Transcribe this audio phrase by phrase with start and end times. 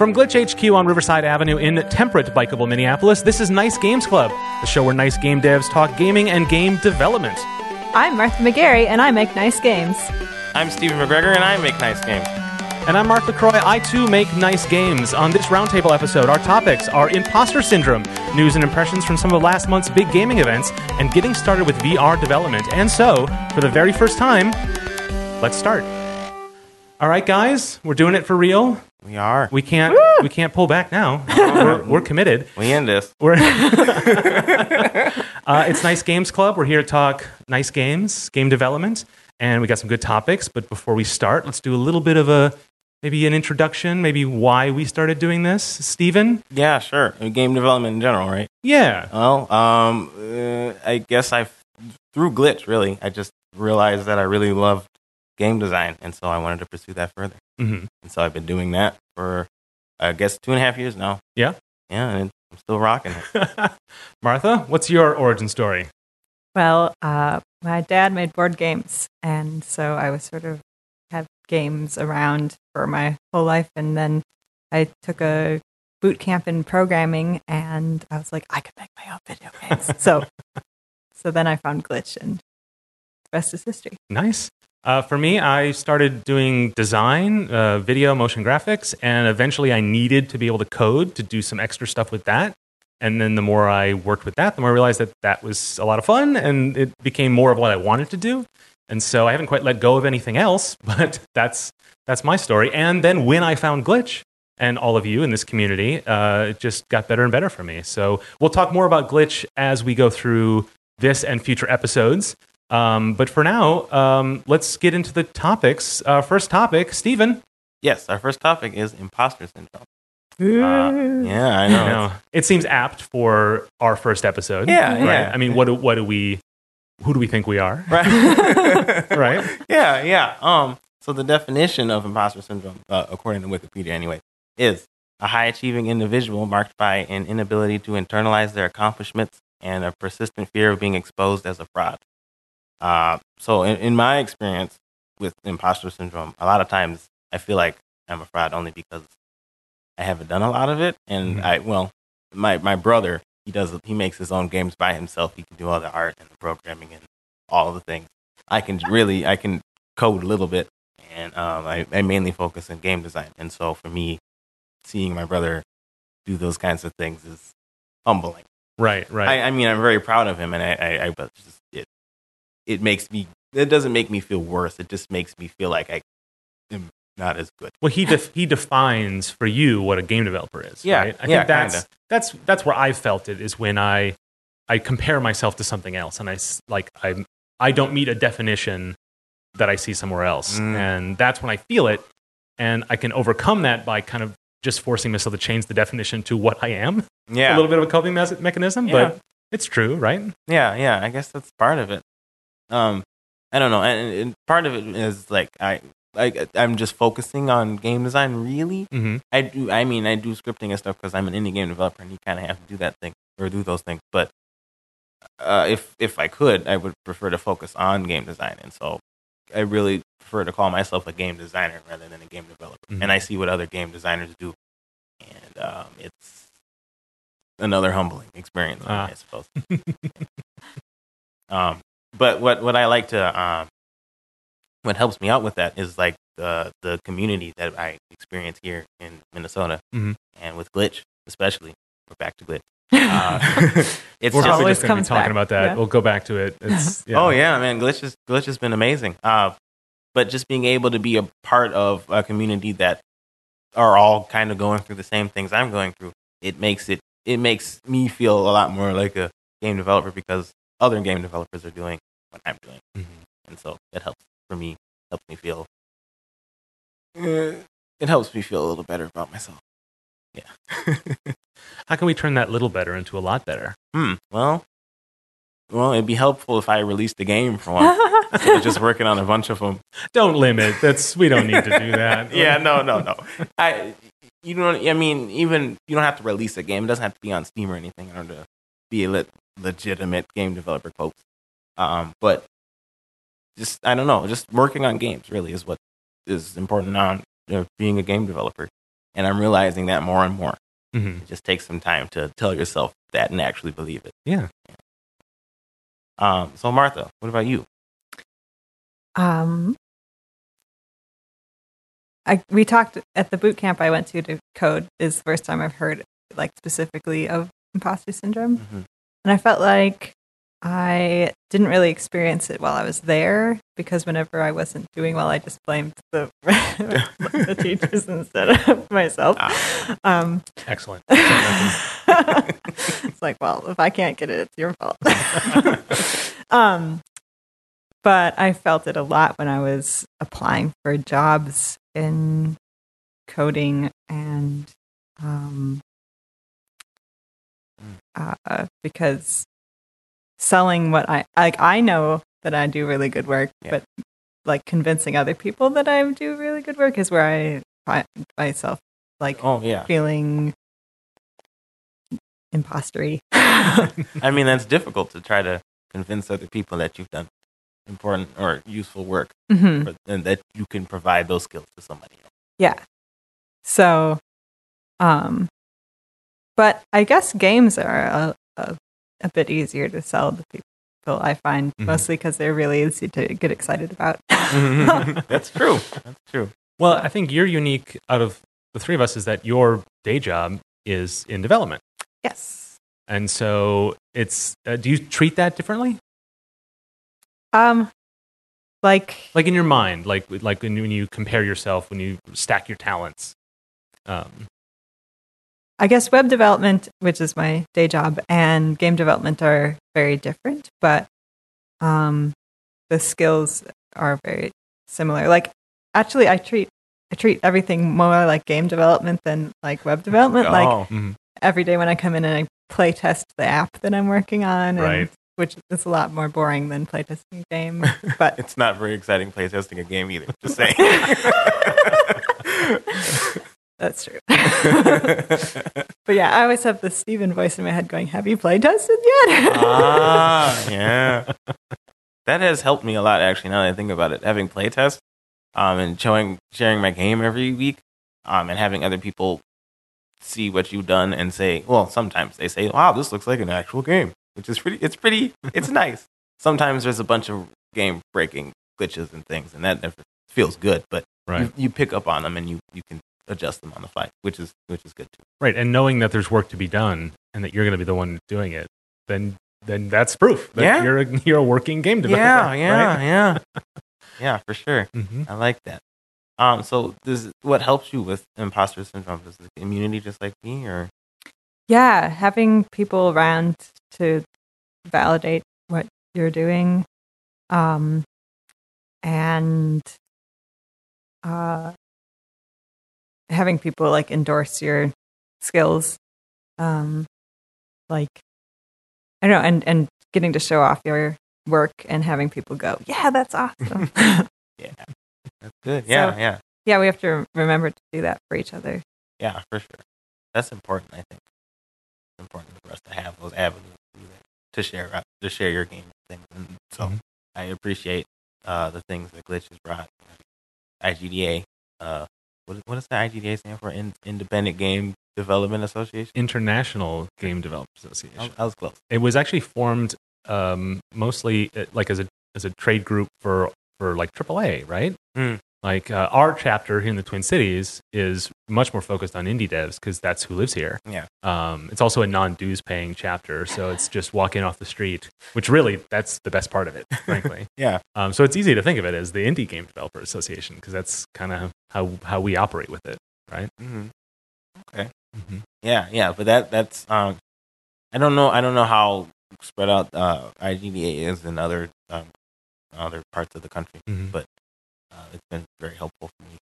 [0.00, 4.30] From Glitch HQ on Riverside Avenue in temperate, bikeable Minneapolis, this is Nice Games Club,
[4.60, 7.38] the show where nice game devs talk gaming and game development.
[7.92, 9.96] I'm Martha McGarry, and I make nice games.
[10.54, 12.26] I'm Stephen McGregor, and I make nice games.
[12.88, 13.60] And I'm Mark LaCroix.
[13.62, 15.12] I too make nice games.
[15.12, 19.42] On this roundtable episode, our topics are imposter syndrome, news and impressions from some of
[19.42, 22.64] last month's big gaming events, and getting started with VR development.
[22.72, 24.50] And so, for the very first time,
[25.42, 25.84] let's start.
[27.00, 28.80] All right, guys, we're doing it for real.
[29.04, 29.48] We are.
[29.50, 31.24] We can't we can't pull back now.
[31.36, 32.48] we're, we're committed.
[32.56, 33.14] We end this.
[33.18, 33.40] We're uh,
[35.68, 36.56] it's Nice Games Club.
[36.58, 39.06] We're here to talk nice games, game development,
[39.38, 40.48] and we got some good topics.
[40.48, 42.52] But before we start, let's do a little bit of a
[43.02, 45.62] maybe an introduction, maybe why we started doing this.
[45.62, 46.42] Stephen?
[46.50, 47.10] Yeah, sure.
[47.32, 48.48] Game development in general, right?
[48.62, 49.08] Yeah.
[49.12, 51.48] Well, um, uh, I guess I
[52.12, 54.86] through Glitch really, I just realized that I really loved
[55.40, 57.36] game design, and so I wanted to pursue that further.
[57.58, 59.48] hmm And so I've been doing that for,
[59.98, 61.18] I guess, two and a half years now.
[61.34, 61.54] Yeah.
[61.88, 63.72] Yeah, and I'm still rocking it.
[64.22, 65.88] Martha, what's your origin story?
[66.54, 70.60] Well, uh, my dad made board games, and so I was sort of
[71.10, 74.22] had games around for my whole life, and then
[74.70, 75.60] I took a
[76.02, 79.90] boot camp in programming, and I was like, I could make my own video games.
[79.98, 80.24] so,
[81.14, 83.96] so then I found Glitch, and the rest is history.
[84.10, 84.50] Nice.
[84.82, 90.30] Uh, for me, I started doing design, uh, video, motion graphics, and eventually I needed
[90.30, 92.54] to be able to code to do some extra stuff with that.
[93.00, 95.78] And then the more I worked with that, the more I realized that that was
[95.78, 98.46] a lot of fun and it became more of what I wanted to do.
[98.88, 101.72] And so I haven't quite let go of anything else, but that's,
[102.06, 102.72] that's my story.
[102.72, 104.22] And then when I found Glitch
[104.58, 107.64] and all of you in this community, uh, it just got better and better for
[107.64, 107.82] me.
[107.82, 112.36] So we'll talk more about Glitch as we go through this and future episodes.
[112.70, 116.02] Um, but for now, um, let's get into the topics.
[116.06, 117.42] Uh, first topic, Stephen.
[117.82, 119.84] yes, our first topic is imposter syndrome.
[120.40, 121.86] Uh, yeah, I know.
[121.90, 122.12] Know.
[122.32, 124.68] It seems apt for our first episode.
[124.68, 125.04] Yeah, right?
[125.04, 125.30] yeah.
[125.34, 126.38] I mean, what do, what do we,
[127.02, 127.84] who do we think we are?
[127.90, 129.10] Right.
[129.10, 129.44] Right?
[129.68, 130.36] yeah, yeah.
[130.40, 134.20] Um, so the definition of imposter syndrome, uh, according to Wikipedia anyway,
[134.56, 134.86] is
[135.18, 140.48] a high achieving individual marked by an inability to internalize their accomplishments and a persistent
[140.54, 141.98] fear of being exposed as a fraud.
[142.80, 144.76] Uh, so in, in my experience
[145.18, 147.76] with imposter syndrome, a lot of times I feel like
[148.08, 149.02] I'm a fraud only because
[149.98, 150.96] I haven't done a lot of it.
[151.06, 151.44] And Mhm.
[151.44, 151.90] I, well,
[152.32, 155.34] my, my brother, he does, he makes his own games by himself.
[155.36, 157.02] He can do all the art and the programming and
[157.48, 158.06] all the things.
[158.48, 159.60] I can really, I can
[159.96, 160.68] code a little bit
[161.14, 163.30] and um, I, I mainly focus on game design.
[163.36, 164.18] And so for me,
[164.84, 165.62] seeing my brother
[166.24, 167.50] do those kinds of things is
[168.06, 168.44] humbling.
[168.78, 169.28] Right, right.
[169.28, 171.58] I, I mean, I'm very proud of him, and I, I, I but just
[172.66, 173.26] it, makes me.
[173.52, 174.78] It doesn't make me feel worse.
[174.78, 176.00] It just makes me feel like I
[176.70, 177.70] am not as good.
[177.82, 180.84] well, he def- he defines for you what a game developer is.
[180.84, 181.16] Yeah, right?
[181.20, 181.86] I yeah, think that's kinda.
[182.08, 184.14] that's that's where I felt it is when I
[184.68, 186.36] I compare myself to something else, and I
[186.68, 187.24] like I
[187.58, 188.94] I don't meet a definition
[189.54, 190.76] that I see somewhere else, Mm.
[190.76, 192.00] and that's when I feel it,
[192.56, 194.32] and I can overcome that by kind of
[194.62, 197.04] just forcing myself to change the definition to what I am.
[197.32, 198.92] Yeah, A little bit of a coping mechanism, Yeah.
[198.92, 199.18] but
[199.50, 200.22] it's true, right?
[200.46, 201.00] yeah, yeah.
[201.02, 202.02] I guess that's part of it.
[202.70, 203.02] Um,
[203.52, 205.80] I don't know, and, and part of it is like I.
[206.12, 208.34] Like I'm just focusing on game design.
[208.34, 209.70] Really, hmm I do.
[209.70, 212.18] I mean, I do scripting and stuff because I'm an indie game developer, and you
[212.26, 214.00] kind of have to do that thing or do those things.
[214.10, 214.28] But
[215.38, 218.98] uh, if if I could, I would prefer to focus on game design, and so
[219.54, 222.78] I really prefer to call myself a game designer rather than a game developer.
[222.90, 223.02] Mhm.
[223.02, 224.52] And I see what other game designers do,
[225.20, 226.48] and um, it's
[227.60, 229.10] another humbling experience, Ah.
[229.10, 229.44] I suppose.
[231.48, 231.78] um,
[232.20, 233.66] but what what I like to um,
[234.84, 238.84] what helps me out with that is like the the community that I experience here
[239.00, 240.14] in Minnesota Mhm.
[240.40, 241.74] and with Glitch especially.
[242.08, 242.60] We're back to Glitch.
[242.92, 243.38] Uh,
[244.20, 245.64] it's We're just, probably always just going to be talking back, about that.
[245.64, 245.74] yeah.
[245.74, 246.56] We'll go back to it.
[246.60, 249.16] It's, oh yeah, man, Glitch is Glitch has been amazing.
[249.22, 249.50] Uh,
[250.14, 253.00] but just being able to be a part of a community that
[253.76, 256.12] are all kind of going through the same things I'm going through,
[256.42, 259.30] it makes it it makes me feel a lot more like a
[259.62, 260.50] game developer because
[260.80, 261.98] other game developers are doing
[262.30, 263.04] what I'm doing, Mhm.
[263.48, 264.76] and so it helps for me,
[265.10, 265.66] helps me feel.
[267.18, 267.62] Uh,
[267.98, 269.58] it helps me feel a little better about myself.
[270.34, 270.44] Yeah.
[271.88, 273.74] How can we turn that little better into a lot better?
[273.94, 274.14] hmm.
[274.30, 274.64] Well,
[275.72, 277.98] well, it'd be helpful if I released the game for one.
[278.32, 279.80] instead of just working on a bunch of them.
[280.12, 280.76] Don't limit.
[280.80, 282.32] That's we don't need to do that.
[282.32, 283.14] yeah, no, no, no.
[283.58, 283.94] I,
[284.42, 284.86] you don't.
[284.88, 286.84] I mean, even you don't have to release a game.
[286.84, 288.44] It doesn't have to be on Steam or anything in order to
[288.90, 289.26] be a le-
[289.60, 290.90] legitimate game developer.
[290.96, 291.18] Quotes.
[291.76, 292.44] Um, but
[293.58, 294.26] just I don't know.
[294.26, 295.78] Just working on games really is what
[296.26, 298.68] is important on uh, being a game developer.
[299.14, 300.56] And I'm realizing that more and more.
[300.94, 304.12] hmm It just takes some time to tell yourself that and actually believe it.
[304.24, 304.48] Yeah.
[306.18, 307.64] Um, so, Martha, what about you?
[309.16, 309.74] Um,
[312.26, 315.44] I we talked at the boot camp I went to to code is the first
[315.44, 316.04] time I've heard
[316.36, 318.84] like specifically of imposter syndrome, Mhm.
[319.24, 320.12] and I felt like
[320.62, 325.28] I didn't really experience it while I was there because whenever I wasn't doing well,
[325.28, 329.38] I just blamed the the teachers instead of myself.
[330.04, 331.02] Um, Excellent.
[331.08, 332.02] it's
[333.22, 334.98] like, well, if I can't get it, it's your fault.
[336.50, 337.00] um,
[338.02, 342.56] but I felt it a lot when I was applying for jobs in
[343.28, 344.70] coding and
[345.22, 345.80] um,
[348.14, 349.46] uh, because
[350.40, 353.70] selling what I like, I know that I do really good work, Yeah.
[353.70, 353.84] but
[354.44, 358.06] like convincing other people that I do really good work is where I find
[358.36, 358.78] myself
[359.20, 359.84] like Oh, yeah.
[359.84, 360.54] feeling
[362.52, 363.20] impostery.
[363.32, 365.60] I mean, that's difficult to try to
[365.92, 367.28] convince other people that you've done
[367.88, 372.14] important or useful work hmm but, and that you can provide those skills to somebody
[372.22, 372.30] else.
[372.58, 372.74] Yeah.
[373.64, 374.18] So,
[375.00, 375.48] um,
[376.56, 378.34] but I guess games are a,
[379.20, 380.64] a, bit easier to sell to people.
[381.22, 381.86] I find Mhm.
[381.86, 384.20] mostly because they're really easy to get excited about.
[385.28, 385.78] that's true.
[386.04, 386.50] That's true.
[386.78, 388.40] Well, I think you're unique out of
[388.74, 391.82] the three of us is that your day job is in development.
[392.24, 392.76] yes.
[393.08, 395.98] And so it's, uh, do you treat that differently?
[397.52, 397.90] Um,
[398.82, 402.76] like Like in your mind, like, like when you compare yourself, when you stack your
[402.76, 403.34] talents.
[404.06, 404.46] Um,
[405.80, 410.68] I guess web development, which is my day job, and game development are very different,
[410.82, 411.06] but
[411.80, 412.34] um,
[412.90, 413.64] the skills
[413.96, 414.50] are very
[414.88, 415.26] similar.
[415.26, 415.50] Like,
[415.94, 416.68] actually, I treat
[417.10, 420.50] I treat everything more like game development than like web development.
[420.52, 421.14] Like oh, mhm.
[421.40, 424.44] every day when I come in and I play test the app that I'm working
[424.44, 425.10] on, and, Right.
[425.36, 427.86] which is a lot more boring than play testing a game.
[428.18, 430.26] But it's not very exciting playtesting a game either.
[430.42, 430.74] Just saying.
[433.80, 434.18] that's true.
[434.28, 438.58] but yeah, I always have the Stephen voice in my head going, "Have you play
[438.58, 441.32] tested yet?" ah, yeah.
[442.26, 443.50] That has helped me a lot, actually.
[443.50, 444.98] Now that I think about it, having playtests
[445.54, 447.78] um, and showing, sharing my game every week,
[448.26, 449.40] um, and having other people
[450.20, 453.48] see what you've done and say, well, sometimes they say, "Wow, this looks like an
[453.48, 454.76] actual game," which is pretty.
[454.82, 455.32] It's pretty.
[455.54, 456.04] It's nice.
[456.38, 459.94] Sometimes there's a bunch of game breaking glitches and things, and that never
[460.28, 460.84] feels good.
[460.90, 461.40] But right.
[461.40, 462.99] you, you pick up on them and you you can
[463.30, 465.22] adjust them on the fly, which is which is good too.
[465.40, 465.56] Right.
[465.56, 467.94] And knowing that there's work to be done and that you're going to be the
[467.94, 468.66] one doing it,
[469.08, 470.82] then, then that's proof that Yeah.
[470.82, 472.24] you're, a, you're a working game developer.
[472.26, 473.02] Yeah, yeah, Right?
[473.02, 473.38] yeah,
[474.20, 474.88] yeah, for sure.
[474.92, 475.80] hmm I like that.
[476.38, 479.20] Um, so this what helps you with imposter syndrome?
[479.28, 480.88] Is the community just like me, or
[481.68, 483.56] yeah, having people around
[483.98, 484.22] to
[484.86, 486.84] validate what you're doing,
[487.50, 488.04] um,
[489.02, 489.82] and
[491.22, 491.72] uh,
[493.30, 494.92] having people like endorse your
[495.40, 495.96] skills,
[496.58, 497.06] um,
[497.88, 498.08] like
[499.22, 501.16] I don't know, and and getting to show off your
[501.46, 503.90] work and having people go, yeah, that's awesome.
[504.58, 504.72] yeah,
[505.40, 505.84] that's good.
[505.86, 508.82] Yeah, So- yeah, yeah, we have to remember to do that for each other.
[509.18, 509.80] yeah, for sure.
[510.34, 510.92] That's important.
[510.92, 514.22] I think it's important for us to have those avenues to, do that,
[514.54, 516.24] to share to share your game things.
[516.34, 516.98] And so Mhm.
[517.34, 518.06] I appreciate
[518.44, 519.88] uh, the things that Glitch has brought.
[520.82, 521.44] IGDA.
[521.78, 522.06] Uh,
[522.50, 523.70] what, what does the IGDA stand for?
[523.70, 526.10] In, Independent Game Development Association.
[526.14, 528.18] International Game Developers Association.
[528.18, 528.74] I was, I was close.
[528.90, 529.94] It was actually formed
[530.26, 534.94] um, mostly uh, like as a as a trade group for for like AAA, right?
[535.14, 535.36] Hmm.
[535.62, 539.48] Like uh, our chapter here in the Twin Cities is much more focused on indie
[539.48, 540.80] devs because that's who lives here.
[540.88, 541.04] Yeah.
[541.22, 545.50] Um, it's also a non-dues paying chapter, so it's just walking off the street, which
[545.50, 547.46] really that's the best part of it, frankly.
[547.58, 547.80] Yeah.
[547.94, 550.72] Um, so it's easy to think of it as the Indie Game Developer Association because
[550.72, 552.96] that's kind of how how we operate with it,
[553.30, 553.48] right?
[553.58, 553.88] hmm
[554.74, 555.38] Mm-hmm.
[555.62, 557.16] Yeah, yeah, but that that's um,
[557.92, 559.08] I don't know, I don't know how
[559.42, 562.06] spread out uh, IGDA is in other um,
[562.76, 564.12] other parts of the country, Mhm.
[564.12, 564.24] but
[565.12, 566.36] it's been very helpful for me,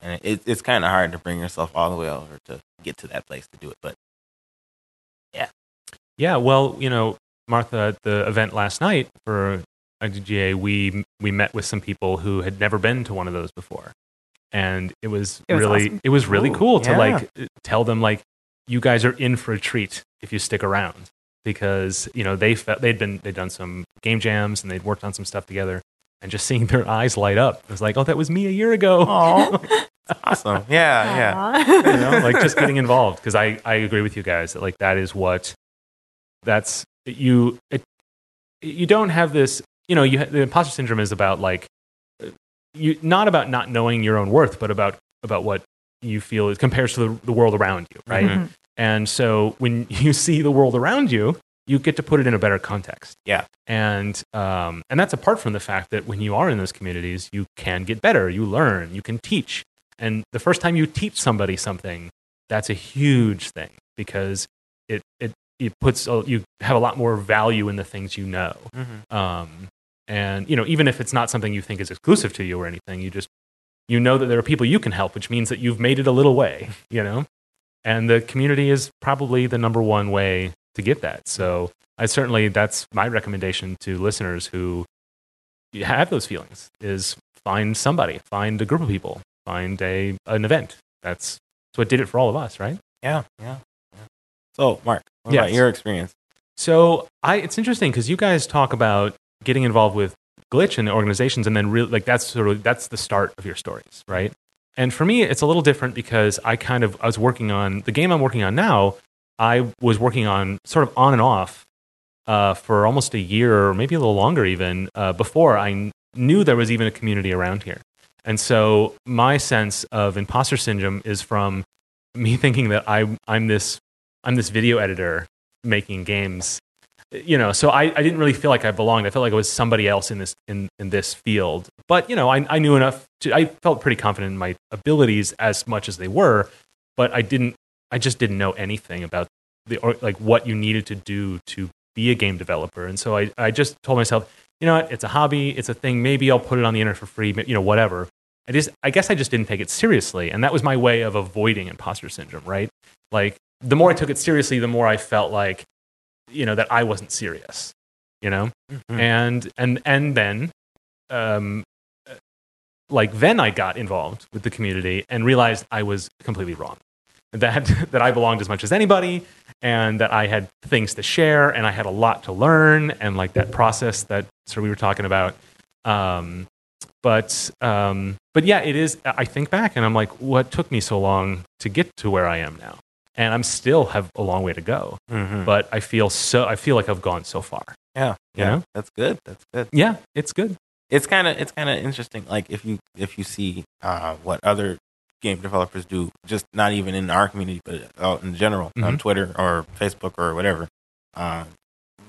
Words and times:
and 0.00 0.20
it, 0.22 0.40
it's 0.46 0.62
kind 0.62 0.84
of 0.84 0.90
hard 0.90 1.12
to 1.12 1.18
bring 1.18 1.40
yourself 1.40 1.70
all 1.74 1.90
the 1.90 1.96
way 1.96 2.08
over 2.10 2.38
to 2.46 2.60
get 2.82 2.96
to 2.98 3.06
that 3.08 3.26
place 3.26 3.46
to 3.52 3.58
do 3.58 3.70
it, 3.70 3.76
but 3.82 3.94
Yeah, 5.34 5.48
yeah. 6.18 6.36
well, 6.36 6.76
you 6.78 6.90
know, 6.90 7.16
Martha, 7.48 7.76
at 7.78 8.02
the 8.02 8.26
event 8.26 8.52
last 8.52 8.80
night 8.80 9.08
for 9.24 9.62
IGDA, 10.02 10.54
we 10.54 11.04
we 11.20 11.30
met 11.30 11.54
with 11.54 11.64
some 11.64 11.80
people 11.80 12.18
who 12.18 12.42
had 12.42 12.60
never 12.60 12.78
been 12.78 13.04
to 13.04 13.14
one 13.14 13.26
of 13.28 13.32
those 13.34 13.50
before, 13.52 13.92
and 14.52 14.92
it 15.02 15.08
was, 15.08 15.42
It 15.48 15.54
was 15.54 15.62
really 15.62 15.86
awesome. 15.86 16.00
it 16.04 16.08
was 16.10 16.26
really 16.26 16.50
Ooh, 16.50 16.54
cool 16.54 16.80
to 16.80 16.90
yeah. 16.90 16.98
like 16.98 17.30
tell 17.64 17.84
them 17.84 18.00
like 18.00 18.20
you 18.68 18.80
guys 18.80 19.04
are 19.04 19.12
in 19.12 19.36
for 19.36 19.52
a 19.52 19.60
treat 19.60 20.02
if 20.22 20.32
you 20.32 20.38
stick 20.38 20.62
around 20.64 21.08
because 21.44 22.08
you 22.14 22.24
know 22.24 22.34
they 22.36 22.54
felt 22.56 22.80
they'd 22.80 22.98
been 22.98 23.18
they'd 23.22 23.34
done 23.36 23.50
some 23.50 23.84
game 24.02 24.18
jams 24.18 24.62
and 24.62 24.70
they'd 24.70 24.82
worked 24.82 25.04
on 25.04 25.12
some 25.12 25.24
stuff 25.24 25.46
together 25.46 25.80
and 26.26 26.30
just 26.32 26.44
seeing 26.46 26.66
their 26.66 26.86
eyes 26.88 27.16
light 27.16 27.38
up 27.38 27.60
it 27.62 27.70
was 27.70 27.80
like 27.80 27.96
oh 27.96 28.02
that 28.02 28.16
was 28.16 28.28
me 28.28 28.46
a 28.46 28.50
year 28.50 28.72
ago 28.72 29.02
awesome. 30.24 30.64
Yeah, 30.68 31.16
yeah. 31.16 31.66
You 31.68 31.82
know, 32.00 32.18
like 32.22 32.40
just 32.40 32.56
getting 32.56 32.76
involved 32.76 33.18
because 33.18 33.34
I, 33.34 33.58
I 33.64 33.74
agree 33.74 34.02
with 34.02 34.16
you 34.16 34.22
guys 34.22 34.52
that 34.52 34.62
like 34.62 34.78
that 34.78 34.96
is 34.98 35.14
what 35.14 35.52
that's 36.44 36.84
you 37.06 37.58
it, 37.70 37.82
you 38.62 38.86
don't 38.86 39.08
have 39.10 39.32
this 39.32 39.62
you 39.88 39.94
know 39.96 40.02
you 40.04 40.24
the 40.24 40.40
imposter 40.42 40.72
syndrome 40.72 41.00
is 41.00 41.12
about 41.12 41.40
like 41.40 41.66
you 42.74 42.98
not 43.02 43.26
about 43.28 43.48
not 43.50 43.70
knowing 43.70 44.02
your 44.04 44.16
own 44.18 44.30
worth 44.30 44.58
but 44.60 44.70
about 44.70 44.96
about 45.22 45.44
what 45.44 45.62
you 46.02 46.20
feel 46.20 46.48
it 46.50 46.58
compares 46.58 46.94
to 46.94 47.08
the, 47.08 47.26
the 47.26 47.32
world 47.32 47.54
around 47.54 47.86
you 47.94 48.00
right 48.06 48.26
Mhm. 48.26 48.48
and 48.76 49.08
so 49.08 49.56
when 49.58 49.86
you 49.90 50.12
see 50.12 50.42
the 50.42 50.50
world 50.52 50.74
around 50.74 51.10
you 51.10 51.36
you 51.66 51.78
get 51.78 51.96
to 51.96 52.02
put 52.02 52.20
it 52.20 52.26
in 52.26 52.34
a 52.34 52.38
better 52.38 52.58
context 52.58 53.16
Yeah. 53.26 53.44
and 53.66 54.22
um, 54.32 54.82
and 54.90 54.98
that's 55.00 55.12
apart 55.12 55.38
from 55.40 55.52
the 55.52 55.60
fact 55.60 55.90
that 55.90 56.06
when 56.06 56.20
you 56.20 56.34
are 56.34 56.48
in 56.50 56.58
those 56.58 56.72
communities 56.72 57.28
you 57.32 57.46
can 57.56 57.84
get 57.84 58.00
better 58.00 58.28
you 58.30 58.44
learn 58.44 58.94
you 58.94 59.02
can 59.02 59.18
teach 59.18 59.64
and 59.98 60.24
the 60.32 60.38
first 60.38 60.60
time 60.60 60.76
you 60.76 60.86
teach 60.86 61.20
somebody 61.20 61.56
something 61.56 62.10
that's 62.48 62.70
a 62.70 62.74
huge 62.74 63.50
thing 63.50 63.70
because 63.96 64.46
it 64.88 65.02
it 65.20 65.32
it 65.58 65.72
puts 65.80 66.06
a, 66.06 66.22
you 66.26 66.44
have 66.60 66.76
a 66.76 66.78
lot 66.80 66.96
more 66.98 67.16
value 67.16 67.68
in 67.68 67.76
the 67.76 67.84
things 67.84 68.16
you 68.16 68.24
know 68.26 68.56
Mhm. 68.74 69.12
um, 69.12 69.68
and 70.06 70.48
you 70.48 70.54
know 70.56 70.66
even 70.66 70.86
if 70.86 71.00
it's 71.00 71.12
not 71.12 71.30
something 71.30 71.52
you 71.52 71.62
think 71.62 71.80
is 71.80 71.90
exclusive 71.90 72.32
to 72.34 72.44
you 72.44 72.60
or 72.60 72.66
anything 72.66 73.00
you 73.00 73.10
just 73.10 73.28
you 73.88 73.98
know 73.98 74.18
that 74.18 74.26
there 74.26 74.38
are 74.38 74.42
people 74.42 74.66
you 74.66 74.78
can 74.78 74.92
help 74.92 75.14
which 75.14 75.30
means 75.30 75.48
that 75.48 75.58
you've 75.58 75.80
made 75.80 75.98
it 75.98 76.06
a 76.06 76.12
little 76.12 76.34
way 76.36 76.68
you 76.90 77.02
know 77.02 77.24
and 77.84 78.08
the 78.10 78.20
community 78.20 78.68
is 78.70 78.90
probably 79.00 79.46
the 79.46 79.58
number 79.58 79.82
one 79.82 80.10
way 80.10 80.52
to 80.76 80.82
get 80.82 81.00
that 81.02 81.26
so 81.28 81.70
i 81.98 82.06
certainly 82.06 82.48
that's 82.48 82.86
my 82.94 83.06
recommendation 83.08 83.76
to 83.80 83.98
listeners 83.98 84.46
who 84.46 84.84
have 85.82 86.10
those 86.10 86.26
feelings 86.26 86.70
is 86.80 87.16
find 87.44 87.76
somebody 87.76 88.20
find 88.30 88.60
a 88.62 88.64
group 88.64 88.80
of 88.80 88.88
people 88.88 89.20
find 89.44 89.80
a 89.82 90.16
an 90.26 90.44
event 90.44 90.76
that's 91.02 91.38
that's 91.72 91.78
what 91.78 91.88
did 91.88 92.00
it 92.00 92.06
for 92.06 92.18
all 92.18 92.28
of 92.28 92.36
us 92.36 92.58
right 92.60 92.78
Yeah, 93.02 93.24
yeah, 93.40 93.58
yeah. 93.94 94.00
So, 94.54 94.80
Mark, 94.84 95.02
what 95.24 95.34
Yes. 95.34 95.42
about 95.44 95.52
your 95.52 95.68
experience? 95.68 96.12
So 96.56 97.06
I, 97.22 97.36
it's 97.36 97.58
interesting 97.58 97.90
because 97.90 98.08
you 98.08 98.16
guys 98.16 98.46
talk 98.46 98.72
about 98.72 99.14
getting 99.44 99.64
involved 99.64 99.94
with 99.94 100.14
glitch 100.50 100.78
and 100.78 100.88
organizations, 100.88 101.46
and 101.46 101.54
then 101.54 101.70
really 101.70 101.90
like 101.90 102.06
that's 102.06 102.26
sort 102.26 102.48
of 102.48 102.62
that's 102.62 102.88
the 102.88 102.96
start 102.96 103.34
of 103.36 103.44
your 103.44 103.54
stories, 103.54 104.02
right? 104.08 104.32
And 104.78 104.94
for 104.94 105.04
me, 105.04 105.22
it's 105.22 105.42
a 105.42 105.46
little 105.46 105.60
different 105.60 105.94
because 105.94 106.40
I 106.44 106.56
kind 106.56 106.82
of 106.82 106.96
I 107.02 107.06
was 107.06 107.18
working 107.18 107.50
on 107.50 107.80
the 107.80 107.92
game 107.92 108.10
I'm 108.10 108.22
working 108.22 108.42
on 108.42 108.54
now. 108.54 108.94
I 109.38 109.72
was 109.80 109.98
working 109.98 110.26
on 110.26 110.58
sort 110.64 110.88
of 110.88 110.96
on 110.96 111.12
and 111.12 111.22
off 111.22 111.64
uh, 112.26 112.54
for 112.54 112.86
almost 112.86 113.14
a 113.14 113.18
year, 113.18 113.68
or 113.68 113.74
maybe 113.74 113.94
a 113.94 113.98
little 113.98 114.14
longer, 114.14 114.44
even 114.44 114.88
uh, 114.94 115.12
before 115.12 115.56
I 115.58 115.72
kn- 115.72 115.92
knew 116.14 116.44
there 116.44 116.56
was 116.56 116.70
even 116.70 116.86
a 116.86 116.90
community 116.90 117.32
around 117.32 117.62
here. 117.62 117.80
And 118.24 118.40
so 118.40 118.94
my 119.06 119.36
sense 119.36 119.84
of 119.92 120.16
imposter 120.16 120.56
syndrome 120.56 121.02
is 121.04 121.22
from 121.22 121.64
me 122.14 122.36
thinking 122.44 122.70
that 122.70 122.88
I, 122.88 123.06
I'm 123.28 123.46
this 123.46 123.78
I'm 124.24 124.34
this 124.34 124.48
video 124.48 124.78
editor 124.78 125.26
making 125.62 126.04
games. 126.04 126.58
You 127.12 127.38
know 127.38 127.52
so 127.52 127.70
I, 127.70 127.82
I 127.82 128.02
didn't 128.02 128.18
really 128.18 128.32
feel 128.32 128.50
like 128.50 128.64
i 128.64 128.72
belonged. 128.72 129.06
I 129.06 129.10
felt 129.10 129.22
like 129.22 129.32
i 129.32 129.36
was 129.36 129.50
somebody 129.50 129.86
else 129.86 130.10
in 130.10 130.18
this 130.18 130.34
in, 130.48 130.68
in 130.80 130.90
this 130.90 131.14
field. 131.14 131.68
But 131.86 132.10
you 132.10 132.16
know 132.16 132.28
I, 132.28 132.44
I 132.50 132.58
knew 132.58 132.74
enough 132.74 133.06
to 133.20 133.32
i 133.32 133.44
felt 133.44 133.80
pretty 133.80 133.96
confident 133.96 134.32
in 134.32 134.38
my 134.38 134.56
abilities 134.72 135.32
as 135.38 135.66
much 135.66 135.88
as 135.88 135.96
they 135.98 136.08
were 136.08 136.50
but 136.96 137.12
i 137.12 137.22
didn't 137.22 137.54
i 137.90 137.98
just 137.98 138.18
didn't 138.18 138.38
know 138.38 138.52
anything 138.52 139.02
about 139.04 139.26
the 139.66 139.78
or 139.78 139.96
like 140.00 140.16
what 140.20 140.46
you 140.46 140.54
needed 140.54 140.86
to 140.86 140.94
do 140.94 141.38
to 141.46 141.68
be 141.94 142.10
a 142.10 142.14
game 142.14 142.36
developer. 142.36 142.86
And 142.86 142.98
so 142.98 143.16
i, 143.16 143.30
I 143.38 143.50
just 143.50 143.76
told 143.82 143.96
myself 143.98 144.32
you 144.60 144.66
know 144.66 144.76
what? 144.76 144.90
It's 144.90 145.04
a 145.04 145.08
hobby. 145.08 145.50
It's 145.50 145.68
a 145.68 145.74
thing. 145.74 146.02
Maybe 146.02 146.30
i'll 146.30 146.40
put 146.40 146.58
it 146.58 146.64
on 146.64 146.72
the 146.74 146.80
internet 146.80 146.98
for 146.98 147.06
free 147.06 147.34
you 147.46 147.54
know 147.54 147.60
whatever. 147.60 148.08
I 148.48 148.52
just 148.52 148.70
i 148.82 148.90
guess 148.90 149.10
i 149.10 149.14
just 149.14 149.30
didn't 149.30 149.48
take 149.48 149.60
it 149.60 149.70
seriously. 149.70 150.30
And 150.30 150.44
that 150.44 150.52
was 150.52 150.62
my 150.62 150.76
way 150.76 151.02
of 151.02 151.14
avoiding 151.14 151.68
imposter 151.68 152.08
syndrome 152.08 152.44
right? 152.44 152.68
Like 153.12 153.36
the 153.60 153.76
more 153.76 153.90
i 153.90 153.94
took 153.94 154.10
it 154.10 154.18
seriously 154.18 154.58
the 154.58 154.68
more 154.68 154.86
i 154.86 154.96
felt 154.96 155.32
like 155.32 155.64
you 156.30 156.44
know 156.44 156.54
that 156.54 156.70
i 156.70 156.82
wasn't 156.82 157.10
serious 157.10 157.72
you 158.22 158.30
know? 158.30 158.50
Mhm. 158.70 159.00
and 159.00 159.52
and 159.56 159.82
and 159.84 160.14
then 160.14 160.50
um 161.10 161.64
like 162.90 163.12
then 163.14 163.40
i 163.40 163.50
got 163.50 163.76
involved 163.76 164.26
with 164.32 164.42
the 164.42 164.50
community 164.50 165.04
and 165.08 165.24
realized 165.24 165.66
i 165.70 165.82
was 165.82 166.08
completely 166.22 166.54
wrong 166.54 166.76
that 167.32 167.64
that 167.90 168.02
i 168.02 168.10
belonged 168.10 168.40
as 168.40 168.48
much 168.48 168.62
as 168.64 168.72
anybody 168.72 169.24
and 169.62 170.00
that 170.00 170.12
i 170.12 170.26
had 170.26 170.48
things 170.62 170.94
to 170.94 171.02
share 171.02 171.50
and 171.50 171.66
i 171.66 171.70
had 171.70 171.86
a 171.86 171.90
lot 171.90 172.22
to 172.24 172.32
learn 172.32 172.90
and 173.00 173.16
like 173.16 173.32
that 173.34 173.50
process 173.50 174.04
that 174.04 174.26
sort 174.46 174.58
of 174.58 174.62
we 174.64 174.68
were 174.68 174.74
talking 174.76 175.04
about 175.06 175.34
um 175.84 176.46
but 177.02 177.50
um 177.60 178.16
but 178.34 178.44
yeah 178.44 178.60
it 178.60 178.76
is 178.76 178.98
i 179.04 179.24
think 179.24 179.50
back 179.50 179.76
and 179.76 179.84
i'm 179.84 179.94
like 179.94 180.10
what 180.20 180.50
took 180.50 180.70
me 180.70 180.80
so 180.80 180.98
long 180.98 181.44
to 181.60 181.68
get 181.68 181.94
to 181.96 182.10
where 182.10 182.26
i 182.26 182.38
am 182.38 182.56
now 182.60 182.76
and 183.14 183.32
i'm 183.34 183.42
still 183.42 183.86
have 183.86 184.10
a 184.16 184.22
long 184.22 184.42
way 184.42 184.52
to 184.52 184.60
go 184.60 184.96
Mhm. 185.10 185.44
but 185.44 185.68
i 185.72 185.80
feel 185.80 186.10
so 186.10 186.46
i 186.46 186.56
feel 186.56 186.76
like 186.76 186.88
i've 186.88 187.02
gone 187.02 187.24
so 187.24 187.40
far 187.42 187.64
Yeah, 187.94 188.14
You 188.34 188.44
yeah, 188.44 188.50
know? 188.50 188.62
that's 188.74 188.90
good. 188.96 189.18
That's 189.24 189.44
good. 189.54 189.68
yeah 189.72 189.96
it's 190.14 190.32
good 190.32 190.56
It's 190.90 191.06
kind 191.06 191.26
of 191.26 191.36
it's 191.40 191.50
kind 191.52 191.68
of 191.68 191.76
interesting. 191.82 192.22
Like 192.30 192.46
if 192.48 192.64
you 192.64 192.78
if 192.96 193.18
you 193.18 193.24
see 193.24 193.64
uh, 193.82 194.14
what 194.22 194.38
other 194.44 194.78
game 195.22 195.38
developers 195.40 195.84
do, 195.84 196.10
just 196.26 196.44
not 196.52 196.72
even 196.72 196.94
in 196.94 197.10
our 197.10 197.28
community, 197.28 197.60
but 197.64 197.90
out 197.98 198.22
in 198.22 198.34
general 198.34 198.70
on 198.76 198.96
Mhm. 198.96 198.98
Twitter 198.98 199.34
or 199.38 199.66
Facebook 199.78 200.14
or 200.18 200.34
whatever, 200.34 200.68
uh, 201.14 201.44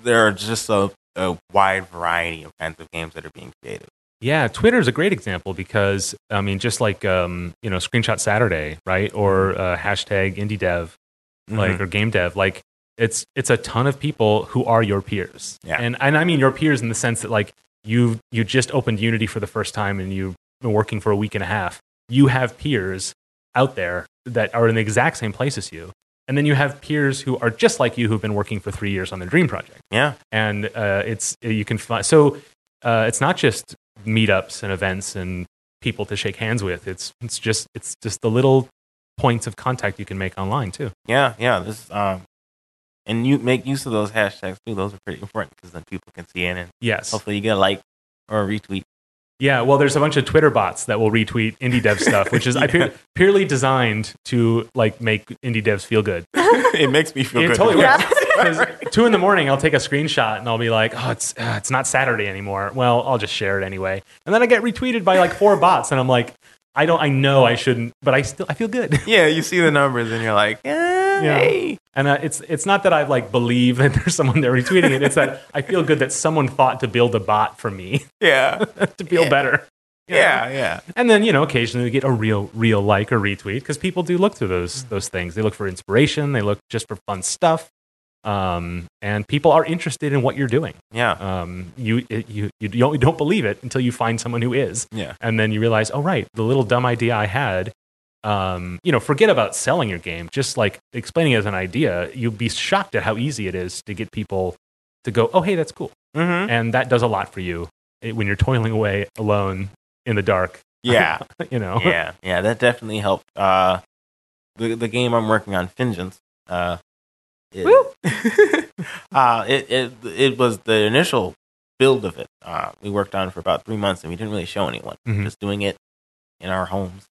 there 0.03 0.27
are 0.27 0.31
just 0.31 0.69
a, 0.69 0.91
a 1.15 1.37
wide 1.51 1.87
variety 1.89 2.43
of 2.43 2.51
kinds 2.59 2.75
of 2.79 2.89
games 2.91 3.13
that 3.13 3.25
are 3.25 3.31
being 3.33 3.51
created. 3.61 3.87
Yeah, 4.19 4.47
Twitter 4.47 4.79
is 4.79 4.87
a 4.87 4.91
great 4.91 5.13
example 5.13 5.53
because 5.53 6.15
I 6.29 6.41
mean, 6.41 6.59
just 6.59 6.81
like 6.81 7.05
um, 7.05 7.53
you 7.61 7.69
know, 7.69 7.77
Screenshot 7.77 8.19
Saturday, 8.19 8.77
right, 8.85 9.13
or 9.13 9.57
uh, 9.59 9.77
hashtag 9.77 10.35
Indie 10.37 10.57
Dev, 10.57 10.95
like 11.49 11.71
Mhm. 11.73 11.79
or 11.81 11.85
Game 11.85 12.09
Dev, 12.09 12.35
like 12.35 12.61
it's 12.97 13.23
it's 13.35 13.49
a 13.51 13.57
ton 13.57 13.85
of 13.87 13.99
people 13.99 14.45
who 14.45 14.65
are 14.65 14.81
your 14.81 15.01
peers, 15.03 15.59
Yeah. 15.63 15.77
and 15.79 15.95
and 16.01 16.17
I 16.17 16.23
mean 16.23 16.39
your 16.39 16.51
peers 16.51 16.81
in 16.81 16.89
the 16.89 16.95
sense 16.95 17.21
that 17.21 17.29
like 17.31 17.51
you 17.83 18.19
you 18.31 18.43
just 18.43 18.73
opened 18.73 18.99
Unity 18.99 19.27
for 19.27 19.39
the 19.39 19.45
first 19.47 19.73
time 19.75 19.99
and 19.99 20.11
you've 20.11 20.35
been 20.61 20.73
working 20.73 20.99
for 20.99 21.11
a 21.11 21.15
week 21.15 21.35
and 21.35 21.43
a 21.43 21.47
half. 21.47 21.79
You 22.09 22.27
have 22.27 22.57
peers 22.57 23.13
out 23.55 23.75
there 23.75 24.05
that 24.25 24.53
are 24.53 24.67
in 24.67 24.75
the 24.75 24.81
exact 24.81 25.17
same 25.17 25.33
place 25.33 25.57
as 25.57 25.71
you, 25.71 25.91
and 26.27 26.37
then 26.37 26.45
you 26.45 26.55
have 26.55 26.81
peers 26.81 27.21
who 27.21 27.37
are 27.39 27.49
just 27.49 27.79
like 27.79 27.97
you 27.97 28.07
who've 28.07 28.21
been 28.21 28.33
working 28.33 28.59
for 28.59 28.71
three 28.71 28.91
years 28.91 29.11
on 29.11 29.19
the 29.19 29.25
Dream 29.25 29.47
Project 29.47 29.79
yeah, 29.91 30.13
and 30.31 30.69
uh, 30.75 31.03
it's 31.05 31.35
you 31.41 31.65
can 31.65 31.77
find 31.77 32.05
so 32.05 32.37
uh, 32.83 33.05
it's 33.07 33.21
not 33.21 33.37
just 33.37 33.75
meetups 34.05 34.63
and 34.63 34.71
events 34.71 35.15
and 35.15 35.45
people 35.81 36.05
to 36.05 36.15
shake 36.15 36.37
hands 36.37 36.63
with 36.63 36.87
it's 36.87 37.13
it's 37.21 37.39
just 37.39 37.67
it's 37.73 37.95
just 38.01 38.21
the 38.21 38.29
little 38.29 38.67
points 39.17 39.47
of 39.47 39.55
contact 39.55 39.99
you 39.99 40.05
can 40.05 40.17
make 40.17 40.37
online 40.37 40.71
too 40.71 40.91
yeah, 41.07 41.33
yeah. 41.39 41.59
This 41.59 41.89
um, 41.91 42.21
and 43.05 43.25
you 43.25 43.39
make 43.39 43.65
use 43.65 43.85
of 43.85 43.93
those 43.93 44.11
hashtags 44.11 44.57
too. 44.65 44.75
Those 44.75 44.93
are 44.93 44.99
pretty 45.05 45.21
important 45.21 45.55
because 45.55 45.71
then 45.71 45.83
people 45.89 46.11
can 46.13 46.27
see 46.27 46.43
it 46.43 46.57
and 46.57 46.69
yes 46.81 47.11
hopefully 47.11 47.37
you 47.37 47.41
get 47.41 47.55
a 47.55 47.59
like 47.59 47.81
or 48.29 48.43
a 48.43 48.47
retweet. 48.47 48.83
Yeah 49.39 49.61
well 49.61 49.77
there's 49.77 49.95
a 49.95 49.99
bunch 49.99 50.17
of 50.17 50.25
twitter 50.25 50.49
bots 50.49 50.85
that 50.85 50.99
will 50.99 51.11
retweet 51.11 51.57
indie 51.59 51.81
dev 51.81 51.99
stuff 51.99 52.31
which 52.31 52.47
is 52.47 52.55
I 52.55 52.67
pure, 52.73 52.91
purely 53.15 53.45
designed 53.45 54.13
to 54.25 54.67
like 54.75 54.99
make 55.01 55.25
indie 55.41 55.63
devs 55.63 55.85
feel 55.85 56.01
good 56.01 56.25
it 56.33 56.89
makes 56.91 57.13
me 57.15 57.23
feel 57.23 57.41
it 57.43 57.47
good. 57.47 57.55
totally 57.57 57.81
Yeah. 57.81 57.97
works. 57.97 58.13
'Cause 58.37 58.61
two 58.91 59.07
in 59.07 59.11
the 59.11 59.17
morning, 59.17 59.49
I'll 59.49 59.57
take 59.57 59.73
a 59.73 59.77
screenshot 59.77 60.37
and 60.37 60.47
I'll 60.47 60.59
be 60.59 60.69
like, 60.69 60.93
"Oh, 60.95 61.09
it's 61.09 61.33
uh, 61.39 61.55
it's 61.57 61.71
not 61.71 61.87
Saturday 61.87 62.27
anymore." 62.27 62.69
Well, 62.71 63.01
I'll 63.01 63.17
just 63.17 63.33
share 63.33 63.59
it 63.59 63.65
anyway, 63.65 64.03
and 64.27 64.35
then 64.35 64.43
I 64.43 64.45
get 64.45 64.61
retweeted 64.61 65.03
by 65.03 65.17
like 65.17 65.33
four 65.33 65.57
bots, 65.57 65.89
and 65.89 65.99
I'm 65.99 66.07
like, 66.07 66.35
"I 66.77 66.85
don't, 66.85 67.01
I 67.01 67.09
know 67.09 67.43
I 67.43 67.55
shouldn't, 67.55 67.93
but 68.01 68.13
I 68.13 68.21
still, 68.21 68.45
I 68.47 68.53
feel 68.53 68.67
good." 68.69 69.01
yeah, 69.07 69.25
you 69.27 69.41
see 69.41 69.59
the 69.59 69.71
numbers 69.71 70.11
and 70.11 70.23
you're 70.23 70.33
like, 70.33 70.59
eh, 70.63 70.71
Yeah. 71.23 71.39
hey. 71.39 71.77
And 71.95 72.07
uh, 72.07 72.19
it's 72.21 72.41
it's 72.41 72.65
not 72.65 72.83
that 72.83 72.93
I 72.93 73.03
like 73.07 73.31
believe 73.31 73.77
that 73.81 73.93
there's 73.93 74.15
someone 74.15 74.41
there 74.41 74.53
retweeting 74.53 74.91
it. 74.91 75.01
It's 75.01 75.15
that 75.15 75.41
I 75.53 75.61
feel 75.63 75.83
good 75.83 75.99
that 75.99 76.11
someone 76.13 76.47
thought 76.47 76.79
to 76.81 76.87
build 76.87 77.15
a 77.15 77.19
bot 77.19 77.57
for 77.59 77.71
me 77.71 78.05
yeah, 78.21 78.57
to 78.97 79.03
feel 79.05 79.23
Yeah. 79.23 79.29
better. 79.29 79.67
You 80.07 80.15
know? 80.15 80.21
yeah, 80.21 80.49
yeah. 80.51 80.79
And 80.95 81.09
then 81.09 81.23
you 81.23 81.33
know, 81.33 81.43
occasionally 81.43 81.85
we 81.85 81.89
get 81.91 82.05
a 82.05 82.11
real, 82.11 82.49
real 82.53 82.81
like 82.81 83.11
or 83.11 83.19
retweet 83.19 83.55
because 83.59 83.77
people 83.77 84.03
do 84.03 84.17
look 84.17 84.35
through 84.35 84.47
those 84.47 84.83
those 84.85 85.09
things. 85.09 85.35
They 85.35 85.41
look 85.41 85.53
for 85.55 85.67
inspiration. 85.67 86.31
They 86.31 86.41
look 86.41 86.59
just 86.69 86.87
for 86.87 86.95
fun 87.07 87.23
stuff. 87.23 87.69
Um, 88.27 88.87
and 89.01 89.25
people 89.25 89.53
are 89.53 89.63
interested 89.63 90.11
in 90.11 90.21
what 90.21 90.35
you're 90.35 90.49
doing. 90.49 90.73
Yeah, 90.91 91.11
Um, 91.11 91.71
you 91.77 92.05
it, 92.09 92.29
you 92.29 92.49
you 92.59 92.67
don't, 92.67 92.99
don't 92.99 93.17
believe 93.17 93.45
it 93.45 93.57
until 93.63 93.79
you 93.79 93.93
find 93.93 94.19
someone 94.19 94.41
who 94.41 94.53
is, 94.53 94.85
yeah, 94.91 95.13
and 95.21 95.39
then 95.39 95.53
you 95.53 95.61
realize, 95.61 95.91
oh 95.91 96.01
right, 96.01 96.27
the 96.33 96.43
little 96.43 96.63
dumb 96.63 96.85
idea 96.85 97.15
I 97.15 97.25
had. 97.25 97.71
Um, 98.25 98.79
you 98.83 98.91
know, 98.91 98.99
forget 98.99 99.29
about 99.29 99.55
selling 99.55 99.87
your 99.87 99.99
game. 99.99 100.27
Just 100.33 100.57
like 100.57 100.79
explaining 100.91 101.33
it 101.33 101.37
as 101.37 101.45
an 101.45 101.53
idea, 101.53 102.11
you'll 102.13 102.33
be 102.33 102.49
shocked 102.49 102.95
at 102.95 103.03
how 103.03 103.15
easy 103.15 103.47
it 103.47 103.55
is 103.55 103.81
to 103.83 103.93
get 103.93 104.11
people 104.11 104.55
to 105.05 105.11
go, 105.11 105.29
oh 105.33 105.39
hey, 105.39 105.55
that's 105.55 105.71
cool, 105.71 105.91
mm-hmm. 106.13 106.49
and 106.49 106.73
that 106.73 106.89
does 106.89 107.03
a 107.03 107.07
lot 107.07 107.31
for 107.31 107.39
you 107.39 107.69
eh, 108.01 108.11
when 108.11 108.27
you're 108.27 108.35
toiling 108.35 108.73
away 108.73 109.07
alone 109.17 109.69
in 110.05 110.17
the 110.17 110.21
dark. 110.21 110.59
yeah, 110.83 111.19
You 111.49 111.59
know, 111.59 111.79
yeah, 111.81 112.13
yeah. 112.21 112.41
That 112.41 112.59
definitely 112.59 112.99
helped. 112.99 113.25
Uh, 113.37 113.79
the 114.57 114.75
the 114.75 114.89
game 114.89 115.13
I'm 115.13 115.29
working 115.29 115.55
on, 115.55 115.69
Vengeance. 115.77 116.17
Uh, 116.49 116.77
it, 117.53 117.95
uh, 119.11 119.45
it 119.47 119.69
it 119.71 119.93
it 120.05 120.37
was 120.37 120.59
the 120.59 120.83
initial 120.83 121.33
build 121.79 122.05
of 122.05 122.17
it. 122.17 122.27
Uh, 122.41 122.71
we 122.81 122.89
worked 122.89 123.13
on 123.15 123.27
it 123.27 123.31
for 123.31 123.39
about 123.39 123.63
three 123.65 123.77
months, 123.77 124.03
and 124.03 124.09
we 124.09 124.15
didn't 124.15 124.31
really 124.31 124.45
show 124.45 124.67
anyone. 124.67 124.95
Mhm. 125.07 125.23
Just 125.23 125.39
doing 125.39 125.61
it 125.61 125.75
in 126.39 126.49
our 126.49 126.65
homes. 126.67 127.05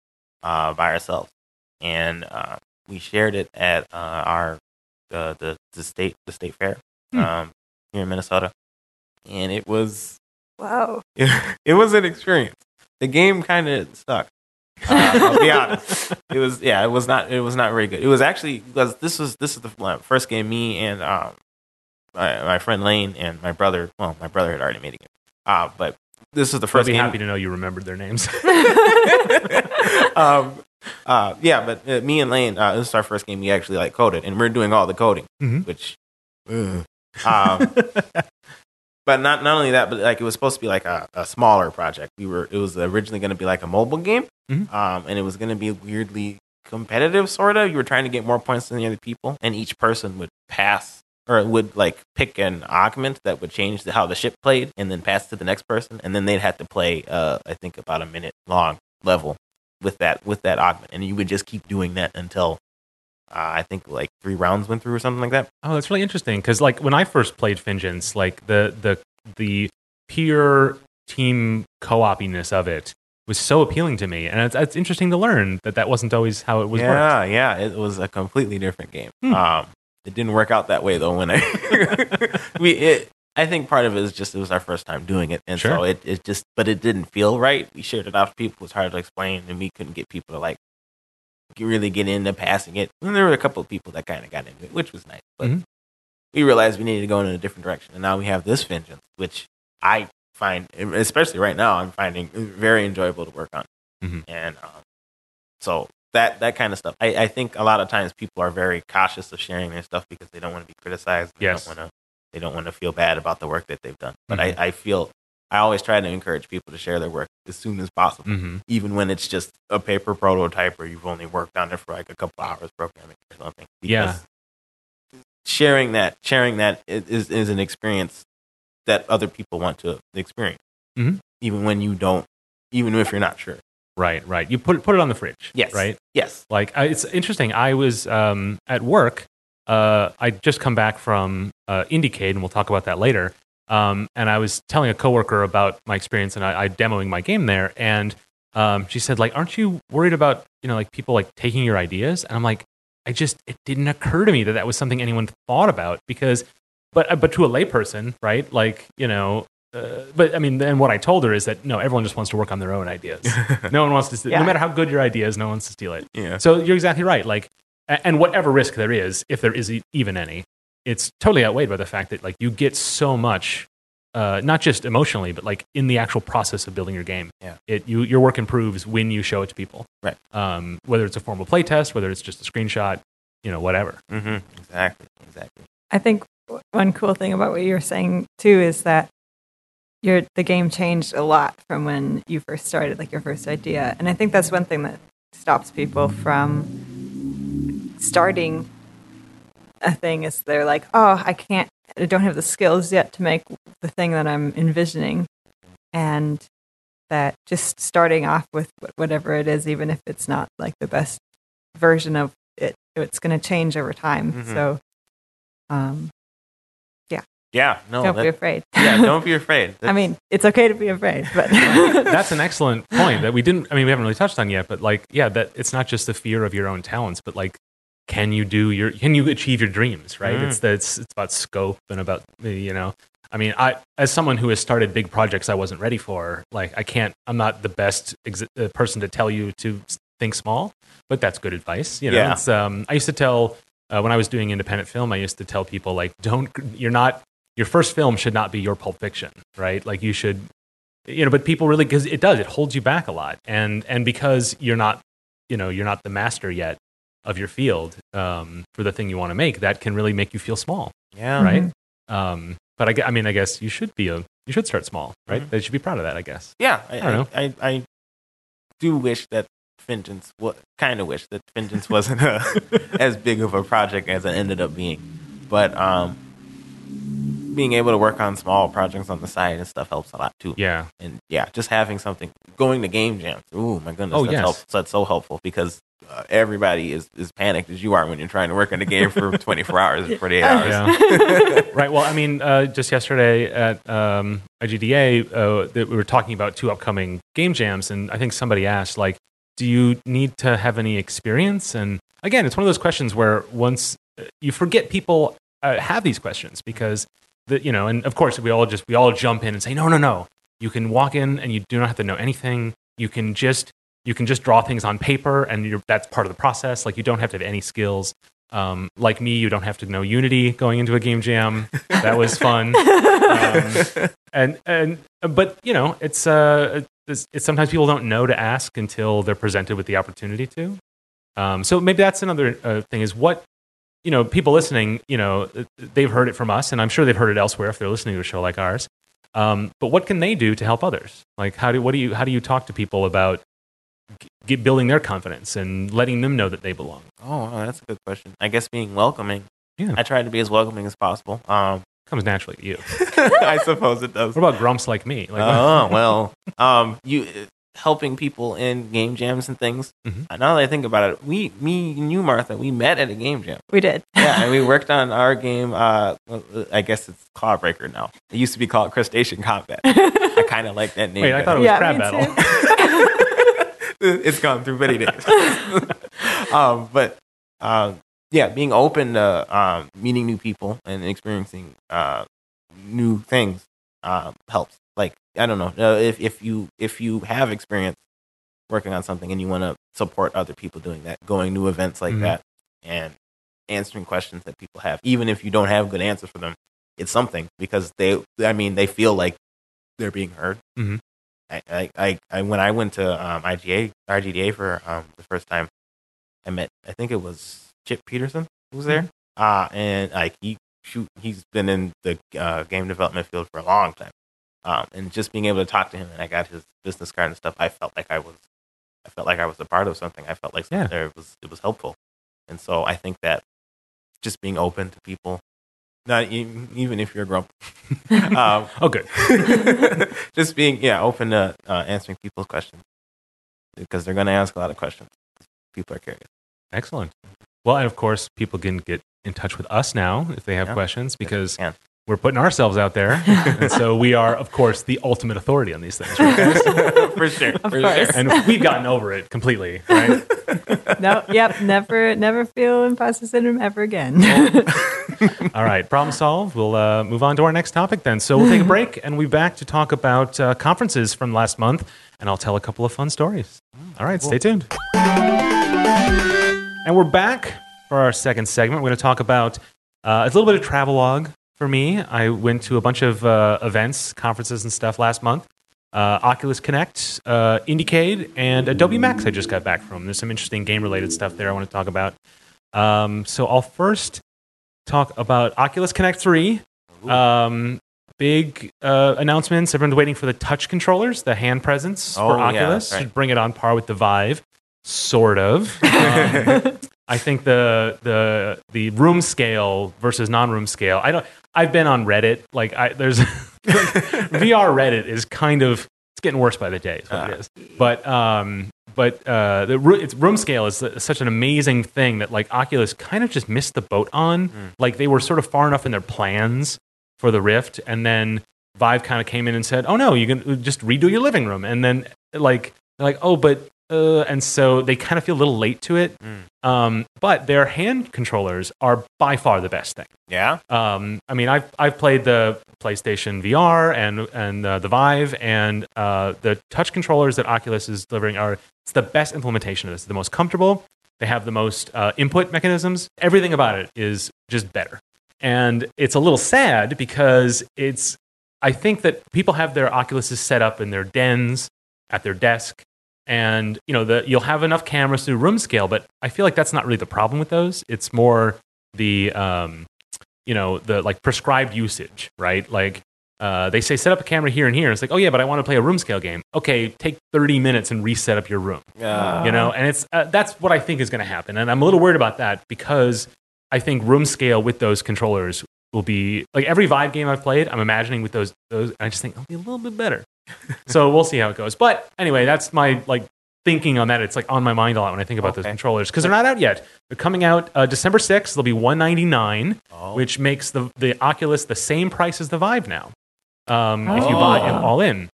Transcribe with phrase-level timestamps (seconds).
[0.44, 1.32] uh, by ourselves,
[1.82, 4.60] and uh, we shared it at uh, our
[5.12, 6.78] uh, the the state the state fair
[7.12, 7.20] Hmm.
[7.20, 7.52] um,
[7.94, 8.52] here in Minnesota,
[9.28, 10.18] and it was
[10.60, 11.02] Wow.
[11.16, 11.30] it,
[11.66, 12.54] it was an experience.
[13.00, 14.30] The game kind of sucked.
[14.90, 16.14] Uh, I'll be honest.
[16.32, 16.84] It was yeah.
[16.84, 17.32] It was not.
[17.32, 18.02] It was not very good.
[18.02, 19.70] It was actually because this was this is the
[20.04, 21.34] first game me and um,
[22.14, 23.90] my, my friend Lane and my brother.
[23.98, 25.08] Well, my brother had already made a game.
[25.46, 25.96] Uh, but
[26.34, 27.02] this is the I'd first be game.
[27.02, 28.28] happy to know you remembered their names.
[30.16, 30.54] um,
[31.06, 33.40] uh, yeah, but uh, me and Lane, uh, this is our first game.
[33.40, 35.66] We actually like coded, and we're doing all the coding, Mhm.
[35.66, 35.96] which.
[37.26, 37.74] Um,
[39.06, 41.26] but not not only that, but like it was supposed to be like a, a
[41.26, 42.12] smaller project.
[42.18, 44.72] We were it was originally going to be like a mobile game, Mhm.
[44.74, 47.70] um, and it was going to be weirdly competitive, sort of.
[47.70, 50.30] You were trying to get more points than the other people, and each person would
[50.50, 54.72] pass or would like pick an augment that would change the, how the ship played,
[54.78, 57.54] and then pass to the next person, and then they'd have to play, uh, I
[57.56, 59.36] think, about a minute long level
[59.82, 62.58] with that with that augment, and you would just keep doing that until.
[63.32, 65.50] Uh, I think like three rounds went through or something like that.
[65.64, 69.00] Oh, that's really interesting because like when I first played Vengeance, like the the
[69.36, 69.70] the
[70.08, 70.78] pure
[71.08, 72.94] team co-opiness of it
[73.28, 76.44] was so appealing to me, and it's, it's interesting to learn that that wasn't always
[76.44, 76.92] how it was worked.
[76.92, 79.10] yeah, yeah, it was a completely different game.
[79.24, 79.34] Hmm.
[79.34, 79.68] Um,
[80.06, 81.18] it didn't work out that way though.
[81.18, 84.86] When I we, it, I think part of it is just it was our first
[84.86, 87.68] time doing it, and so it, it just, but it didn't feel right.
[87.74, 90.08] We shared it off to people; it was hard to explain, and we couldn't get
[90.08, 90.58] people to like
[91.60, 92.90] really get into passing it.
[93.02, 95.08] And there were a couple of people that kind of got into it, which was
[95.08, 95.22] nice.
[95.38, 95.64] But Mhm.
[96.34, 98.64] we realized we needed to go in a different direction, and now we have this
[98.64, 99.46] vengeance, which
[99.82, 103.64] I find, especially right now, I'm finding very enjoyable to work on,
[104.04, 104.24] Mhm.
[104.28, 104.82] and um,
[105.62, 106.96] so that that kind of stuff.
[107.00, 110.06] I, I think a lot of times people are very cautious of sharing their stuff
[110.10, 111.34] because they don't want to be criticized.
[111.40, 111.66] They Yes.
[111.66, 111.94] don't want to.
[112.34, 114.14] They don't want to feel bad about the work that they've done.
[114.28, 114.58] But Mhm.
[114.60, 115.10] I, I feel
[115.52, 118.58] I always try to encourage people to share their work as soon as possible, hmm
[118.68, 122.10] even when it's just a paper prototype or you've only worked on it for like
[122.10, 123.66] a couple hours programming or something.
[123.82, 124.18] Yeah.
[125.46, 128.24] Sharing that sharing that is, is an experience
[128.88, 130.60] that other people want to experience,
[130.98, 131.20] Mhm.
[131.42, 132.26] even when you don't,
[132.72, 133.58] even if you're not sure.
[133.98, 134.50] Right, right.
[134.50, 135.52] You put put it on the fridge.
[135.54, 135.74] Yes.
[135.74, 135.98] Right.
[136.16, 136.46] Yes.
[136.50, 137.54] Like I, it's interesting.
[137.54, 139.26] I was um, at work.
[139.68, 143.34] Uh, I just come back from uh, IndieCade, and we'll talk about that later.
[143.68, 147.22] Um, and I was telling a coworker about my experience, and I, I demoing my
[147.22, 148.16] game there, and
[148.54, 151.78] um, she said, like, aren't you worried about you know like people like taking your
[151.78, 152.24] ideas?
[152.24, 152.64] And I'm like,
[153.06, 156.44] I just it didn't occur to me that that was something anyone thought about because,
[156.94, 158.52] but but to a layperson, right?
[158.54, 159.46] Like you know.
[159.74, 162.30] Uh, but I mean, then what I told her is that no, everyone just wants
[162.30, 163.28] to work on their own ideas.
[163.74, 164.40] no one wants to, st- Yeah.
[164.40, 166.06] no matter how good your idea is, no one wants to steal it.
[166.14, 166.38] Yeah.
[166.38, 167.26] So you're exactly right.
[167.26, 167.50] Like,
[167.90, 170.46] and whatever risk there is, if there is e- even any,
[170.86, 173.68] it's totally outweighed by the fact that like you get so much,
[174.14, 177.30] uh, not just emotionally, but like in the actual process of building your game.
[177.42, 177.58] Yeah.
[177.68, 179.86] It you your work improves when you show it to people.
[180.04, 180.18] Right.
[180.32, 183.00] Um, whether it's a formal play test, whether it's just a screenshot,
[183.44, 183.98] you know, whatever.
[184.10, 185.08] hmm Exactly.
[185.28, 185.64] Exactly.
[185.92, 186.24] I think
[186.72, 189.10] one cool thing about what you were saying too is that
[190.04, 193.96] your the game changed a lot from when you first started, like your first idea.
[193.98, 195.00] And I think that's one thing that
[195.34, 198.70] stops people from starting
[199.86, 203.24] a thing is they're like, oh, I can't, I don't have the skills yet to
[203.24, 203.44] make
[203.82, 205.26] the thing that I'm envisioning,
[205.94, 206.44] and
[207.10, 211.20] that just starting off with whatever it is, even if it's not like the best
[211.78, 214.34] version of it, it's going to change over time.
[214.34, 214.54] Mhm.
[214.54, 214.80] So,
[215.70, 216.10] um,
[217.10, 217.22] yeah.
[217.54, 217.80] Yeah.
[217.92, 218.04] No.
[218.04, 218.64] don't that- be afraid.
[218.76, 218.98] yeah.
[218.98, 219.76] Don't be afraid.
[219.84, 223.68] I mean, it's okay to be afraid, but That's an excellent point that we didn't.
[223.72, 224.68] I mean, we haven't really touched on yet.
[224.68, 227.58] But like, yeah, that it's not just the fear of your own talents, but like,
[228.08, 228.92] can you do your?
[228.92, 230.20] Can you achieve your dreams?
[230.20, 230.36] Right.
[230.38, 230.48] Mm.
[230.48, 232.94] It's that it's it's about scope and about you know.
[233.32, 236.74] I mean, I as someone who has started big projects I wasn't ready for, like
[236.78, 237.14] I can't.
[237.28, 239.82] I'm not the best ex- uh, person to tell you to
[240.20, 240.74] think small,
[241.10, 242.02] but that's good advice.
[242.02, 242.32] You know, Yeah.
[242.34, 243.58] it's, um, I used to tell
[243.90, 246.50] uh, when I was doing independent film, I used to tell people like, don't.
[246.76, 247.22] You're not.
[247.58, 249.86] Your first film should not be your Pulp Fiction, right?
[249.86, 250.42] Like you should
[251.08, 253.86] you know but people really because it does it holds you back a lot and
[253.88, 255.00] and because you're not
[255.50, 256.78] you know you're not the master yet
[257.26, 260.34] of your field um, for the thing you want to make that can really make
[260.34, 261.44] you feel small yeah.
[261.44, 261.72] Right
[262.08, 265.14] um, but I, I mean i guess you should be a you should start small
[265.28, 265.50] right Mhm.
[265.50, 267.28] they should be proud of that i guess Yeah, I, I don't know.
[267.34, 267.84] I, I, I
[268.80, 269.46] do wish that
[269.88, 272.42] Vengeance, what kind of wish that Vengeance wasn't a,
[273.00, 275.00] as big of a project as it ended up being,
[275.48, 276.18] but um,
[277.56, 280.34] being able to work on small projects on the side and stuff helps a lot
[280.40, 280.54] too.
[280.58, 283.42] yeah And yeah, just having something going to game jams.
[283.56, 284.42] Ooh, my goodness, Oh, that's, yes.
[284.42, 288.28] help, that's so helpful because uh, everybody is as panicked as you are when you're
[288.28, 290.70] trying to work on a game for 24 hours or 48 hours.
[290.70, 296.04] yeah right well i mean uh, just yesterday at um, igda uh, that we were
[296.04, 299.16] talking about two upcoming game jams and i think somebody asked like
[299.58, 301.74] do you need to have any experience?
[301.76, 306.04] And again, it's one of those questions where once uh, you forget people uh, have
[306.04, 307.08] these questions because
[307.48, 309.74] the, you know, and of course we all just we all jump in and say,
[309.74, 310.28] no, no, no.
[310.60, 312.74] You can walk in and you do not have to know anything.
[312.98, 313.72] You can just
[314.06, 316.86] you can just draw things on paper, and you're, that's part of the process.
[316.86, 318.14] Like you don't have to have any skills.
[318.52, 321.68] Um, like me, you don't have to know Unity going into a game jam.
[321.90, 322.76] That was fun.
[322.76, 328.40] um, and and but you know, it's uh, it's, it's sometimes people don't know to
[328.40, 330.78] ask until they're presented with the opportunity to.
[331.36, 333.44] Um, so maybe that's another uh, thing is what
[334.06, 337.18] you know people listening you know they've heard it from us and i'm sure they've
[337.18, 338.88] heard it elsewhere if they're listening to a show like ours
[339.34, 342.14] um, but what can they do to help others like how do what do you
[342.16, 343.42] how do you talk to people about
[344.46, 347.98] g- building their confidence and letting them know that they belong Oh, that's a good
[348.06, 348.34] question.
[348.40, 349.46] I guess being welcoming.
[349.80, 349.96] Yeah.
[349.98, 351.42] I try to be as welcoming as possible.
[351.48, 352.78] Um, comes naturally to you
[353.18, 354.36] I suppose it does.
[354.36, 357.28] what about grumps like me like oh well, um, you
[357.76, 359.92] helping people in game jams and things.
[360.08, 360.30] Mhm.
[360.40, 363.16] Now that I think about it, we, me and you, Martha, we met at a
[363.16, 363.60] game jam.
[363.72, 364.02] We did.
[364.16, 365.74] Yeah, and we worked on our game.
[365.74, 366.16] Uh,
[366.72, 368.10] I guess it's Clawbreaker now.
[368.32, 369.80] It used to be called Crustacean Combat.
[369.86, 371.22] I kind of like that name.
[371.24, 372.36] wait i thought it was Yeah, crab battle
[374.02, 375.28] it's gone through many days.
[376.54, 377.18] um, but
[377.62, 378.00] um,
[378.32, 382.26] yeah, being open to um, meeting new people and experiencing uh,
[382.88, 383.64] new things
[384.06, 384.78] uh, helps.
[384.96, 387.96] Like I don't know if if you if you have experience
[388.70, 392.02] working on something and you want to support other people doing that, going to events
[392.02, 392.22] like Mhm.
[392.22, 392.42] that
[392.84, 393.14] and
[393.68, 396.54] answering questions that people have, even if you don't have good answers for them,
[396.98, 399.36] it's something because they I mean they feel like
[399.98, 400.60] they're being heard.
[400.80, 401.00] Mhm.
[401.50, 405.68] I, I, I, when I went to um, IGA RGDA for um, the first time,
[406.46, 410.58] I met I think it was Chip Peterson who was there, uh, and like he
[410.86, 414.12] shoot he's been in the uh, game development field for a long time,
[414.64, 417.28] um, and just being able to talk to him and I got his business card
[417.28, 418.36] and stuff, I felt like I was
[419.06, 420.26] I felt like I was a part of something.
[420.28, 420.88] I felt like Yeah.
[420.88, 421.96] there was it was helpful,
[422.48, 423.44] and so I think that
[424.22, 425.40] just being open to people.
[426.08, 427.50] Not even, even if you're a grump,
[428.12, 429.08] um, oh good
[430.36, 432.84] just being yeah open to uh, answering people's questions
[433.76, 435.10] because they're going to ask a lot of questions
[435.74, 436.22] people are curious
[436.72, 437.12] excellent
[437.66, 440.68] well and of course people can get in touch with us now if they have
[440.70, 440.74] Yeah.
[440.74, 441.76] questions because Yes,
[442.08, 445.82] we're putting ourselves out there and so we are of course the ultimate authority on
[445.82, 447.12] these things right?
[447.18, 448.12] for sure Of for course.
[448.12, 448.20] sure.
[448.20, 450.24] and we've gotten over it completely right
[451.02, 454.14] no, yep, never, never feel imposter syndrome ever again.
[455.56, 458.50] all right problem solved we'll uh, move on to our next topic then so we'll
[458.50, 461.90] take a break and we'll be back to talk about uh, conferences from last month
[462.20, 463.60] and i'll tell a couple of fun stories
[464.00, 464.66] all right stay tuned
[466.86, 467.54] and we're back
[467.90, 469.58] for our second segment we're going to talk about
[470.04, 473.58] uh, a little bit of travelogue for me i went to a bunch of uh,
[473.62, 475.46] events conferences and stuff last month
[475.94, 479.26] uh, Oculus Connect, uh, Indiecade, and Adobe Max.
[479.26, 480.04] I just got back from.
[480.04, 482.16] There's some interesting game-related stuff there I want to talk about.
[482.74, 484.20] Um, so I'll first
[484.86, 486.60] talk about Oculus Connect 3.
[487.08, 487.80] Um,
[488.20, 489.74] big uh, announcements.
[489.74, 492.92] Everyone's waiting for the touch controllers, the hand presence Oh, for yeah, Oculus.
[492.92, 493.00] right.
[493.04, 494.42] Should bring it on par with the Vive,
[494.86, 495.78] sort of.
[495.86, 501.00] Um, I think the the the room scale versus non-room scale.
[501.04, 501.26] I don't.
[501.54, 502.42] I've been on Reddit.
[502.52, 503.28] Like, I there's like,
[503.68, 505.82] VR Reddit is kind of
[506.16, 507.02] it's getting worse by the day.
[507.04, 507.26] Is what Ah.
[507.34, 507.50] it is.
[507.78, 512.52] But um, but uh, the it's room scale is such an amazing thing that like
[512.52, 514.50] Oculus kind of just missed the boat on.
[514.80, 516.80] Like they were sort of far enough in their plans
[517.20, 518.42] for the Rift, and then
[518.78, 521.46] Vive kind of came in and said, "Oh no, you can just redo your living
[521.46, 525.36] room," and then like they're like, "Oh, but." Uh, and so they kind of feel
[525.36, 526.16] a little late to it,
[526.64, 530.08] um, but their hand controllers are by far the best thing.
[530.28, 535.36] yeah Um, I mean, I've I've played the PlayStation VR and and uh, the Vive,
[535.40, 538.54] and uh, the touch controllers that Oculus is delivering are
[538.86, 540.06] it's the best implementation of this.
[540.06, 540.84] The most comfortable.
[541.20, 543.08] They have the most uh, input mechanisms.
[543.20, 545.00] Everything about it is just better,
[545.40, 548.18] and it's a little sad because it's.
[548.62, 551.70] I think that people have their Oculuses set up in their dens,
[552.10, 552.82] at their desk,
[553.28, 556.56] and you know the, you'll have enough cameras through room scale, but I feel like
[556.56, 557.84] that's not really the problem with those.
[557.88, 558.58] It's more
[558.94, 559.86] the um,
[560.46, 562.70] you know the like prescribed usage right?
[562.72, 563.02] Like
[563.40, 564.92] uh, they say set up a camera here and here.
[564.92, 566.42] It's like oh yeah but i want to play a room scale game.
[566.54, 568.82] Okay take 30 minutes and reset up your room.
[568.98, 569.44] Yeah.
[569.46, 571.58] You know and it's uh, that's what i think is going to happen.
[571.58, 573.28] And i'm a little worried about that because
[573.72, 577.68] i think room scale with those controllers will be like every Vive game i've played
[577.70, 580.24] i'm imagining with those those i just think it'll be a little bit better
[580.88, 583.26] so we'll see how it goes but anyway that's my like
[583.66, 585.66] thinking on that it's like on my mind a lot when i think about those
[585.66, 585.72] Okay.
[585.72, 589.80] controllers because they're not out yet they're coming out uh, december 6th they'll be 199
[589.92, 590.14] Oh.
[590.14, 593.12] which makes the, the oculus the same price as the vive now
[593.68, 594.40] um, if you Oh.
[594.40, 595.30] buy it all in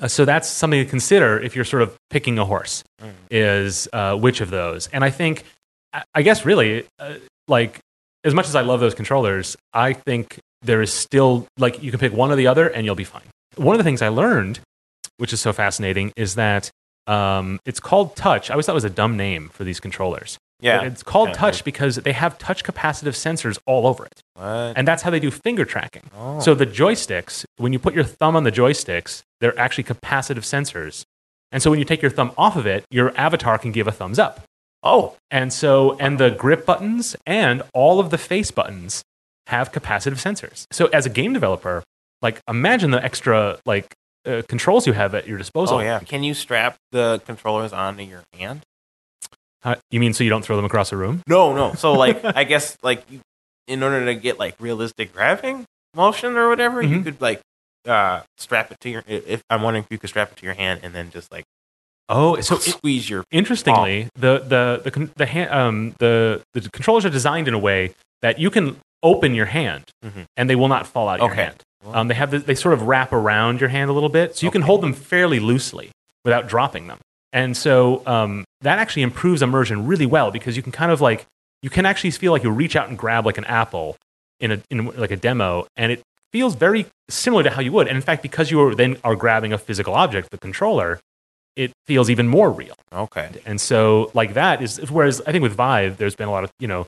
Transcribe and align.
Uh, 0.00 0.06
so 0.06 0.24
that's 0.26 0.46
something 0.48 0.84
to 0.84 0.88
consider 0.88 1.40
if 1.40 1.56
you're 1.56 1.64
sort 1.64 1.82
of 1.82 1.96
picking 2.10 2.38
a 2.38 2.44
horse. 2.44 2.84
Mm. 3.02 3.12
Is 3.30 3.88
uh, 3.94 4.14
which 4.16 4.42
of 4.42 4.50
those? 4.50 4.86
And 4.92 5.02
I 5.02 5.08
think, 5.10 5.44
I- 5.94 6.04
I 6.14 6.20
guess, 6.20 6.44
really, 6.44 6.84
uh, 6.98 7.14
like 7.48 7.78
as 8.22 8.34
much 8.34 8.46
as 8.48 8.54
I 8.54 8.60
love 8.60 8.80
those 8.80 8.94
controllers, 8.94 9.56
I 9.72 9.94
think 9.94 10.38
there 10.60 10.82
is 10.82 10.92
still 10.92 11.46
like 11.56 11.82
you 11.82 11.90
can 11.90 11.98
pick 12.00 12.12
one 12.12 12.30
or 12.30 12.36
the 12.36 12.48
other 12.48 12.68
and 12.68 12.84
you'll 12.84 12.96
be 13.00 13.04
fine. 13.08 13.24
One 13.58 13.74
of 13.74 13.78
the 13.78 13.84
things 13.84 14.02
I 14.02 14.08
learned, 14.08 14.60
which 15.18 15.32
is 15.32 15.40
so 15.40 15.52
fascinating, 15.52 16.12
is 16.16 16.34
that 16.36 16.70
um, 17.06 17.58
it's 17.64 17.80
called 17.80 18.16
touch. 18.16 18.50
I 18.50 18.54
always 18.54 18.66
thought 18.66 18.72
it 18.72 18.74
was 18.74 18.84
a 18.84 18.90
dumb 18.90 19.16
name 19.16 19.48
for 19.50 19.64
these 19.64 19.80
controllers. 19.80 20.38
Yeah. 20.60 20.78
But 20.78 20.86
it's 20.88 21.02
called 21.04 21.34
touch 21.34 21.62
because 21.64 21.96
they 21.96 22.12
have 22.12 22.36
touch 22.38 22.64
capacitive 22.64 23.14
sensors 23.14 23.58
all 23.66 23.86
over 23.86 24.04
it. 24.04 24.20
What? 24.34 24.76
And 24.76 24.86
that's 24.88 25.02
how 25.02 25.10
they 25.10 25.20
do 25.20 25.30
finger 25.30 25.64
tracking. 25.64 26.02
Oh. 26.16 26.40
So 26.40 26.54
the 26.54 26.66
joysticks, 26.66 27.44
when 27.58 27.72
you 27.72 27.78
put 27.78 27.94
your 27.94 28.02
thumb 28.04 28.34
on 28.34 28.42
the 28.42 28.50
joysticks, 28.52 29.22
they're 29.40 29.56
actually 29.58 29.84
capacitive 29.84 30.38
sensors. 30.42 31.04
And 31.52 31.62
so 31.62 31.70
when 31.70 31.78
you 31.78 31.84
take 31.84 32.02
your 32.02 32.10
thumb 32.10 32.32
off 32.36 32.56
of 32.56 32.66
it, 32.66 32.84
your 32.90 33.16
avatar 33.16 33.56
can 33.58 33.70
give 33.72 33.86
a 33.86 33.92
thumbs 33.92 34.18
up. 34.18 34.42
oh, 34.82 35.16
And 35.30 35.52
so, 35.52 35.96
and 35.98 36.18
the 36.18 36.30
grip 36.30 36.66
buttons 36.66 37.14
and 37.24 37.62
all 37.72 38.00
of 38.00 38.10
the 38.10 38.18
face 38.18 38.50
buttons 38.50 39.02
have 39.46 39.72
capacitive 39.72 40.20
sensors. 40.20 40.66
So 40.72 40.86
as 40.88 41.06
a 41.06 41.10
game 41.10 41.32
developer, 41.32 41.82
like 42.22 42.40
imagine 42.48 42.90
the 42.90 43.02
extra 43.02 43.58
like 43.66 43.94
uh, 44.26 44.42
controls 44.48 44.86
you 44.86 44.92
have 44.92 45.14
at 45.14 45.26
your 45.26 45.38
disposal. 45.38 45.76
oh 45.78 45.80
yeah. 45.80 45.98
Can 46.00 46.22
you 46.22 46.34
strap 46.34 46.76
the 46.92 47.20
controllers 47.26 47.72
onto 47.72 48.02
your 48.02 48.22
hand? 48.38 48.62
Uh, 49.64 49.74
you 49.90 49.98
mean 50.00 50.12
so 50.12 50.22
you 50.24 50.30
don't 50.30 50.44
throw 50.44 50.56
them 50.56 50.64
across 50.64 50.90
the 50.90 50.96
room? 50.96 51.22
No, 51.26 51.54
no. 51.54 51.74
So 51.74 51.92
like, 51.92 52.24
I 52.24 52.44
guess 52.44 52.76
like 52.82 53.04
you, 53.10 53.20
in 53.66 53.82
order 53.82 54.04
to 54.06 54.14
get 54.14 54.38
like 54.38 54.54
realistic 54.60 55.12
grabbing 55.12 55.64
motion 55.94 56.36
or 56.36 56.48
whatever, 56.48 56.80
you 56.82 56.98
Mhm. 56.98 57.04
could 57.04 57.20
like 57.20 57.40
uh, 57.86 58.20
strap 58.36 58.70
it 58.70 58.78
to 58.80 58.90
your. 58.90 59.02
If 59.06 59.42
I'm 59.50 59.62
wondering 59.62 59.84
if 59.84 59.90
you 59.90 59.98
could 59.98 60.10
strap 60.10 60.30
it 60.32 60.36
to 60.38 60.44
your 60.44 60.54
hand 60.54 60.80
and 60.82 60.94
then 60.94 61.10
just 61.10 61.30
like 61.32 61.44
Oh, 62.10 62.40
so 62.40 62.54
it, 62.56 62.62
squeeze 62.62 63.08
your. 63.10 63.24
interestingly, 63.30 64.08
the 64.14 64.38
the 64.38 64.80
the 64.84 64.90
con- 64.90 65.10
the, 65.16 65.26
hand, 65.26 65.50
um, 65.50 65.94
the 65.98 66.42
the 66.54 66.62
controllers 66.70 67.04
are 67.04 67.10
designed 67.10 67.48
in 67.48 67.54
a 67.54 67.58
way 67.58 67.94
that 68.22 68.38
you 68.38 68.50
can 68.50 68.76
open 69.02 69.34
your 69.34 69.46
hand 69.46 69.84
Mhm. 70.04 70.24
and 70.36 70.48
they 70.50 70.56
will 70.56 70.68
not 70.68 70.86
fall 70.86 71.08
out 71.08 71.20
of 71.20 71.26
your 71.28 71.34
hand. 71.34 71.62
Um, 71.84 72.08
they 72.08 72.14
have 72.14 72.30
the, 72.30 72.38
they 72.38 72.54
sort 72.54 72.74
of 72.74 72.82
wrap 72.82 73.12
around 73.12 73.60
your 73.60 73.70
hand 73.70 73.90
a 73.90 73.92
little 73.92 74.08
bit, 74.08 74.36
so 74.36 74.46
you 74.46 74.50
can 74.50 74.62
hold 74.62 74.80
them 74.80 74.92
fairly 74.92 75.38
loosely 75.38 75.90
without 76.24 76.48
dropping 76.48 76.88
them. 76.88 76.98
And 77.32 77.56
so 77.56 78.02
um, 78.06 78.44
that 78.62 78.78
actually 78.78 79.02
improves 79.02 79.42
immersion 79.42 79.86
really 79.86 80.06
well 80.06 80.30
because 80.30 80.56
you 80.56 80.62
can 80.62 80.72
kind 80.72 80.90
of 80.90 81.00
like 81.00 81.26
you 81.62 81.70
can 81.70 81.86
actually 81.86 82.10
feel 82.10 82.32
like 82.32 82.42
you 82.42 82.50
reach 82.50 82.76
out 82.76 82.88
and 82.88 82.96
grab 82.96 83.26
like 83.26 83.38
an 83.38 83.44
apple 83.44 83.96
in 84.40 84.52
a 84.52 84.62
in 84.70 84.86
like 84.86 85.10
a 85.10 85.16
demo, 85.16 85.66
and 85.76 85.92
it 85.92 86.02
feels 86.32 86.54
very 86.54 86.86
similar 87.08 87.42
to 87.42 87.50
how 87.50 87.60
you 87.60 87.72
would. 87.72 87.88
And 87.88 87.96
in 87.96 88.02
fact, 88.02 88.22
because 88.22 88.50
you 88.50 88.60
are 88.60 88.74
then 88.74 88.96
are 89.04 89.16
grabbing 89.16 89.52
a 89.52 89.58
physical 89.58 89.94
object, 89.94 90.30
the 90.30 90.38
controller, 90.38 91.00
it 91.56 91.72
feels 91.86 92.08
even 92.08 92.28
more 92.28 92.50
real. 92.50 92.74
Okay. 92.92 93.30
And 93.44 93.60
so, 93.60 94.10
like 94.14 94.34
that 94.34 94.62
is 94.62 94.90
whereas 94.90 95.20
I 95.26 95.32
think 95.32 95.42
with 95.42 95.52
Vive, 95.52 95.96
there's 95.96 96.14
been 96.14 96.28
a 96.28 96.32
lot 96.32 96.44
of 96.44 96.50
you 96.58 96.68
know 96.68 96.86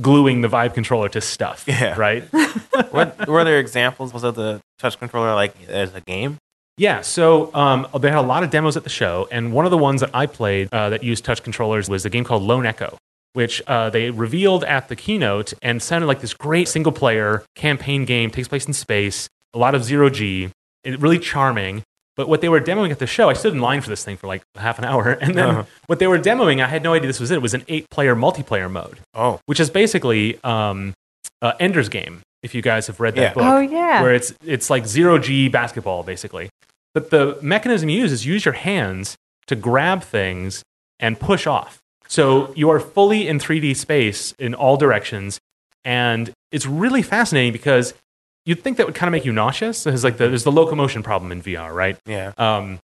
gluing 0.00 0.40
the 0.40 0.48
Vive 0.48 0.74
controller 0.74 1.08
to 1.10 1.20
stuff. 1.20 1.64
Yeah. 1.66 1.94
Right. 1.98 2.24
what 2.90 3.26
were 3.28 3.44
there 3.44 3.58
examples? 3.58 4.12
Was 4.12 4.24
of 4.24 4.34
the 4.34 4.60
touch 4.78 4.98
controller 4.98 5.34
like 5.34 5.54
as 5.68 5.94
a 5.94 6.00
game? 6.00 6.38
Yeah. 6.76 7.02
So 7.02 7.54
um, 7.54 7.86
they 7.98 8.08
had 8.08 8.18
a 8.18 8.22
lot 8.22 8.42
of 8.42 8.50
demos 8.50 8.76
at 8.76 8.84
the 8.84 8.90
show, 8.90 9.28
and 9.30 9.52
one 9.52 9.64
of 9.64 9.70
the 9.70 9.78
ones 9.78 10.00
that 10.00 10.10
I 10.14 10.26
played 10.26 10.68
uh, 10.72 10.90
that 10.90 11.04
used 11.04 11.24
touch 11.24 11.42
controllers 11.42 11.88
was 11.88 12.04
a 12.04 12.10
game 12.10 12.24
called 12.24 12.42
Lone 12.42 12.66
Echo, 12.66 12.96
which 13.32 13.62
uh, 13.66 13.90
they 13.90 14.10
revealed 14.10 14.64
at 14.64 14.88
the 14.88 14.96
keynote 14.96 15.54
and 15.62 15.82
sounded 15.82 16.06
like 16.06 16.20
this 16.20 16.34
great 16.34 16.68
single 16.68 16.92
player 16.92 17.44
campaign 17.54 18.04
game. 18.04 18.30
Takes 18.30 18.48
place 18.48 18.66
in 18.66 18.72
space. 18.72 19.28
A 19.54 19.58
lot 19.58 19.74
of 19.74 19.84
zero 19.84 20.10
G. 20.10 20.50
It, 20.82 21.00
really 21.00 21.18
charming. 21.18 21.82
But 22.16 22.28
what 22.28 22.40
they 22.40 22.48
were 22.48 22.60
demoing 22.60 22.90
at 22.90 22.98
the 23.00 23.06
show, 23.06 23.28
I 23.28 23.32
stood 23.32 23.52
in 23.54 23.60
line 23.60 23.80
for 23.80 23.88
this 23.90 24.04
thing 24.04 24.16
for 24.16 24.26
like 24.28 24.42
half 24.56 24.78
an 24.78 24.84
hour, 24.84 25.10
and 25.20 25.34
then 25.34 25.48
Uh-huh. 25.48 25.64
what 25.86 25.98
they 25.98 26.06
were 26.06 26.18
demoing, 26.18 26.62
I 26.62 26.68
had 26.68 26.82
no 26.82 26.94
idea 26.94 27.06
this 27.08 27.18
was 27.20 27.30
it. 27.30 27.36
It 27.36 27.42
was 27.42 27.54
an 27.54 27.64
eight-player 27.68 28.14
multiplayer 28.14 28.70
mode. 28.70 28.98
Oh, 29.14 29.40
which 29.46 29.58
is 29.60 29.68
basically 29.70 30.38
um, 30.44 30.94
uh, 31.42 31.52
Ender's 31.58 31.88
Game. 31.88 32.20
If 32.42 32.54
you 32.54 32.60
guys 32.62 32.86
have 32.88 33.00
read 33.00 33.14
that 33.16 33.20
Yeah. 33.22 33.32
book, 33.34 33.42
Oh, 33.44 33.58
yeah. 33.60 34.02
where 34.02 34.14
it's 34.14 34.32
it's 34.44 34.68
like 34.70 34.86
zero 34.86 35.18
G 35.18 35.48
basketball 35.48 36.02
basically. 36.02 36.50
But 36.92 37.10
the 37.10 37.38
mechanism 37.42 37.88
you 37.88 38.00
use 38.02 38.12
is 38.12 38.24
use 38.26 38.44
your 38.44 38.54
hands 38.54 39.16
to 39.46 39.56
grab 39.56 40.02
things 40.02 40.62
and 41.00 41.18
push 41.18 41.46
off. 41.46 41.80
So 42.06 42.52
you 42.54 42.70
are 42.70 42.78
fully 42.78 43.26
in 43.26 43.38
3D 43.40 43.74
space 43.74 44.32
in 44.38 44.54
all 44.54 44.76
directions, 44.76 45.40
and 45.84 46.32
it's 46.52 46.66
really 46.66 47.02
fascinating 47.02 47.52
because 47.52 47.94
you'd 48.46 48.62
think 48.62 48.76
that 48.76 48.86
would 48.86 48.94
kind 48.94 49.08
of 49.08 49.12
make 49.12 49.24
you 49.24 49.32
nauseous. 49.32 49.84
There's 49.84 50.04
like 50.04 50.16
the, 50.18 50.28
there's 50.28 50.44
the 50.44 50.52
locomotion 50.52 51.02
problem 51.02 51.32
in 51.32 51.42
VR, 51.42 51.72
right? 51.74 51.96
yeah. 52.06 52.32
Um, 52.38 52.78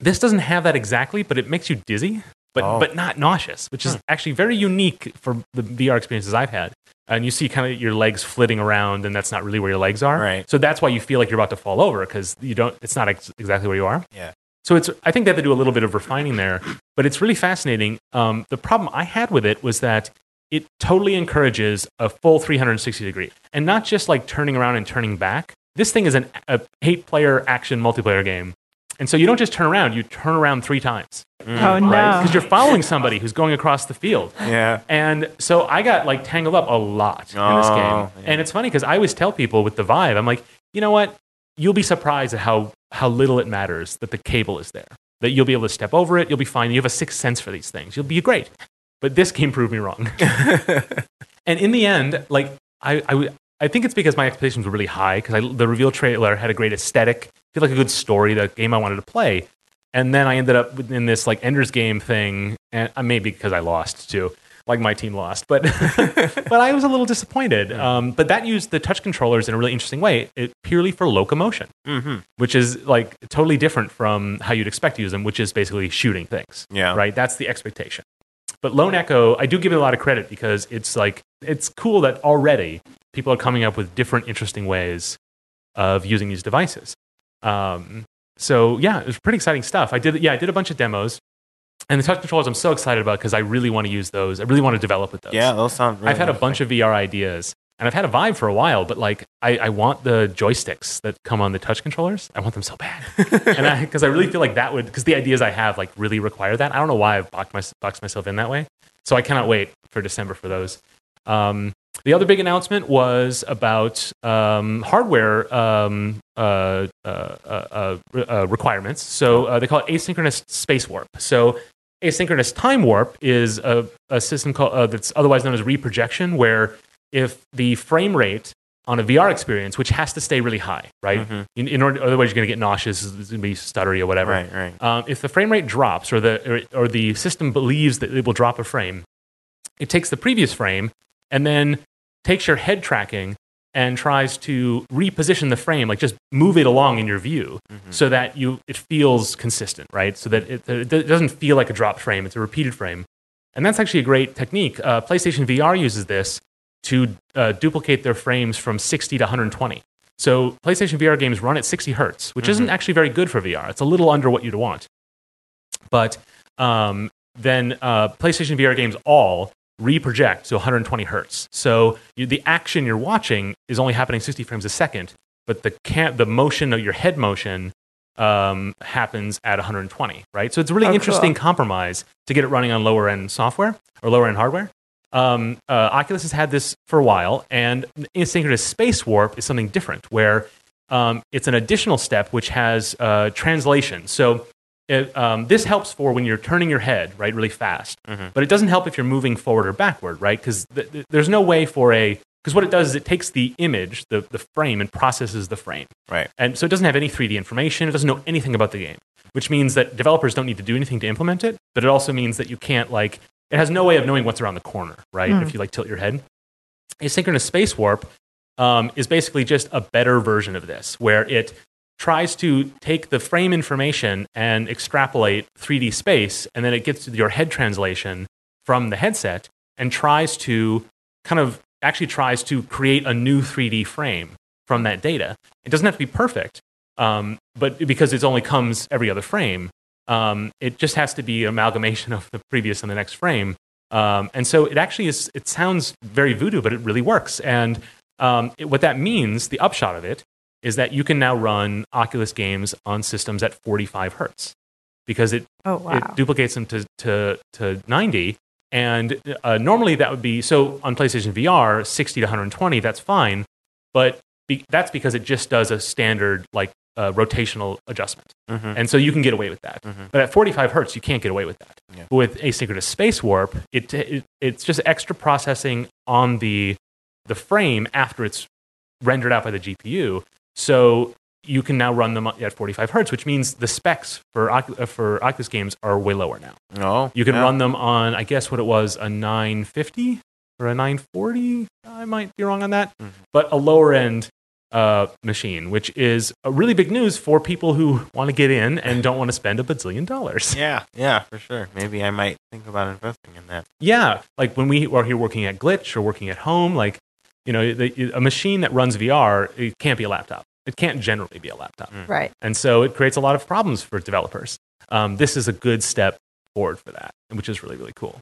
this 0.00 0.18
doesn't 0.18 0.40
have 0.40 0.64
that 0.64 0.74
exactly, 0.76 1.22
but 1.22 1.38
it 1.38 1.48
makes 1.48 1.70
you 1.70 1.76
dizzy, 1.86 2.22
but 2.52 2.64
Oh. 2.64 2.78
but 2.80 2.94
not 2.96 3.16
nauseous, 3.18 3.68
which 3.68 3.86
is 3.86 3.96
actually 4.08 4.32
very 4.32 4.56
unique 4.56 5.12
for 5.16 5.36
the 5.54 5.62
VR 5.62 5.96
experiences 5.96 6.34
I've 6.34 6.50
had. 6.50 6.72
And 7.06 7.24
you 7.24 7.30
see 7.30 7.48
kind 7.48 7.72
of 7.72 7.80
your 7.80 7.94
legs 7.94 8.22
flitting 8.24 8.58
around, 8.58 9.04
and 9.06 9.14
that's 9.14 9.30
not 9.30 9.44
really 9.44 9.58
where 9.60 9.70
your 9.70 9.78
legs 9.78 10.02
are. 10.02 10.18
Right. 10.18 10.48
So 10.50 10.56
that's 10.58 10.80
why 10.82 10.88
you 10.88 11.00
feel 11.00 11.18
like 11.20 11.30
you're 11.30 11.38
about 11.38 11.50
to 11.50 11.56
fall 11.56 11.80
over 11.80 12.04
because 12.04 12.34
you 12.40 12.54
don't. 12.54 12.76
It's 12.82 12.96
not 12.96 13.08
ex- 13.08 13.30
exactly 13.38 13.68
where 13.68 13.76
you 13.76 13.86
are. 13.86 14.04
Yeah. 14.14 14.32
So 14.64 14.74
it's. 14.74 14.88
I 15.04 15.10
think 15.10 15.24
they 15.26 15.30
have 15.30 15.36
to 15.36 15.42
do 15.42 15.52
a 15.52 15.54
little 15.54 15.72
bit 15.72 15.82
of 15.84 15.92
refining 15.94 16.36
there, 16.36 16.60
but 16.96 17.04
it's 17.06 17.20
really 17.20 17.34
fascinating. 17.34 17.98
Um, 18.14 18.46
the 18.48 18.56
problem 18.56 18.88
I 18.92 19.04
had 19.04 19.30
with 19.30 19.44
it 19.44 19.62
was 19.62 19.80
that 19.80 20.10
it 20.50 20.66
totally 20.80 21.14
encourages 21.14 21.86
a 21.98 22.08
full 22.08 22.38
360 22.38 23.04
degree, 23.04 23.30
and 23.52 23.66
not 23.66 23.84
just 23.84 24.08
like 24.08 24.26
turning 24.26 24.56
around 24.56 24.76
and 24.76 24.86
turning 24.86 25.16
back. 25.16 25.52
This 25.76 25.90
thing 25.92 26.06
is 26.06 26.14
an 26.14 26.30
a 26.46 26.60
eight-player 26.82 27.44
action 27.48 27.80
multiplayer 27.80 28.24
game, 28.24 28.54
and 29.00 29.08
so 29.08 29.16
you 29.16 29.26
don't 29.26 29.38
just 29.38 29.52
turn 29.52 29.66
around; 29.66 29.94
you 29.94 30.02
turn 30.04 30.36
around 30.36 30.62
three 30.62 30.78
times, 30.78 31.24
mm. 31.42 31.60
oh, 31.60 31.72
right? 31.72 31.80
no. 31.80 32.20
Because 32.20 32.32
you're 32.32 32.42
following 32.42 32.82
somebody 32.82 33.18
who's 33.18 33.32
going 33.32 33.52
across 33.52 33.86
the 33.86 33.94
field. 33.94 34.32
Yeah. 34.40 34.80
And 34.88 35.30
so 35.38 35.66
I 35.66 35.82
got 35.82 36.06
like 36.06 36.22
tangled 36.22 36.54
up 36.54 36.66
a 36.68 36.74
lot 36.74 37.20
in 37.22 37.26
this 37.26 37.36
Oh, 37.36 37.74
game. 37.74 38.22
yeah. 38.24 38.30
And 38.32 38.40
it's 38.40 38.52
funny 38.52 38.68
because 38.68 38.84
I 38.84 38.94
always 38.94 39.14
tell 39.14 39.32
people 39.32 39.64
with 39.64 39.74
the 39.74 39.82
Vive, 39.82 40.16
I'm 40.16 40.26
like, 40.26 40.44
you 40.72 40.80
know 40.80 40.92
what? 40.92 41.16
You'll 41.56 41.72
be 41.72 41.82
surprised 41.82 42.34
at 42.34 42.40
how, 42.40 42.72
how 42.92 43.08
little 43.08 43.38
it 43.38 43.46
matters 43.46 43.96
that 43.98 44.10
the 44.10 44.18
cable 44.18 44.58
is 44.58 44.70
there. 44.72 44.86
That 45.20 45.30
you'll 45.30 45.46
be 45.46 45.52
able 45.54 45.62
to 45.62 45.68
step 45.68 45.94
over 45.94 46.18
it. 46.18 46.28
You'll 46.28 46.38
be 46.38 46.44
fine. 46.44 46.70
You 46.70 46.76
have 46.76 46.84
a 46.84 46.90
sixth 46.90 47.18
sense 47.18 47.40
for 47.40 47.50
these 47.50 47.70
things. 47.70 47.96
You'll 47.96 48.04
be 48.06 48.20
great. 48.20 48.50
But 49.04 49.16
this 49.16 49.32
game 49.32 49.52
proved 49.52 49.70
me 49.70 49.76
wrong. 49.76 50.10
and 51.44 51.60
in 51.60 51.72
the 51.72 51.84
end, 51.84 52.24
like, 52.30 52.50
I, 52.80 53.28
I 53.60 53.68
think 53.68 53.84
it's 53.84 53.92
because 53.92 54.16
my 54.16 54.26
expectations 54.26 54.64
were 54.64 54.72
really 54.72 54.86
high 54.86 55.20
because 55.20 55.58
the 55.58 55.68
reveal 55.68 55.90
trailer 55.90 56.36
had 56.36 56.48
a 56.48 56.54
great 56.54 56.72
aesthetic, 56.72 57.28
feel 57.52 57.60
like 57.60 57.70
a 57.70 57.74
good 57.74 57.90
story, 57.90 58.32
the 58.32 58.48
game 58.48 58.72
I 58.72 58.78
wanted 58.78 58.96
to 58.96 59.02
play. 59.02 59.46
And 59.92 60.14
then 60.14 60.26
I 60.26 60.36
ended 60.36 60.56
up 60.56 60.90
in 60.90 61.04
this 61.04 61.26
like 61.26 61.44
Ender's 61.44 61.70
Game 61.70 62.00
thing, 62.00 62.56
and 62.72 62.90
uh, 62.96 63.02
maybe 63.02 63.30
because 63.30 63.52
I 63.52 63.58
lost 63.58 64.10
too, 64.10 64.32
like 64.66 64.80
my 64.80 64.94
team 64.94 65.12
lost, 65.12 65.48
but 65.48 65.64
but 65.96 66.52
I 66.54 66.72
was 66.72 66.82
a 66.82 66.88
little 66.88 67.04
disappointed. 67.04 67.72
Um, 67.72 68.12
but 68.12 68.28
that 68.28 68.46
used 68.46 68.70
the 68.70 68.80
touch 68.80 69.02
controllers 69.02 69.50
in 69.50 69.54
a 69.54 69.58
really 69.58 69.74
interesting 69.74 70.00
way, 70.00 70.30
it, 70.34 70.50
purely 70.62 70.92
for 70.92 71.06
locomotion, 71.06 71.68
mm-hmm. 71.86 72.20
which 72.38 72.54
is 72.54 72.86
like 72.86 73.14
totally 73.28 73.58
different 73.58 73.90
from 73.90 74.38
how 74.40 74.54
you'd 74.54 74.66
expect 74.66 74.96
to 74.96 75.02
use 75.02 75.12
them, 75.12 75.24
which 75.24 75.38
is 75.38 75.52
basically 75.52 75.90
shooting 75.90 76.24
things. 76.24 76.66
Yeah. 76.70 76.94
Right. 76.94 77.14
That's 77.14 77.36
the 77.36 77.48
expectation. 77.48 78.02
But 78.64 78.74
Lone 78.74 78.94
Echo, 78.94 79.36
I 79.36 79.44
do 79.44 79.58
give 79.58 79.72
it 79.72 79.74
a 79.74 79.78
lot 79.78 79.92
of 79.92 80.00
credit 80.00 80.30
because 80.30 80.66
it's 80.70 80.96
like 80.96 81.20
it's 81.42 81.68
cool 81.68 82.00
that 82.00 82.24
already 82.24 82.80
people 83.12 83.30
are 83.30 83.36
coming 83.36 83.62
up 83.62 83.76
with 83.76 83.94
different, 83.94 84.26
interesting 84.26 84.64
ways 84.64 85.18
of 85.74 86.06
using 86.06 86.30
these 86.30 86.42
devices. 86.42 86.94
Um, 87.42 88.06
so 88.38 88.78
yeah, 88.78 89.02
it 89.02 89.06
was 89.06 89.18
pretty 89.18 89.36
exciting 89.36 89.62
stuff. 89.62 89.92
I 89.92 89.98
did 89.98 90.22
yeah, 90.22 90.32
I 90.32 90.38
did 90.38 90.48
a 90.48 90.52
bunch 90.54 90.70
of 90.70 90.78
demos, 90.78 91.18
and 91.90 92.00
the 92.00 92.06
touch 92.06 92.20
controllers 92.20 92.46
I'm 92.46 92.54
so 92.54 92.72
excited 92.72 93.02
about 93.02 93.18
because 93.18 93.34
I 93.34 93.40
really 93.40 93.68
want 93.68 93.86
to 93.86 93.92
use 93.92 94.08
those. 94.08 94.40
I 94.40 94.44
really 94.44 94.62
want 94.62 94.76
to 94.76 94.80
develop 94.80 95.12
with 95.12 95.20
those. 95.20 95.34
Yeah, 95.34 95.52
those 95.52 95.74
sound. 95.74 96.00
Really 96.00 96.12
I've 96.12 96.16
had 96.16 96.30
a 96.30 96.32
bunch 96.32 96.62
of 96.62 96.70
VR 96.70 96.94
ideas, 96.94 97.52
and 97.84 97.88
I've 97.88 97.94
had 97.94 98.06
a 98.06 98.08
Vive 98.08 98.38
for 98.38 98.48
a 98.48 98.54
while, 98.54 98.86
but 98.86 98.96
like 98.96 99.24
I, 99.42 99.58
I 99.58 99.68
want 99.68 100.04
the 100.04 100.32
joysticks 100.34 101.02
that 101.02 101.22
come 101.22 101.42
on 101.42 101.52
the 101.52 101.58
touch 101.58 101.82
controllers. 101.82 102.30
I 102.34 102.40
want 102.40 102.54
them 102.54 102.62
so 102.62 102.76
bad, 102.76 103.04
and 103.18 103.86
because 103.86 104.02
I, 104.02 104.06
really 104.06 104.26
feel 104.26 104.40
like 104.40 104.54
that 104.54 104.72
would 104.72 104.86
because 104.86 105.04
the 105.04 105.14
ideas 105.14 105.42
I 105.42 105.50
have 105.50 105.76
like 105.76 105.92
really 105.98 106.18
require 106.18 106.56
that. 106.56 106.74
I 106.74 106.78
don't 106.78 106.88
know 106.88 106.94
why 106.94 107.18
I've 107.18 107.30
boxed, 107.30 107.52
my, 107.52 107.62
boxed 107.82 108.00
myself 108.00 108.26
in 108.26 108.36
that 108.36 108.48
way, 108.48 108.66
so 109.04 109.16
I 109.16 109.20
cannot 109.20 109.48
wait 109.48 109.68
for 109.90 110.00
December 110.00 110.32
for 110.32 110.48
those. 110.48 110.80
Um, 111.26 111.74
the 112.04 112.14
other 112.14 112.24
big 112.24 112.40
announcement 112.40 112.88
was 112.88 113.44
about 113.46 114.10
um, 114.22 114.80
hardware 114.80 115.52
um, 115.54 116.20
uh, 116.38 116.86
uh, 117.04 117.08
uh, 117.44 117.98
uh, 118.16 118.46
requirements. 118.48 119.02
So 119.02 119.44
uh, 119.44 119.58
they 119.58 119.66
call 119.66 119.80
it 119.80 119.86
asynchronous 119.88 120.42
space 120.48 120.88
warp. 120.88 121.06
So 121.18 121.58
asynchronous 122.02 122.54
time 122.54 122.82
warp 122.82 123.16
is 123.20 123.58
a, 123.58 123.86
a 124.10 124.20
system 124.20 124.52
called, 124.52 124.72
uh, 124.72 124.86
that's 124.86 125.12
otherwise 125.16 125.44
known 125.44 125.54
as 125.54 125.62
reprojection, 125.62 126.36
where 126.36 126.76
if 127.14 127.40
the 127.52 127.74
frame 127.76 128.14
rate 128.16 128.52
on 128.86 129.00
a 129.00 129.04
VR 129.04 129.30
experience, 129.30 129.78
which 129.78 129.88
has 129.88 130.12
to 130.12 130.20
stay 130.20 130.42
really 130.42 130.58
high, 130.58 130.90
right? 131.02 131.26
Mhm. 131.26 131.46
In, 131.56 131.68
in 131.68 131.80
order, 131.80 132.02
otherwise 132.02 132.28
you're 132.28 132.34
going 132.34 132.46
to 132.46 132.52
get 132.52 132.58
nauseous, 132.58 133.02
it's 133.02 133.14
going 133.30 133.40
to 133.40 133.48
be 133.48 133.54
stuttery 133.54 134.00
or 134.00 134.06
whatever. 134.06 134.32
Right, 134.32 134.52
right. 134.52 134.82
Um, 134.82 135.04
if 135.06 135.22
the 135.22 135.28
frame 135.28 135.50
rate 135.50 135.66
drops 135.66 136.12
or 136.12 136.20
the 136.20 136.66
or, 136.74 136.82
or 136.82 136.88
the 136.88 137.14
system 137.14 137.52
believes 137.52 138.00
that 138.00 138.12
it 138.14 138.26
will 138.26 138.34
drop 138.34 138.58
a 138.58 138.64
frame, 138.64 139.04
it 139.80 139.88
takes 139.88 140.10
the 140.10 140.16
previous 140.18 140.52
frame 140.52 140.90
and 141.30 141.46
then 141.46 141.78
takes 142.24 142.46
your 142.46 142.56
head 142.56 142.82
tracking 142.82 143.36
and 143.72 143.96
tries 143.98 144.36
to 144.38 144.84
reposition 144.92 145.48
the 145.50 145.56
frame, 145.56 145.88
like 145.88 145.98
just 145.98 146.14
move 146.30 146.56
it 146.58 146.66
along 146.66 146.98
in 146.98 147.06
your 147.06 147.18
view, 147.18 147.58
Mm-hmm. 147.72 147.90
so 147.90 148.08
that 148.10 148.36
you 148.36 148.60
it 148.68 148.76
feels 148.76 149.34
consistent, 149.34 149.88
right? 149.92 150.16
So 150.18 150.28
that 150.30 150.48
it, 150.50 150.68
it 150.68 150.88
doesn't 151.08 151.30
feel 151.30 151.56
like 151.56 151.70
a 151.70 151.72
dropped 151.72 152.00
frame; 152.00 152.26
it's 152.26 152.36
a 152.36 152.40
repeated 152.40 152.74
frame, 152.74 153.04
and 153.54 153.64
that's 153.64 153.80
actually 153.80 154.00
a 154.00 154.04
great 154.12 154.34
technique. 154.36 154.78
Uh, 154.84 155.00
PlayStation 155.00 155.46
VR 155.46 155.78
uses 155.78 156.04
this 156.06 156.38
to 156.84 157.16
uh, 157.34 157.52
duplicate 157.52 158.02
their 158.02 158.14
frames 158.14 158.56
from 158.56 158.78
60 158.78 159.18
to 159.18 159.24
120. 159.24 159.82
So 160.18 160.56
PlayStation 160.64 160.98
VR 160.98 161.18
games 161.18 161.40
run 161.42 161.56
at 161.56 161.64
60 161.64 161.92
hertz, 161.92 162.34
which 162.34 162.48
isn't 162.48 162.70
actually 162.70 162.94
very 162.94 163.08
good 163.08 163.30
for 163.30 163.40
VR. 163.40 163.68
It's 163.68 163.80
a 163.80 163.84
little 163.84 164.10
under 164.10 164.30
what 164.30 164.44
you'd 164.44 164.54
want. 164.54 164.86
But 165.90 166.16
um, 166.58 167.10
then 167.38 167.78
uh, 167.82 168.08
PlayStation 168.10 168.56
VR 168.58 168.76
games 168.76 168.96
all 169.04 169.52
reproject 169.82 170.44
to 170.44 170.54
120 170.56 171.04
hertz. 171.04 171.48
So 171.50 171.98
you, 172.16 172.26
the 172.26 172.42
action 172.46 172.86
you're 172.86 172.96
watching 172.96 173.54
is 173.68 173.78
only 173.80 173.92
happening 173.92 174.20
60 174.20 174.44
frames 174.44 174.64
a 174.64 174.68
second, 174.68 175.12
but 175.46 175.62
the 175.64 175.72
can- 175.82 176.16
the 176.16 176.26
motion 176.26 176.72
of 176.72 176.80
your 176.80 176.92
head 176.92 177.18
motion 177.18 177.72
um, 178.16 178.72
happens 178.80 179.40
at 179.42 179.58
120, 179.58 180.24
right? 180.32 180.54
So 180.54 180.60
it's 180.60 180.70
a 180.70 180.74
really 180.74 180.86
Oh, 180.86 180.90
cool. 180.90 180.94
interesting 180.94 181.34
compromise 181.34 182.04
to 182.28 182.34
get 182.34 182.44
it 182.44 182.48
running 182.48 182.70
on 182.70 182.84
lower 182.84 183.08
end 183.08 183.32
software 183.32 183.74
or 184.02 184.10
lower 184.10 184.28
end 184.28 184.36
hardware. 184.36 184.70
Um, 185.14 185.56
uh, 185.68 185.88
Oculus 185.92 186.22
has 186.22 186.32
had 186.32 186.50
this 186.50 186.76
for 186.88 186.98
a 186.98 187.04
while, 187.04 187.46
and 187.50 187.86
asynchronous 188.16 188.60
space 188.60 189.06
warp 189.06 189.38
is 189.38 189.44
something 189.46 189.68
different, 189.68 190.04
where 190.10 190.46
um, 190.90 191.22
it's 191.32 191.48
an 191.48 191.54
additional 191.54 191.96
step 191.96 192.30
which 192.32 192.50
has 192.50 192.94
uh, 193.00 193.30
translation. 193.30 194.06
So 194.08 194.46
it, 194.88 195.16
um, 195.16 195.46
this 195.46 195.64
helps 195.64 195.92
for 195.92 196.12
when 196.12 196.24
you're 196.26 196.36
turning 196.36 196.68
your 196.68 196.80
head 196.80 197.18
right 197.18 197.34
really 197.34 197.48
fast, 197.48 197.96
but 198.34 198.42
it 198.42 198.48
doesn't 198.48 198.68
help 198.68 198.86
if 198.86 198.98
you're 198.98 199.06
moving 199.06 199.36
forward 199.36 199.66
or 199.66 199.72
backward, 199.72 200.20
right? 200.20 200.38
Because 200.38 200.66
th- 200.74 200.90
th- 200.92 201.06
there's 201.08 201.28
no 201.28 201.40
way 201.40 201.64
for 201.64 201.92
a 201.92 202.20
because 202.42 202.54
what 202.54 202.64
it 202.64 202.70
does 202.70 202.88
is 202.88 202.94
it 202.94 203.06
takes 203.06 203.30
the 203.30 203.54
image, 203.56 204.04
the, 204.10 204.20
the 204.30 204.38
frame, 204.38 204.82
and 204.82 204.92
processes 204.92 205.48
the 205.48 205.56
frame. 205.56 205.86
Right. 206.10 206.28
And 206.36 206.58
so 206.58 206.66
it 206.66 206.68
doesn't 206.68 206.84
have 206.84 206.94
any 206.94 207.08
3D 207.08 207.38
information. 207.38 207.88
It 207.88 207.92
doesn't 207.92 208.06
know 208.06 208.20
anything 208.26 208.54
about 208.54 208.72
the 208.72 208.80
game, 208.80 208.98
which 209.32 209.48
means 209.48 209.72
that 209.74 209.96
developers 209.96 210.34
don't 210.34 210.44
need 210.44 210.58
to 210.58 210.62
do 210.62 210.76
anything 210.76 211.00
to 211.00 211.06
implement 211.06 211.42
it. 211.42 211.56
But 211.74 211.84
it 211.84 211.88
also 211.88 212.12
means 212.12 212.36
that 212.36 212.50
you 212.50 212.58
can't 212.58 212.92
like 212.92 213.18
it 213.50 213.56
has 213.56 213.70
no 213.70 213.84
way 213.84 213.96
of 213.96 214.06
knowing 214.06 214.24
what's 214.24 214.40
around 214.40 214.54
the 214.54 214.60
corner, 214.60 214.96
right? 215.12 215.30
If 215.42 215.54
you 215.54 215.60
like 215.60 215.70
tilt 215.70 215.86
your 215.86 215.96
head. 215.98 216.22
Asynchronous 217.00 217.42
space 217.42 217.76
warp 217.76 218.08
um, 218.58 218.90
is 218.96 219.06
basically 219.06 219.44
just 219.44 219.68
a 219.72 219.80
better 219.80 220.20
version 220.20 220.56
of 220.56 220.66
this, 220.66 220.98
where 221.00 221.28
it 221.28 221.52
tries 221.98 222.36
to 222.36 222.70
take 222.80 223.10
the 223.10 223.20
frame 223.20 223.52
information 223.52 224.26
and 224.34 224.68
extrapolate 224.68 225.46
3D 225.58 225.92
space, 225.92 226.46
and 226.54 226.64
then 226.64 226.74
it 226.74 226.84
gets 226.84 227.04
to 227.04 227.10
your 227.10 227.30
head 227.30 227.50
translation 227.50 228.26
from 228.64 228.90
the 228.90 228.96
headset 228.96 229.48
and 229.76 229.90
tries 229.92 230.36
to 230.36 230.84
kind 231.24 231.38
of 231.38 231.60
actually 231.82 232.06
tries 232.06 232.42
to 232.44 232.62
create 232.64 233.06
a 233.06 233.14
new 233.14 233.42
3D 233.42 233.86
frame 233.86 234.30
from 234.66 234.82
that 234.84 235.02
data. 235.02 235.36
It 235.64 235.70
doesn't 235.70 235.84
have 235.84 235.94
to 235.94 235.98
be 235.98 236.06
perfect, 236.06 236.60
um, 236.96 237.38
but 237.58 237.78
because 237.78 238.12
it 238.12 238.24
only 238.24 238.40
comes 238.40 238.88
every 238.90 239.10
other 239.10 239.22
frame, 239.22 239.70
um, 240.06 240.52
it 240.60 240.78
just 240.78 240.94
has 240.96 241.14
to 241.14 241.22
be 241.22 241.44
an 241.44 241.50
amalgamation 241.50 242.12
of 242.12 242.28
the 242.32 242.40
previous 242.50 242.82
and 242.82 242.90
the 242.90 242.94
next 242.94 243.14
frame. 243.14 243.56
Um, 243.90 244.30
and 244.34 244.46
so 244.46 244.66
it 244.66 244.76
actually 244.76 245.06
is, 245.06 245.30
it 245.34 245.46
sounds 245.48 245.94
very 246.02 246.32
voodoo, 246.32 246.60
but 246.60 246.72
it 246.72 246.80
really 246.80 247.00
works. 247.00 247.40
And 247.40 247.80
um, 248.18 248.52
it, 248.58 248.66
what 248.66 248.80
that 248.80 248.98
means, 248.98 249.48
the 249.48 249.60
upshot 249.60 249.96
of 249.96 250.04
it, 250.04 250.24
is 250.62 250.76
that 250.76 250.92
you 250.92 251.04
can 251.04 251.18
now 251.18 251.34
run 251.34 251.84
Oculus 251.92 252.32
games 252.32 252.74
on 252.86 253.02
systems 253.02 253.42
at 253.42 253.54
45 253.54 254.14
hertz 254.14 254.54
because 255.06 255.32
it 255.32 255.44
Oh 255.64 255.76
wow. 255.76 255.98
it 255.98 256.16
duplicates 256.16 256.54
them 256.54 256.66
to, 256.66 256.86
to, 256.98 257.38
to 257.54 257.82
90. 257.86 258.36
And 258.72 259.20
uh, 259.44 259.58
normally 259.58 259.94
that 259.96 260.10
would 260.10 260.22
be 260.22 260.42
so 260.42 260.80
on 260.82 260.96
PlayStation 260.96 261.32
VR, 261.32 261.86
60 261.86 262.20
to 262.20 262.26
120, 262.26 262.80
that's 262.80 262.98
fine. 262.98 263.44
But 263.92 264.18
be, 264.48 264.64
that's 264.70 264.90
because 264.90 265.14
it 265.14 265.22
just 265.22 265.50
does 265.50 265.70
a 265.70 265.78
standard 265.78 266.46
like 266.52 266.72
uh, 266.96 267.12
rotational 267.12 267.78
adjustment. 267.88 268.32
Mhm. 268.50 268.74
And 268.76 268.88
so 268.90 268.96
you 268.96 269.10
can 269.12 269.22
get 269.22 269.32
away 269.34 269.50
with 269.50 269.60
that. 269.62 269.82
Mhm. 269.82 270.10
But 270.12 270.20
at 270.20 270.32
45 270.32 270.72
hertz, 270.72 270.94
you 270.94 271.00
can't 271.00 271.22
get 271.22 271.30
away 271.30 271.44
with 271.44 271.58
that. 271.58 271.78
Yeah. 271.96 272.04
With 272.10 272.38
asynchronous 272.38 272.84
space 272.84 273.22
warp, 273.22 273.56
it, 273.72 273.92
it, 273.92 274.24
it's 274.40 274.62
just 274.64 274.80
extra 274.86 275.14
processing 275.14 275.88
on 276.06 276.38
the, 276.38 276.76
the 277.26 277.34
frame 277.34 277.88
after 277.92 278.24
it's 278.24 278.46
rendered 279.02 279.32
out 279.32 279.42
by 279.44 279.50
the 279.50 279.58
GPU. 279.58 280.22
So 280.54 281.14
you 281.46 281.62
can 281.62 281.76
now 281.76 281.92
run 281.92 282.14
them 282.14 282.26
at 282.26 282.52
45 282.52 282.90
hertz, 282.90 283.10
which 283.10 283.26
means 283.26 283.54
the 283.54 283.66
specs 283.66 284.20
for, 284.32 284.48
Ocu- 284.48 284.80
uh, 284.80 284.86
for 284.86 285.22
Oculus 285.22 285.48
games 285.48 285.76
are 285.82 285.98
way 285.98 286.14
lower 286.14 286.38
now. 286.38 286.54
No. 286.76 287.10
You 287.14 287.24
can 287.24 287.34
yeah. 287.34 287.42
run 287.42 287.58
them 287.58 287.74
on, 287.74 288.14
I 288.14 288.22
guess, 288.22 288.50
what 288.50 288.60
it 288.60 288.64
was, 288.64 288.96
a 288.96 289.08
950 289.10 290.20
or 290.60 290.68
a 290.68 290.74
940. 290.74 291.66
I 291.86 292.04
might 292.04 292.30
be 292.36 292.44
wrong 292.44 292.62
on 292.62 292.70
that, 292.70 292.92
Mhm. 293.02 293.10
but 293.32 293.50
a 293.52 293.56
lower 293.56 293.92
end 293.92 294.28
uh, 294.74 295.06
machine, 295.22 295.70
which 295.70 295.96
is 295.96 296.34
a 296.42 296.50
really 296.50 296.74
big 296.74 296.90
news 296.90 297.16
for 297.16 297.38
people 297.38 297.74
who 297.74 298.06
want 298.12 298.28
to 298.28 298.34
get 298.34 298.50
in 298.50 298.78
and 298.80 299.02
don't 299.02 299.16
want 299.16 299.28
to 299.28 299.32
spend 299.32 299.60
a 299.60 299.62
bazillion 299.62 300.04
dollars. 300.04 300.54
Yeah, 300.64 300.84
yeah, 300.96 301.20
for 301.20 301.38
sure. 301.38 301.68
Maybe 301.74 302.02
I 302.02 302.10
might 302.10 302.36
think 302.50 302.66
about 302.66 302.88
investing 302.88 303.34
in 303.36 303.46
that. 303.48 303.66
Yeah, 303.80 304.22
like 304.38 304.56
when 304.56 304.66
we 304.66 304.86
are 304.86 305.04
here 305.04 305.16
working 305.16 305.44
at 305.44 305.58
Glitch 305.58 305.94
or 305.94 306.00
working 306.00 306.30
at 306.30 306.38
home, 306.38 306.74
like 306.74 306.96
you 307.44 307.52
know, 307.52 307.74
the, 307.74 308.12
a 308.14 308.20
machine 308.20 308.62
that 308.62 308.72
runs 308.72 308.96
VR, 308.96 309.50
it 309.58 309.74
can't 309.78 309.98
be 309.98 310.04
a 310.04 310.08
laptop. 310.08 310.44
It 310.64 310.76
can't 310.76 311.00
generally 311.00 311.38
be 311.38 311.50
a 311.50 311.54
laptop, 311.54 311.92
right. 312.08 312.32
and 312.40 312.56
so 312.56 312.82
it 312.82 312.94
creates 312.94 313.16
a 313.16 313.20
lot 313.20 313.34
of 313.34 313.46
problems 313.46 313.82
for 313.82 313.98
developers. 313.98 314.56
Um, 314.88 315.16
this 315.16 315.36
is 315.36 315.46
a 315.46 315.52
good 315.52 315.82
step 315.82 316.16
forward 316.54 316.78
for 316.78 316.92
that, 316.92 317.10
which 317.30 317.50
is 317.50 317.62
really 317.62 317.76
really 317.76 317.92
cool. 317.94 318.18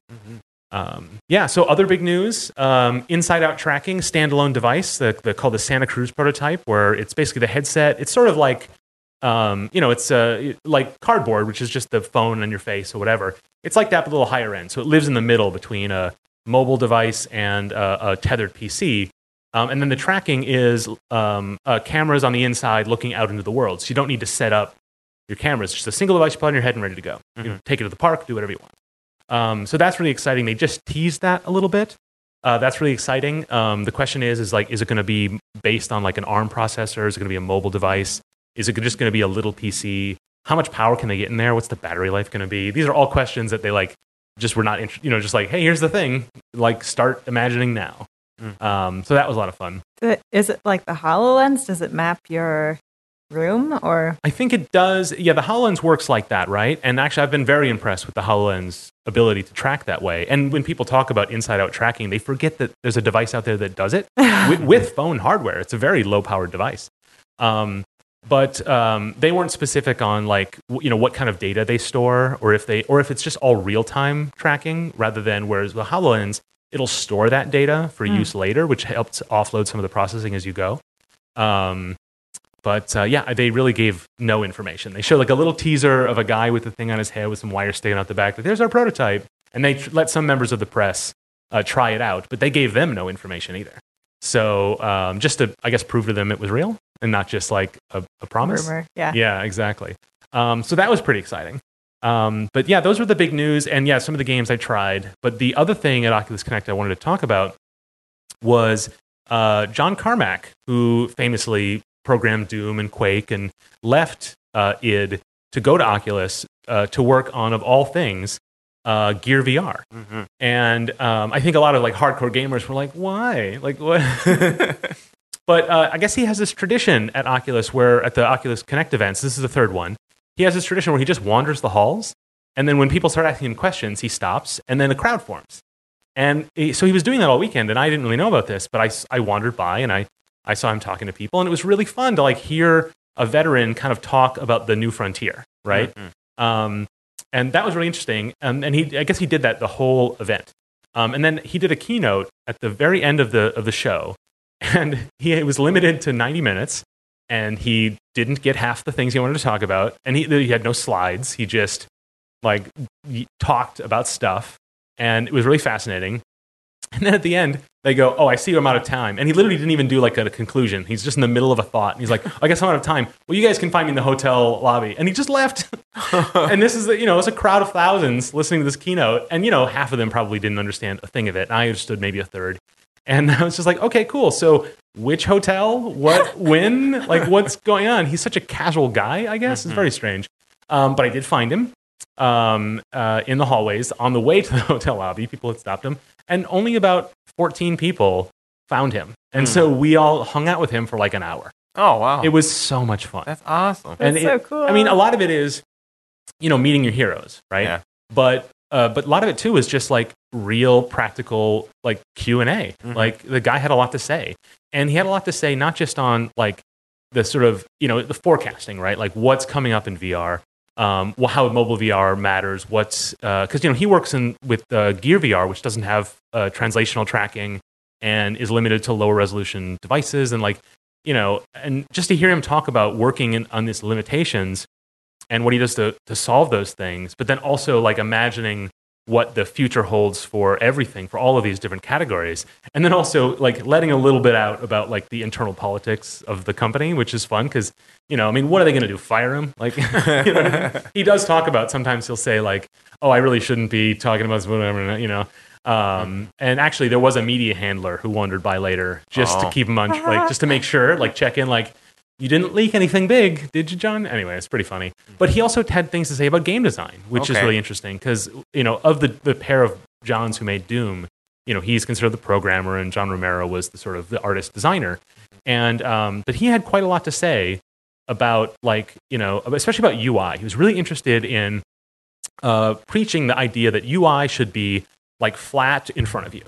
Um, 0.72 1.10
yeah, 1.28 1.46
so 1.46 1.64
other 1.64 1.86
big 1.86 2.02
news 2.02 2.50
um, 2.56 3.04
inside 3.08 3.42
out 3.42 3.58
tracking, 3.58 3.98
standalone 3.98 4.54
device, 4.54 4.96
the, 4.98 5.18
the, 5.22 5.34
called 5.34 5.52
the 5.54 5.58
Santa 5.58 5.86
Cruz 5.86 6.10
prototype, 6.10 6.62
where 6.64 6.94
it's 6.94 7.12
basically 7.12 7.40
the 7.40 7.46
headset. 7.46 8.00
It's 8.00 8.10
sort 8.10 8.28
of 8.28 8.38
like, 8.38 8.68
um, 9.20 9.68
you 9.72 9.82
know, 9.82 9.90
it's 9.90 10.10
uh, 10.10 10.54
like 10.64 10.98
cardboard, 11.00 11.46
which 11.46 11.60
is 11.60 11.68
just 11.68 11.90
the 11.90 12.00
phone 12.00 12.42
on 12.42 12.50
your 12.50 12.58
face 12.58 12.94
or 12.94 12.98
whatever. 12.98 13.36
It's 13.62 13.76
like 13.76 13.90
that, 13.90 14.04
but 14.04 14.10
a 14.10 14.14
little 14.14 14.26
higher 14.26 14.54
end. 14.54 14.70
So 14.70 14.80
it 14.80 14.86
lives 14.86 15.06
in 15.06 15.14
the 15.14 15.20
middle 15.20 15.50
between 15.50 15.90
a 15.90 16.14
mobile 16.46 16.78
device 16.78 17.26
and 17.26 17.70
a, 17.70 18.12
a 18.12 18.16
tethered 18.16 18.54
PC. 18.54 19.10
Um, 19.54 19.68
and 19.68 19.82
then 19.82 19.90
the 19.90 19.96
tracking 19.96 20.42
is 20.44 20.88
um, 21.10 21.58
uh, 21.66 21.80
cameras 21.80 22.24
on 22.24 22.32
the 22.32 22.42
inside 22.44 22.86
looking 22.86 23.12
out 23.12 23.30
into 23.30 23.42
the 23.42 23.52
world. 23.52 23.82
So 23.82 23.90
you 23.90 23.94
don't 23.94 24.08
need 24.08 24.20
to 24.20 24.26
set 24.26 24.54
up 24.54 24.74
your 25.28 25.36
cameras. 25.36 25.70
It's 25.70 25.76
just 25.76 25.86
a 25.86 25.92
single 25.92 26.16
device 26.16 26.32
you 26.32 26.40
put 26.40 26.46
on 26.46 26.54
your 26.54 26.62
head 26.62 26.74
and 26.74 26.82
ready 26.82 26.94
to 26.94 27.02
go. 27.02 27.20
You 27.36 27.42
know, 27.44 27.58
take 27.66 27.80
it 27.80 27.84
to 27.84 27.90
the 27.90 27.96
park, 27.96 28.26
do 28.26 28.34
whatever 28.34 28.52
you 28.52 28.58
want. 28.58 28.72
Um, 29.32 29.66
so 29.66 29.76
that's 29.78 29.98
really 29.98 30.10
exciting. 30.10 30.44
They 30.44 30.54
just 30.54 30.84
teased 30.86 31.22
that 31.22 31.42
a 31.46 31.50
little 31.50 31.68
bit. 31.68 31.96
Uh, 32.44 32.58
that's 32.58 32.80
really 32.80 32.92
exciting. 32.92 33.50
Um, 33.52 33.84
the 33.84 33.92
question 33.92 34.22
is, 34.22 34.38
is 34.38 34.52
like, 34.52 34.70
is 34.70 34.82
it 34.82 34.88
going 34.88 34.96
to 34.98 35.04
be 35.04 35.38
based 35.62 35.90
on 35.90 36.02
like 36.02 36.18
an 36.18 36.24
ARM 36.24 36.48
processor? 36.48 37.06
Is 37.08 37.16
it 37.16 37.20
going 37.20 37.26
to 37.26 37.32
be 37.32 37.36
a 37.36 37.40
mobile 37.40 37.70
device? 37.70 38.20
Is 38.56 38.68
it 38.68 38.74
just 38.76 38.98
going 38.98 39.08
to 39.08 39.12
be 39.12 39.22
a 39.22 39.28
little 39.28 39.52
PC? 39.52 40.16
How 40.44 40.56
much 40.56 40.70
power 40.70 40.96
can 40.96 41.08
they 41.08 41.16
get 41.16 41.30
in 41.30 41.36
there? 41.36 41.54
What's 41.54 41.68
the 41.68 41.76
battery 41.76 42.10
life 42.10 42.30
going 42.30 42.40
to 42.40 42.46
be? 42.46 42.70
These 42.70 42.86
are 42.86 42.92
all 42.92 43.06
questions 43.06 43.52
that 43.52 43.62
they 43.62 43.70
like 43.70 43.94
just 44.38 44.56
were 44.56 44.64
not, 44.64 44.80
int- 44.80 45.02
you 45.02 45.10
know, 45.10 45.20
just 45.20 45.34
like, 45.34 45.48
hey, 45.48 45.62
here's 45.62 45.80
the 45.80 45.88
thing. 45.88 46.26
Like, 46.52 46.84
start 46.84 47.22
imagining 47.26 47.74
now. 47.74 48.06
Um, 48.60 49.04
so 49.04 49.14
that 49.14 49.28
was 49.28 49.36
a 49.36 49.40
lot 49.40 49.48
of 49.48 49.54
fun. 49.54 49.82
Is 50.32 50.50
it 50.50 50.60
like 50.64 50.84
the 50.84 50.94
HoloLens? 50.94 51.66
Does 51.66 51.80
it 51.80 51.92
map 51.92 52.18
your 52.28 52.78
room 53.32 53.78
or? 53.82 54.16
I 54.22 54.30
think 54.30 54.52
it 54.52 54.70
does. 54.72 55.12
Yeah, 55.12 55.32
the 55.32 55.42
HoloLens 55.42 55.82
works 55.82 56.08
like 56.08 56.28
that, 56.28 56.48
right? 56.48 56.78
And 56.82 57.00
actually, 57.00 57.24
I've 57.24 57.30
been 57.30 57.44
very 57.44 57.68
impressed 57.68 58.06
with 58.06 58.14
the 58.14 58.22
HoloLens 58.22 58.90
ability 59.06 59.42
to 59.42 59.52
track 59.52 59.84
that 59.86 60.02
way. 60.02 60.26
And 60.28 60.52
when 60.52 60.62
people 60.62 60.84
talk 60.84 61.10
about 61.10 61.30
inside 61.30 61.60
out 61.60 61.72
tracking, 61.72 62.10
they 62.10 62.18
forget 62.18 62.58
that 62.58 62.70
there's 62.82 62.96
a 62.96 63.02
device 63.02 63.34
out 63.34 63.44
there 63.44 63.56
that 63.56 63.74
does 63.74 63.94
it 63.94 64.06
with, 64.16 64.60
with 64.60 64.90
phone 64.90 65.18
hardware. 65.18 65.58
It's 65.58 65.72
a 65.72 65.78
very 65.78 66.04
low 66.04 66.22
powered 66.22 66.52
device. 66.52 66.88
Um, 67.38 67.84
but 68.28 68.66
um, 68.68 69.14
they 69.18 69.32
weren't 69.32 69.50
specific 69.50 70.00
on 70.00 70.26
like 70.26 70.56
w- 70.68 70.84
you 70.84 70.90
know 70.90 70.96
what 70.96 71.12
kind 71.12 71.28
of 71.28 71.40
data 71.40 71.64
they 71.64 71.78
store 71.78 72.38
or 72.40 72.54
if 72.54 72.66
they 72.66 72.84
or 72.84 73.00
if 73.00 73.10
it's 73.10 73.22
just 73.22 73.36
all 73.38 73.56
real 73.56 73.82
time 73.82 74.30
tracking 74.36 74.92
rather 74.96 75.20
than 75.20 75.48
whereas 75.48 75.72
the 75.72 75.82
HoloLens 75.82 76.40
it'll 76.70 76.86
store 76.86 77.28
that 77.30 77.50
data 77.50 77.90
for 77.94 78.06
use 78.06 78.34
later, 78.34 78.66
which 78.66 78.84
helps 78.84 79.22
offload 79.30 79.66
some 79.66 79.78
of 79.78 79.82
the 79.82 79.88
processing 79.88 80.34
as 80.34 80.46
you 80.46 80.52
go. 80.52 80.80
Um, 81.36 81.96
but 82.62 82.94
uh, 82.96 83.02
yeah, 83.02 83.32
they 83.34 83.50
really 83.50 83.72
gave 83.72 84.06
no 84.18 84.44
information. 84.44 84.92
They 84.92 85.02
showed 85.02 85.18
like 85.18 85.30
a 85.30 85.34
little 85.34 85.54
teaser 85.54 86.06
of 86.06 86.18
a 86.18 86.24
guy 86.24 86.50
with 86.50 86.66
a 86.66 86.70
thing 86.70 86.90
on 86.90 86.98
his 86.98 87.10
head 87.10 87.28
with 87.28 87.38
some 87.38 87.50
wires 87.50 87.76
sticking 87.76 87.98
out 87.98 88.08
the 88.08 88.14
back. 88.14 88.38
Like, 88.38 88.44
there's 88.44 88.60
our 88.60 88.68
prototype, 88.68 89.24
and 89.52 89.64
they 89.64 89.74
tr- 89.74 89.90
let 89.92 90.10
some 90.10 90.26
members 90.26 90.52
of 90.52 90.58
the 90.58 90.66
press 90.66 91.12
uh, 91.50 91.62
try 91.62 91.90
it 91.90 92.00
out, 92.00 92.28
but 92.30 92.40
they 92.40 92.50
gave 92.50 92.72
them 92.72 92.94
no 92.94 93.08
information 93.08 93.56
either. 93.56 93.74
So 94.22 94.80
um, 94.80 95.18
just 95.18 95.38
to, 95.38 95.52
I 95.64 95.70
guess, 95.70 95.82
prove 95.82 96.06
to 96.06 96.12
them 96.12 96.30
it 96.30 96.38
was 96.38 96.50
real 96.50 96.78
and 97.00 97.10
not 97.10 97.26
just 97.26 97.50
like 97.50 97.76
a, 97.90 98.04
a 98.20 98.26
promise. 98.26 98.66
Rumor. 98.66 98.86
Yeah. 98.94 99.12
Yeah, 99.14 99.42
exactly. 99.42 99.96
Um, 100.32 100.62
so 100.62 100.76
that 100.76 100.88
was 100.88 101.02
pretty 101.02 101.18
exciting. 101.20 101.60
Um, 102.02 102.48
but 102.52 102.68
yeah, 102.68 102.80
those 102.80 103.00
were 103.00 103.04
the 103.04 103.16
big 103.16 103.32
news. 103.32 103.66
And 103.66 103.86
yeah, 103.86 103.98
some 103.98 104.14
of 104.14 104.18
the 104.18 104.24
games 104.24 104.50
I 104.50 104.56
tried. 104.56 105.10
But 105.22 105.38
the 105.38 105.56
other 105.56 105.74
thing 105.74 106.04
at 106.04 106.12
Oculus 106.12 106.42
Connect 106.44 106.68
I 106.68 106.72
wanted 106.72 106.90
to 106.90 107.00
talk 107.00 107.24
about 107.24 107.56
was 108.42 108.88
uh, 109.28 109.66
John 109.66 109.96
Carmack, 109.96 110.50
who 110.68 111.08
famously 111.16 111.82
programmed 112.04 112.48
Doom 112.48 112.78
and 112.78 112.90
Quake 112.90 113.30
and 113.30 113.50
left 113.82 114.34
uh, 114.54 114.74
id 114.82 115.20
to 115.52 115.60
go 115.60 115.76
to 115.78 115.84
Oculus 115.84 116.46
uh, 116.68 116.86
to 116.86 117.02
work 117.02 117.30
on, 117.34 117.52
of 117.52 117.62
all 117.62 117.84
things, 117.84 118.38
uh, 118.84 119.12
Gear 119.12 119.42
VR. 119.42 119.82
Mhm. 119.94 120.26
And 120.40 121.00
um, 121.00 121.32
I 121.32 121.40
think 121.40 121.56
a 121.56 121.60
lot 121.60 121.74
of 121.74 121.82
like 121.82 121.94
hardcore 121.94 122.32
gamers 122.32 122.66
were 122.68 122.74
like, 122.74 122.92
"Why? 122.92 123.58
Like 123.60 123.78
what?" 123.78 124.00
But 125.46 125.68
uh, 125.68 125.90
I 125.92 125.98
guess 125.98 126.14
he 126.14 126.24
has 126.26 126.38
this 126.38 126.52
tradition 126.52 127.10
at 127.14 127.26
Oculus 127.26 127.74
where 127.74 128.02
at 128.04 128.14
the 128.14 128.24
Oculus 128.24 128.62
Connect 128.62 128.94
events, 128.94 129.20
this 129.22 129.36
is 129.36 129.42
the 129.42 129.48
third 129.48 129.72
one, 129.72 129.96
he 130.36 130.44
has 130.44 130.54
this 130.54 130.64
tradition 130.64 130.92
where 130.92 131.00
he 131.00 131.04
just 131.04 131.20
wanders 131.20 131.60
the 131.60 131.70
halls. 131.70 132.14
And 132.54 132.68
then 132.68 132.78
when 132.78 132.88
people 132.88 133.10
start 133.10 133.26
asking 133.26 133.46
him 133.46 133.54
questions, 133.56 134.00
he 134.00 134.08
stops 134.08 134.60
and 134.68 134.80
then 134.80 134.90
a 134.90 134.94
crowd 134.94 135.20
forms. 135.20 135.60
And 136.14 136.46
he, 136.54 136.72
so 136.72 136.86
he 136.86 136.92
was 136.92 137.02
doing 137.02 137.18
that 137.20 137.28
all 137.28 137.38
weekend. 137.40 137.70
And 137.70 137.78
I 137.78 137.90
didn't 137.90 138.04
really 138.04 138.16
know 138.16 138.28
about 138.28 138.46
this, 138.46 138.68
but 138.70 138.80
I, 138.80 139.16
I 139.16 139.20
wandered 139.20 139.56
by 139.56 139.80
and 139.80 139.92
I, 139.92 140.06
I 140.44 140.54
saw 140.54 140.72
him 140.72 140.80
talking 140.80 141.06
to 141.06 141.12
people. 141.12 141.40
And 141.40 141.46
it 141.46 141.50
was 141.50 141.64
really 141.64 141.84
fun 141.84 142.16
to 142.16 142.22
like 142.22 142.38
hear 142.38 142.90
a 143.16 143.26
veteran 143.26 143.74
kind 143.74 143.92
of 143.92 144.00
talk 144.00 144.38
about 144.38 144.66
the 144.66 144.76
new 144.76 144.90
frontier, 144.90 145.44
right? 145.64 145.92
Um, 146.38 146.86
and 147.32 147.52
that 147.52 147.64
was 147.64 147.74
really 147.74 147.86
interesting. 147.86 148.32
Um, 148.42 148.64
and 148.64 148.74
he, 148.74 148.96
I 148.96 149.04
guess 149.04 149.18
he 149.18 149.26
did 149.26 149.42
that 149.42 149.60
the 149.60 149.66
whole 149.66 150.16
event. 150.20 150.52
Um, 150.94 151.14
and 151.14 151.24
then 151.24 151.40
he 151.44 151.58
did 151.58 151.72
a 151.72 151.76
keynote 151.76 152.28
at 152.46 152.60
the 152.60 152.68
very 152.68 153.02
end 153.02 153.20
of 153.20 153.32
the 153.32 153.54
of 153.56 153.64
the 153.64 153.72
show, 153.72 154.14
and 154.60 155.08
he 155.18 155.42
was 155.42 155.58
limited 155.58 156.02
to 156.02 156.12
90 156.12 156.40
minutes, 156.42 156.84
and 157.28 157.58
he 157.58 157.96
didn't 158.14 158.42
get 158.42 158.56
half 158.56 158.84
the 158.84 158.92
things 158.92 159.14
he 159.14 159.18
wanted 159.18 159.38
to 159.38 159.42
talk 159.42 159.62
about, 159.62 159.96
and 160.04 160.16
he, 160.16 160.24
he 160.24 160.48
had 160.48 160.64
no 160.64 160.72
slides. 160.72 161.32
He 161.32 161.46
just 161.46 161.86
like 162.42 162.64
talked 163.40 163.80
about 163.80 164.06
stuff, 164.06 164.58
and 164.98 165.28
it 165.28 165.32
was 165.32 165.46
really 165.46 165.58
fascinating. 165.58 166.20
And 167.02 167.06
then 167.06 167.14
at 167.14 167.22
the 167.22 167.34
end, 167.34 167.58
they 167.84 167.94
go, 167.94 168.14
"Oh, 168.16 168.26
I 168.26 168.36
see 168.36 168.54
I'm 168.54 168.66
out 168.66 168.76
of 168.76 168.84
time." 168.84 169.18
And 169.18 169.26
he 169.26 169.32
literally 169.32 169.56
didn't 169.56 169.70
even 169.70 169.88
do 169.88 170.00
like 170.00 170.18
a 170.18 170.28
conclusion. 170.30 170.84
He's 170.84 171.02
just 171.02 171.16
in 171.16 171.20
the 171.20 171.28
middle 171.28 171.50
of 171.50 171.58
a 171.58 171.62
thought, 171.62 171.94
and 171.94 172.00
he's 172.00 172.10
like, 172.10 172.22
"I 172.42 172.48
guess 172.48 172.62
I'm 172.62 172.68
out 172.68 172.76
of 172.76 172.82
time. 172.82 173.08
Well, 173.26 173.36
you 173.36 173.46
guys 173.46 173.58
can 173.58 173.70
find 173.70 173.86
me 173.86 173.90
in 173.90 173.96
the 173.96 174.02
hotel 174.02 174.60
lobby." 174.60 174.94
And 174.96 175.08
he 175.08 175.14
just 175.14 175.28
left. 175.30 175.74
and 176.12 176.62
this 176.62 176.74
is, 176.74 176.86
you 176.86 177.06
know, 177.06 177.18
it's 177.18 177.28
a 177.28 177.32
crowd 177.32 177.62
of 177.62 177.72
thousands 177.72 178.34
listening 178.34 178.60
to 178.60 178.64
this 178.64 178.76
keynote, 178.76 179.26
and 179.30 179.44
you 179.44 179.50
know, 179.50 179.66
half 179.66 179.92
of 179.92 179.98
them 179.98 180.10
probably 180.10 180.38
didn't 180.38 180.58
understand 180.58 181.00
a 181.02 181.06
thing 181.06 181.28
of 181.28 181.36
it. 181.36 181.48
And 181.48 181.56
I 181.56 181.68
understood 181.68 182.00
maybe 182.00 182.18
a 182.18 182.24
third. 182.24 182.58
And 183.06 183.30
I 183.32 183.42
was 183.42 183.56
just 183.56 183.66
like, 183.66 183.80
"Okay, 183.80 184.04
cool. 184.04 184.30
So, 184.30 184.66
which 184.94 185.24
hotel? 185.24 185.80
What? 185.80 186.36
When? 186.38 187.06
like, 187.06 187.28
what's 187.28 187.56
going 187.56 187.86
on?" 187.86 188.06
He's 188.06 188.20
such 188.20 188.36
a 188.36 188.40
casual 188.40 188.88
guy. 188.88 189.32
I 189.32 189.38
guess 189.38 189.64
it's 189.64 189.74
very 189.74 189.90
strange. 189.90 190.28
Um, 190.68 190.94
but 190.94 191.04
I 191.04 191.08
did 191.08 191.24
find 191.24 191.52
him 191.52 191.72
um, 192.18 192.80
uh, 192.92 193.22
in 193.26 193.38
the 193.38 193.46
hallways 193.46 193.92
on 193.92 194.12
the 194.12 194.20
way 194.20 194.40
to 194.42 194.52
the 194.52 194.60
hotel 194.72 194.96
lobby. 194.96 195.26
People 195.26 195.50
had 195.50 195.60
stopped 195.60 195.84
him, 195.84 195.98
and 196.28 196.46
only 196.50 196.74
about 196.76 197.12
14 197.36 197.76
people 197.76 198.30
found 198.68 198.92
him. 198.92 199.14
And 199.32 199.48
so 199.48 199.70
we 199.70 199.96
all 199.96 200.24
hung 200.24 200.48
out 200.48 200.60
with 200.60 200.70
him 200.70 200.86
for 200.86 200.98
like 200.98 201.14
an 201.14 201.22
hour. 201.22 201.50
Oh 201.74 201.98
wow, 201.98 202.20
It 202.22 202.28
was 202.28 202.50
so 202.54 202.84
much 202.84 203.06
fun. 203.06 203.24
that's 203.24 203.42
awesome. 203.46 203.96
and 203.98 204.16
That's 204.16 204.24
so 204.26 204.34
it- 204.34 204.44
cool. 204.44 204.62
I 204.62 204.72
mean, 204.72 204.88
a 204.88 204.94
lot 204.94 205.14
of 205.14 205.22
it 205.22 205.30
is, 205.30 205.62
you 206.38 206.50
know, 206.50 206.58
meeting 206.58 206.84
your 206.84 206.92
heroes, 206.92 207.40
right? 207.50 207.62
Yeah. 207.62 207.80
But 208.14 208.48
uh, 208.70 208.88
but 208.90 209.04
a 209.06 209.08
lot 209.08 209.22
of 209.22 209.28
it 209.30 209.38
too 209.38 209.56
is 209.56 209.66
just 209.66 209.90
like 209.90 210.12
real 210.34 210.82
practical 210.82 211.68
like 211.82 212.00
Q 212.16 212.40
and 212.42 212.50
A. 212.50 212.74
Mhm. 212.84 212.94
Like 212.94 213.22
the 213.22 213.40
guy 213.40 213.56
had 213.58 213.70
a 213.70 213.74
lot 213.74 213.92
to 213.92 213.98
say, 213.98 214.34
and 214.72 214.90
he 214.90 214.96
had 214.96 215.06
a 215.06 215.08
lot 215.08 215.24
to 215.24 215.32
say 215.32 215.54
not 215.54 215.74
just 215.76 215.98
on 215.98 216.30
like 216.36 216.60
the 217.12 217.24
sort 217.24 217.44
of 217.44 217.66
you 217.80 217.88
know 217.88 218.02
the 218.02 218.14
forecasting, 218.14 218.78
right? 218.78 218.98
Like 218.98 219.12
what's 219.16 219.46
coming 219.46 219.72
up 219.72 219.86
in 219.88 219.96
VR, 219.96 220.40
um, 220.76 221.14
wh- 221.20 221.30
how 221.30 221.48
mobile 221.48 221.76
VR 221.76 222.18
matters. 222.18 222.68
What's 222.68 223.12
because 223.12 223.62
you 223.62 223.70
know 223.70 223.74
he 223.74 223.86
works 223.86 224.14
in 224.14 224.36
with 224.44 224.64
uh, 224.72 224.92
Gear 224.92 225.20
VR, 225.20 225.48
which 225.48 225.62
doesn't 225.62 225.82
have 225.82 226.16
uh, 226.32 226.50
translational 226.52 227.06
tracking 227.06 227.60
and 228.00 228.36
is 228.36 228.50
limited 228.50 228.82
to 228.84 228.92
lower 228.92 229.14
resolution 229.14 229.78
devices, 229.82 230.32
and 230.32 230.42
like 230.42 230.58
you 231.04 231.14
know, 231.14 231.42
and 231.54 231.86
just 231.92 232.08
to 232.08 232.16
hear 232.16 232.30
him 232.30 232.40
talk 232.40 232.68
about 232.68 232.96
working 232.96 233.32
in, 233.32 233.46
on 233.50 233.64
these 233.64 233.82
limitations 233.82 234.66
and 235.30 235.44
what 235.44 235.52
he 235.52 235.58
does 235.58 235.74
to, 235.74 235.96
to 236.06 236.14
solve 236.14 236.50
those 236.50 236.74
things, 236.74 237.14
but 237.16 237.26
then 237.26 237.38
also 237.38 237.80
like 237.80 237.98
imagining 237.98 238.70
what 239.06 239.34
the 239.34 239.44
future 239.44 239.82
holds 239.82 240.24
for 240.24 240.62
everything, 240.62 241.08
for 241.08 241.18
all 241.18 241.36
of 241.36 241.42
these 241.44 241.58
different 241.58 241.82
categories. 241.82 242.46
And 242.72 242.84
then 242.84 242.92
also 242.92 243.36
like 243.36 243.66
letting 243.66 243.90
a 243.90 243.96
little 243.96 244.20
bit 244.20 244.34
out 244.34 244.62
about 244.62 244.90
like 244.90 245.08
the 245.08 245.22
internal 245.22 245.52
politics 245.54 246.22
of 246.22 246.44
the 246.44 246.54
company, 246.54 246.94
which 246.94 247.12
is 247.12 247.24
fun 247.24 247.46
because, 247.46 247.72
you 248.08 248.16
know, 248.16 248.28
I 248.28 248.32
mean, 248.32 248.48
what 248.48 248.62
are 248.62 248.64
they 248.64 248.70
going 248.72 248.82
to 248.82 248.88
do? 248.88 248.96
Fire 248.98 249.34
him? 249.34 249.54
Like, 249.58 249.76
you 249.76 249.82
know 249.82 249.90
I 250.40 250.70
mean? 250.72 250.82
he 250.94 251.02
does 251.02 251.24
talk 251.24 251.48
about, 251.48 251.70
sometimes 251.70 252.06
he'll 252.06 252.16
say 252.16 252.40
like, 252.40 252.68
oh, 253.00 253.10
I 253.10 253.16
really 253.18 253.40
shouldn't 253.40 253.70
be 253.70 253.94
talking 253.96 254.24
about 254.24 254.36
this, 254.36 254.46
whatever, 254.46 254.96
you 254.98 255.08
know. 255.08 255.26
Um, 255.64 256.28
and 256.38 256.58
actually, 256.58 256.88
there 256.88 256.98
was 256.98 257.14
a 257.16 257.22
media 257.22 257.54
handler 257.54 257.96
who 257.98 258.10
wandered 258.10 258.42
by 258.42 258.58
later 258.58 259.02
just 259.10 259.38
to 259.40 259.46
Oh. 259.46 259.50
keep 259.50 259.68
him 259.68 259.78
on, 259.78 259.90
like, 259.90 260.28
just 260.28 260.40
to 260.40 260.46
make 260.46 260.64
sure, 260.64 260.96
like, 260.96 261.14
check 261.14 261.38
in, 261.38 261.48
like, 261.48 261.72
you 262.18 262.28
didn't 262.28 262.54
leak 262.54 262.74
anything 262.74 263.06
big, 263.06 263.50
did 263.52 263.70
you, 263.70 263.76
John? 263.76 264.06
Anyway, 264.06 264.36
it's 264.36 264.48
pretty 264.48 264.64
funny. 264.64 264.92
But 265.18 265.30
he 265.30 265.40
also 265.40 265.64
had 265.64 265.90
things 265.90 266.08
to 266.08 266.14
say 266.14 266.26
about 266.26 266.44
game 266.44 266.62
design, 266.62 267.02
which 267.08 267.30
is 267.30 267.36
really 267.40 267.58
interesting 267.58 267.96
because, 267.96 268.28
you 268.52 268.62
know, 268.62 268.80
of 268.84 269.00
the, 269.00 269.08
the 269.08 269.34
pair 269.34 269.62
of 269.62 269.76
Johns 270.04 270.38
who 270.38 270.44
made 270.44 270.66
Doom, 270.66 271.08
you 271.46 271.54
know, 271.54 271.60
he's 271.60 271.84
considered 271.84 272.10
the 272.10 272.18
programmer 272.18 272.76
and 272.76 272.92
John 272.92 273.10
Romero 273.10 273.46
was 273.46 273.70
the 273.70 273.78
sort 273.78 273.96
of 273.96 274.08
the 274.08 274.20
artist 274.20 274.52
designer. 274.52 275.00
And, 275.44 275.82
um, 275.82 276.22
but 276.24 276.36
he 276.36 276.46
had 276.46 276.64
quite 276.64 276.84
a 276.84 276.86
lot 276.86 277.04
to 277.04 277.10
say 277.10 277.60
about, 278.06 278.54
like, 278.62 278.94
you 279.10 279.18
know, 279.18 279.42
especially 279.46 279.88
about 279.88 280.00
UI. 280.00 280.38
He 280.38 280.44
was 280.44 280.54
really 280.54 280.78
interested 280.78 281.24
in 281.24 281.62
uh, 282.42 282.74
preaching 282.86 283.26
the 283.26 283.36
idea 283.36 283.70
that 283.70 283.84
UI 283.84 284.28
should 284.28 284.52
be 284.52 284.84
like 285.18 285.36
flat 285.36 285.90
in 285.90 286.06
front 286.06 286.26
of 286.26 286.34
you. 286.34 286.42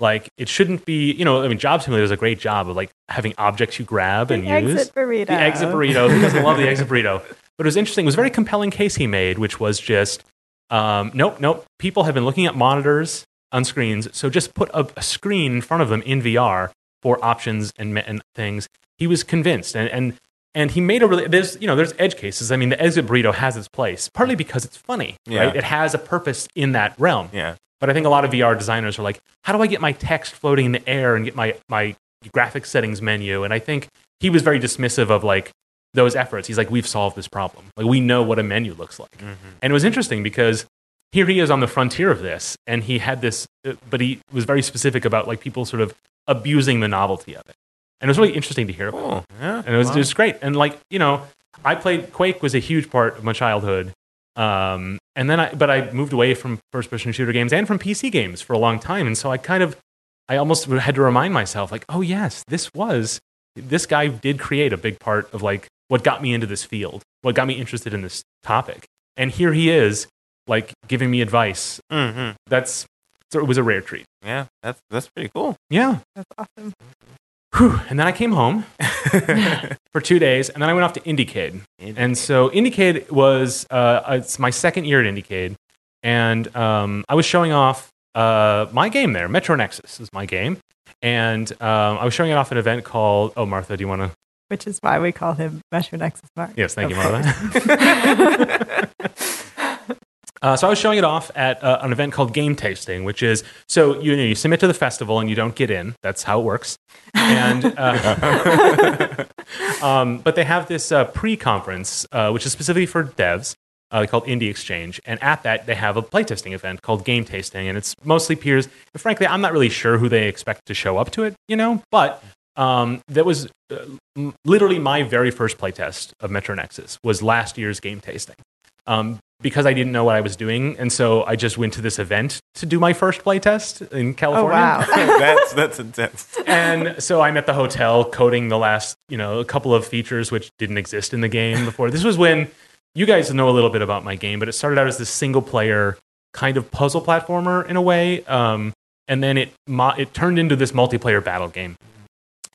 Like 0.00 0.28
it 0.38 0.48
shouldn't 0.48 0.84
be, 0.86 1.12
you 1.12 1.24
know, 1.24 1.42
I 1.42 1.48
mean, 1.48 1.58
Job 1.58 1.82
Simulator 1.82 2.04
does 2.04 2.10
a 2.10 2.16
great 2.16 2.38
job 2.40 2.68
of 2.68 2.74
like 2.76 2.90
having 3.08 3.34
objects 3.38 3.78
you 3.78 3.84
grab 3.84 4.28
the 4.28 4.34
and 4.34 4.46
use. 4.46 4.80
exit 4.80 4.94
burrito. 4.94 5.26
The 5.26 5.32
exit 5.34 5.68
burrito. 5.68 6.10
Who 6.10 6.20
doesn't 6.22 6.42
love 6.42 6.56
the 6.56 6.68
exit 6.68 6.88
burrito? 6.88 7.22
But 7.58 7.66
it 7.66 7.68
was 7.68 7.76
interesting. 7.76 8.04
It 8.04 8.08
was 8.08 8.14
a 8.14 8.16
very 8.16 8.30
compelling 8.30 8.70
case 8.70 8.94
he 8.96 9.06
made, 9.06 9.38
which 9.38 9.60
was 9.60 9.78
just, 9.78 10.24
um, 10.70 11.10
nope, 11.14 11.38
nope. 11.40 11.66
People 11.78 12.04
have 12.04 12.14
been 12.14 12.24
looking 12.24 12.46
at 12.46 12.56
monitors 12.56 13.26
on 13.52 13.64
screens, 13.64 14.08
so 14.16 14.30
just 14.30 14.54
put 14.54 14.70
a, 14.72 14.88
a 14.96 15.02
screen 15.02 15.52
in 15.56 15.60
front 15.60 15.82
of 15.82 15.88
them 15.90 16.00
in 16.02 16.22
VR 16.22 16.70
for 17.02 17.22
options 17.24 17.72
and, 17.76 17.98
and 17.98 18.22
things. 18.34 18.68
He 18.96 19.06
was 19.06 19.22
convinced, 19.24 19.74
and 19.76 19.88
and 19.90 20.14
and 20.54 20.70
he 20.70 20.80
made 20.80 21.02
a 21.02 21.06
really 21.06 21.26
there's 21.26 21.60
you 21.60 21.66
know 21.66 21.74
there's 21.76 21.92
edge 21.98 22.16
cases. 22.16 22.50
I 22.52 22.56
mean, 22.56 22.68
the 22.68 22.80
exit 22.80 23.06
burrito 23.06 23.34
has 23.34 23.56
its 23.56 23.68
place, 23.68 24.08
partly 24.08 24.34
because 24.36 24.64
it's 24.64 24.76
funny, 24.76 25.16
Yeah. 25.26 25.46
right? 25.46 25.56
It 25.56 25.64
has 25.64 25.94
a 25.94 25.98
purpose 25.98 26.48
in 26.54 26.72
that 26.72 26.94
realm. 26.98 27.28
yeah, 27.32 27.56
But 27.80 27.90
I 27.90 27.94
think 27.94 28.06
a 28.06 28.10
lot 28.10 28.24
of 28.24 28.30
VR 28.30 28.56
designers 28.56 28.98
are 28.98 29.02
like, 29.02 29.20
how 29.42 29.56
do 29.56 29.62
I 29.62 29.66
get 29.66 29.80
my 29.80 29.92
text 29.92 30.34
floating 30.34 30.66
in 30.66 30.72
the 30.72 30.88
air 30.88 31.16
and 31.16 31.24
get 31.24 31.34
my, 31.34 31.56
my 31.68 31.96
graphic 32.32 32.66
settings 32.66 33.00
menu? 33.00 33.42
And 33.42 33.54
I 33.54 33.58
think 33.58 33.88
he 34.20 34.28
was 34.30 34.42
very 34.42 34.60
dismissive 34.60 35.10
of 35.10 35.24
like 35.24 35.50
those 35.94 36.14
efforts. 36.14 36.46
He's 36.46 36.58
like, 36.58 36.70
we've 36.70 36.86
solved 36.86 37.16
this 37.16 37.28
problem. 37.28 37.66
Like 37.76 37.86
we 37.86 38.00
know 38.00 38.22
what 38.22 38.38
a 38.38 38.42
menu 38.42 38.74
looks 38.74 39.00
like. 39.00 39.22
And 39.62 39.70
it 39.70 39.72
was 39.72 39.84
interesting 39.84 40.22
because 40.22 40.66
here 41.12 41.26
he 41.26 41.40
is 41.40 41.50
on 41.50 41.60
the 41.60 41.66
frontier 41.66 42.10
of 42.10 42.20
this, 42.22 42.56
and 42.66 42.84
he 42.84 42.98
had 42.98 43.20
this, 43.20 43.46
uh, 43.66 43.72
but 43.88 44.00
he 44.00 44.20
was 44.32 44.44
very 44.44 44.62
specific 44.62 45.04
about 45.04 45.26
like 45.26 45.40
people 45.40 45.64
sort 45.64 45.80
of 45.80 45.92
abusing 46.28 46.80
the 46.80 46.88
novelty 46.88 47.34
of 47.34 47.42
it. 47.48 47.56
And 48.00 48.08
it 48.08 48.10
was 48.10 48.18
really 48.18 48.32
interesting 48.32 48.66
to 48.68 48.72
hear 48.72 48.88
about. 48.88 49.00
cool. 49.00 49.24
Yeah, 49.40 49.62
And 49.66 49.74
it 49.74 49.78
was 49.78 49.88
wow. 49.88 49.94
just 49.94 50.14
great. 50.14 50.36
And 50.40 50.54
like, 50.54 50.78
you 50.88 50.98
know, 50.98 51.26
I 51.64 51.74
played 51.74 52.12
Quake 52.12 52.42
was 52.42 52.54
a 52.54 52.58
huge 52.58 52.90
part 52.90 53.18
of 53.18 53.24
my 53.24 53.32
childhood. 53.32 53.92
Um, 54.36 54.98
and 55.16 55.28
then 55.28 55.40
I, 55.40 55.54
but 55.54 55.70
I 55.70 55.90
moved 55.92 56.12
away 56.12 56.34
from 56.34 56.58
first 56.72 56.90
person 56.90 57.12
shooter 57.12 57.32
games 57.32 57.52
and 57.52 57.66
from 57.66 57.78
PC 57.78 58.10
games 58.12 58.40
for 58.40 58.52
a 58.52 58.58
long 58.58 58.78
time. 58.78 59.06
And 59.06 59.16
so 59.18 59.30
I 59.30 59.36
kind 59.38 59.62
of, 59.62 59.76
I 60.28 60.36
almost 60.36 60.66
had 60.66 60.94
to 60.94 61.02
remind 61.02 61.34
myself 61.34 61.72
like, 61.72 61.84
oh 61.88 62.00
yes, 62.00 62.44
this 62.48 62.70
was, 62.74 63.18
this 63.56 63.86
guy 63.86 64.06
did 64.08 64.38
create 64.38 64.72
a 64.72 64.76
big 64.76 64.98
part 65.00 65.32
of 65.34 65.42
like 65.42 65.66
what 65.88 66.04
got 66.04 66.22
me 66.22 66.32
into 66.32 66.46
this 66.46 66.64
field, 66.64 67.02
what 67.22 67.34
got 67.34 67.46
me 67.48 67.54
interested 67.54 67.92
in 67.92 68.02
this 68.02 68.22
topic. 68.42 68.86
And 69.16 69.30
here 69.30 69.52
he 69.52 69.70
is 69.70 70.06
like 70.46 70.72
giving 70.86 71.10
me 71.10 71.20
advice. 71.20 71.80
Mhm. 71.92 72.36
That's, 72.46 72.86
so 73.32 73.40
it 73.40 73.46
was 73.46 73.58
a 73.58 73.62
rare 73.62 73.80
treat. 73.80 74.06
Yeah, 74.24 74.46
that's 74.62 74.80
that's 74.90 75.08
pretty 75.08 75.30
cool. 75.34 75.56
Yeah. 75.70 75.98
That's 76.14 76.28
awesome. 76.36 76.72
Whew. 77.56 77.80
And 77.88 77.98
then 77.98 78.06
I 78.06 78.12
came 78.12 78.32
home 78.32 78.64
for 79.92 80.00
two 80.00 80.18
days, 80.18 80.50
and 80.50 80.62
then 80.62 80.70
I 80.70 80.72
went 80.72 80.84
off 80.84 80.92
to 80.94 81.00
IndieCade. 81.00 81.62
And 81.80 82.16
so 82.16 82.48
IndieCade 82.50 83.10
was 83.10 83.66
uh, 83.70 84.02
it's 84.10 84.38
my 84.38 84.50
second 84.50 84.84
year 84.84 85.04
at 85.04 85.12
IndieCade, 85.12 85.56
and 86.02 86.54
um, 86.56 87.04
I 87.08 87.14
was 87.14 87.26
showing 87.26 87.52
off 87.52 87.90
uh, 88.14 88.66
my 88.72 88.88
game 88.88 89.12
there. 89.14 89.28
Metro 89.28 89.56
Nexus 89.56 89.98
is 89.98 90.08
my 90.12 90.26
game, 90.26 90.58
and 91.02 91.50
um, 91.60 91.98
I 91.98 92.04
was 92.04 92.14
showing 92.14 92.30
it 92.30 92.34
off 92.34 92.48
at 92.48 92.52
an 92.52 92.58
event 92.58 92.84
called. 92.84 93.32
Oh, 93.36 93.46
Martha, 93.46 93.76
do 93.76 93.82
you 93.82 93.88
want 93.88 94.02
to? 94.02 94.12
Which 94.48 94.66
is 94.66 94.78
why 94.80 94.98
we 95.00 95.10
call 95.12 95.34
him 95.34 95.60
Metro 95.72 95.98
Nexus 95.98 96.28
Mark. 96.36 96.52
Yes, 96.56 96.74
thank 96.74 96.90
you, 96.90 96.96
Martha. 96.96 98.88
Uh, 100.42 100.56
so 100.56 100.66
I 100.66 100.70
was 100.70 100.78
showing 100.78 100.98
it 100.98 101.04
off 101.04 101.30
at 101.34 101.62
uh, 101.62 101.80
an 101.82 101.92
event 101.92 102.12
called 102.12 102.32
Game 102.32 102.56
Tasting, 102.56 103.04
which 103.04 103.22
is 103.22 103.44
so 103.68 104.00
you 104.00 104.16
know 104.16 104.22
you 104.22 104.34
submit 104.34 104.60
to 104.60 104.66
the 104.66 104.74
festival 104.74 105.20
and 105.20 105.28
you 105.28 105.36
don't 105.36 105.54
get 105.54 105.70
in. 105.70 105.94
That's 106.02 106.22
how 106.22 106.40
it 106.40 106.44
works. 106.44 106.78
And 107.14 107.64
uh, 107.76 109.24
um, 109.82 110.18
but 110.18 110.36
they 110.36 110.44
have 110.44 110.66
this 110.66 110.92
uh, 110.92 111.04
pre-conference, 111.06 112.06
uh, 112.12 112.30
which 112.30 112.46
is 112.46 112.52
specifically 112.52 112.86
for 112.86 113.04
devs, 113.04 113.54
uh, 113.90 114.06
called 114.06 114.24
Indie 114.24 114.48
Exchange. 114.48 115.00
And 115.04 115.22
at 115.22 115.42
that, 115.42 115.66
they 115.66 115.74
have 115.74 115.96
a 115.96 116.02
playtesting 116.02 116.52
event 116.52 116.82
called 116.82 117.04
Game 117.04 117.24
Tasting, 117.24 117.68
and 117.68 117.76
it's 117.76 117.94
mostly 118.04 118.36
peers. 118.36 118.68
And 118.94 119.00
frankly, 119.00 119.26
I'm 119.26 119.40
not 119.40 119.52
really 119.52 119.68
sure 119.68 119.98
who 119.98 120.08
they 120.08 120.28
expect 120.28 120.66
to 120.66 120.74
show 120.74 120.96
up 120.96 121.10
to 121.12 121.24
it, 121.24 121.34
you 121.48 121.56
know. 121.56 121.82
But 121.90 122.22
um, 122.56 123.02
that 123.08 123.24
was 123.26 123.48
uh, 123.70 123.76
literally 124.44 124.78
my 124.78 125.02
very 125.02 125.30
first 125.30 125.58
playtest 125.58 126.12
of 126.20 126.30
Metro 126.30 126.54
Nexus 126.54 126.98
was 127.04 127.22
last 127.22 127.58
year's 127.58 127.80
Game 127.80 128.00
Tasting. 128.00 128.36
Um, 128.86 129.18
because 129.42 129.66
I 129.66 129.72
didn't 129.72 129.92
know 129.92 130.04
what 130.04 130.16
I 130.16 130.20
was 130.20 130.36
doing, 130.36 130.76
and 130.78 130.92
so 130.92 131.24
I 131.24 131.36
just 131.36 131.56
went 131.58 131.72
to 131.74 131.80
this 131.80 131.98
event 131.98 132.40
to 132.54 132.66
do 132.66 132.78
my 132.78 132.92
first 132.92 133.22
playtest 133.22 133.90
in 133.92 134.14
California. 134.14 134.58
Oh 134.58 134.84
California. 134.84 135.06
wow! 135.06 135.18
that's 135.18 135.52
that's 135.54 135.78
intense. 135.78 136.38
and 136.46 137.02
so 137.02 137.20
I'm 137.20 137.36
at 137.36 137.46
the 137.46 137.54
hotel 137.54 138.04
coding 138.08 138.48
the 138.48 138.58
last, 138.58 138.96
you 139.08 139.16
know, 139.16 139.40
a 139.40 139.44
couple 139.44 139.74
of 139.74 139.86
features 139.86 140.30
which 140.30 140.50
didn't 140.58 140.78
exist 140.78 141.14
in 141.14 141.20
the 141.20 141.28
game 141.28 141.64
before. 141.64 141.90
This 141.90 142.04
was 142.04 142.18
when 142.18 142.50
you 142.94 143.06
guys 143.06 143.32
know 143.32 143.48
a 143.48 143.52
little 143.52 143.70
bit 143.70 143.82
about 143.82 144.04
my 144.04 144.14
game, 144.16 144.38
but 144.38 144.48
it 144.48 144.52
started 144.52 144.78
out 144.78 144.86
as 144.86 144.98
this 144.98 145.10
single 145.10 145.42
player 145.42 145.96
kind 146.32 146.56
of 146.56 146.70
puzzle 146.70 147.00
platformer 147.00 147.66
in 147.66 147.76
a 147.76 147.82
way, 147.82 148.24
um, 148.24 148.72
and 149.08 149.22
then 149.22 149.38
it 149.38 149.52
mo- 149.66 149.94
it 149.96 150.12
turned 150.14 150.38
into 150.38 150.56
this 150.56 150.72
multiplayer 150.72 151.22
battle 151.24 151.48
game, 151.48 151.76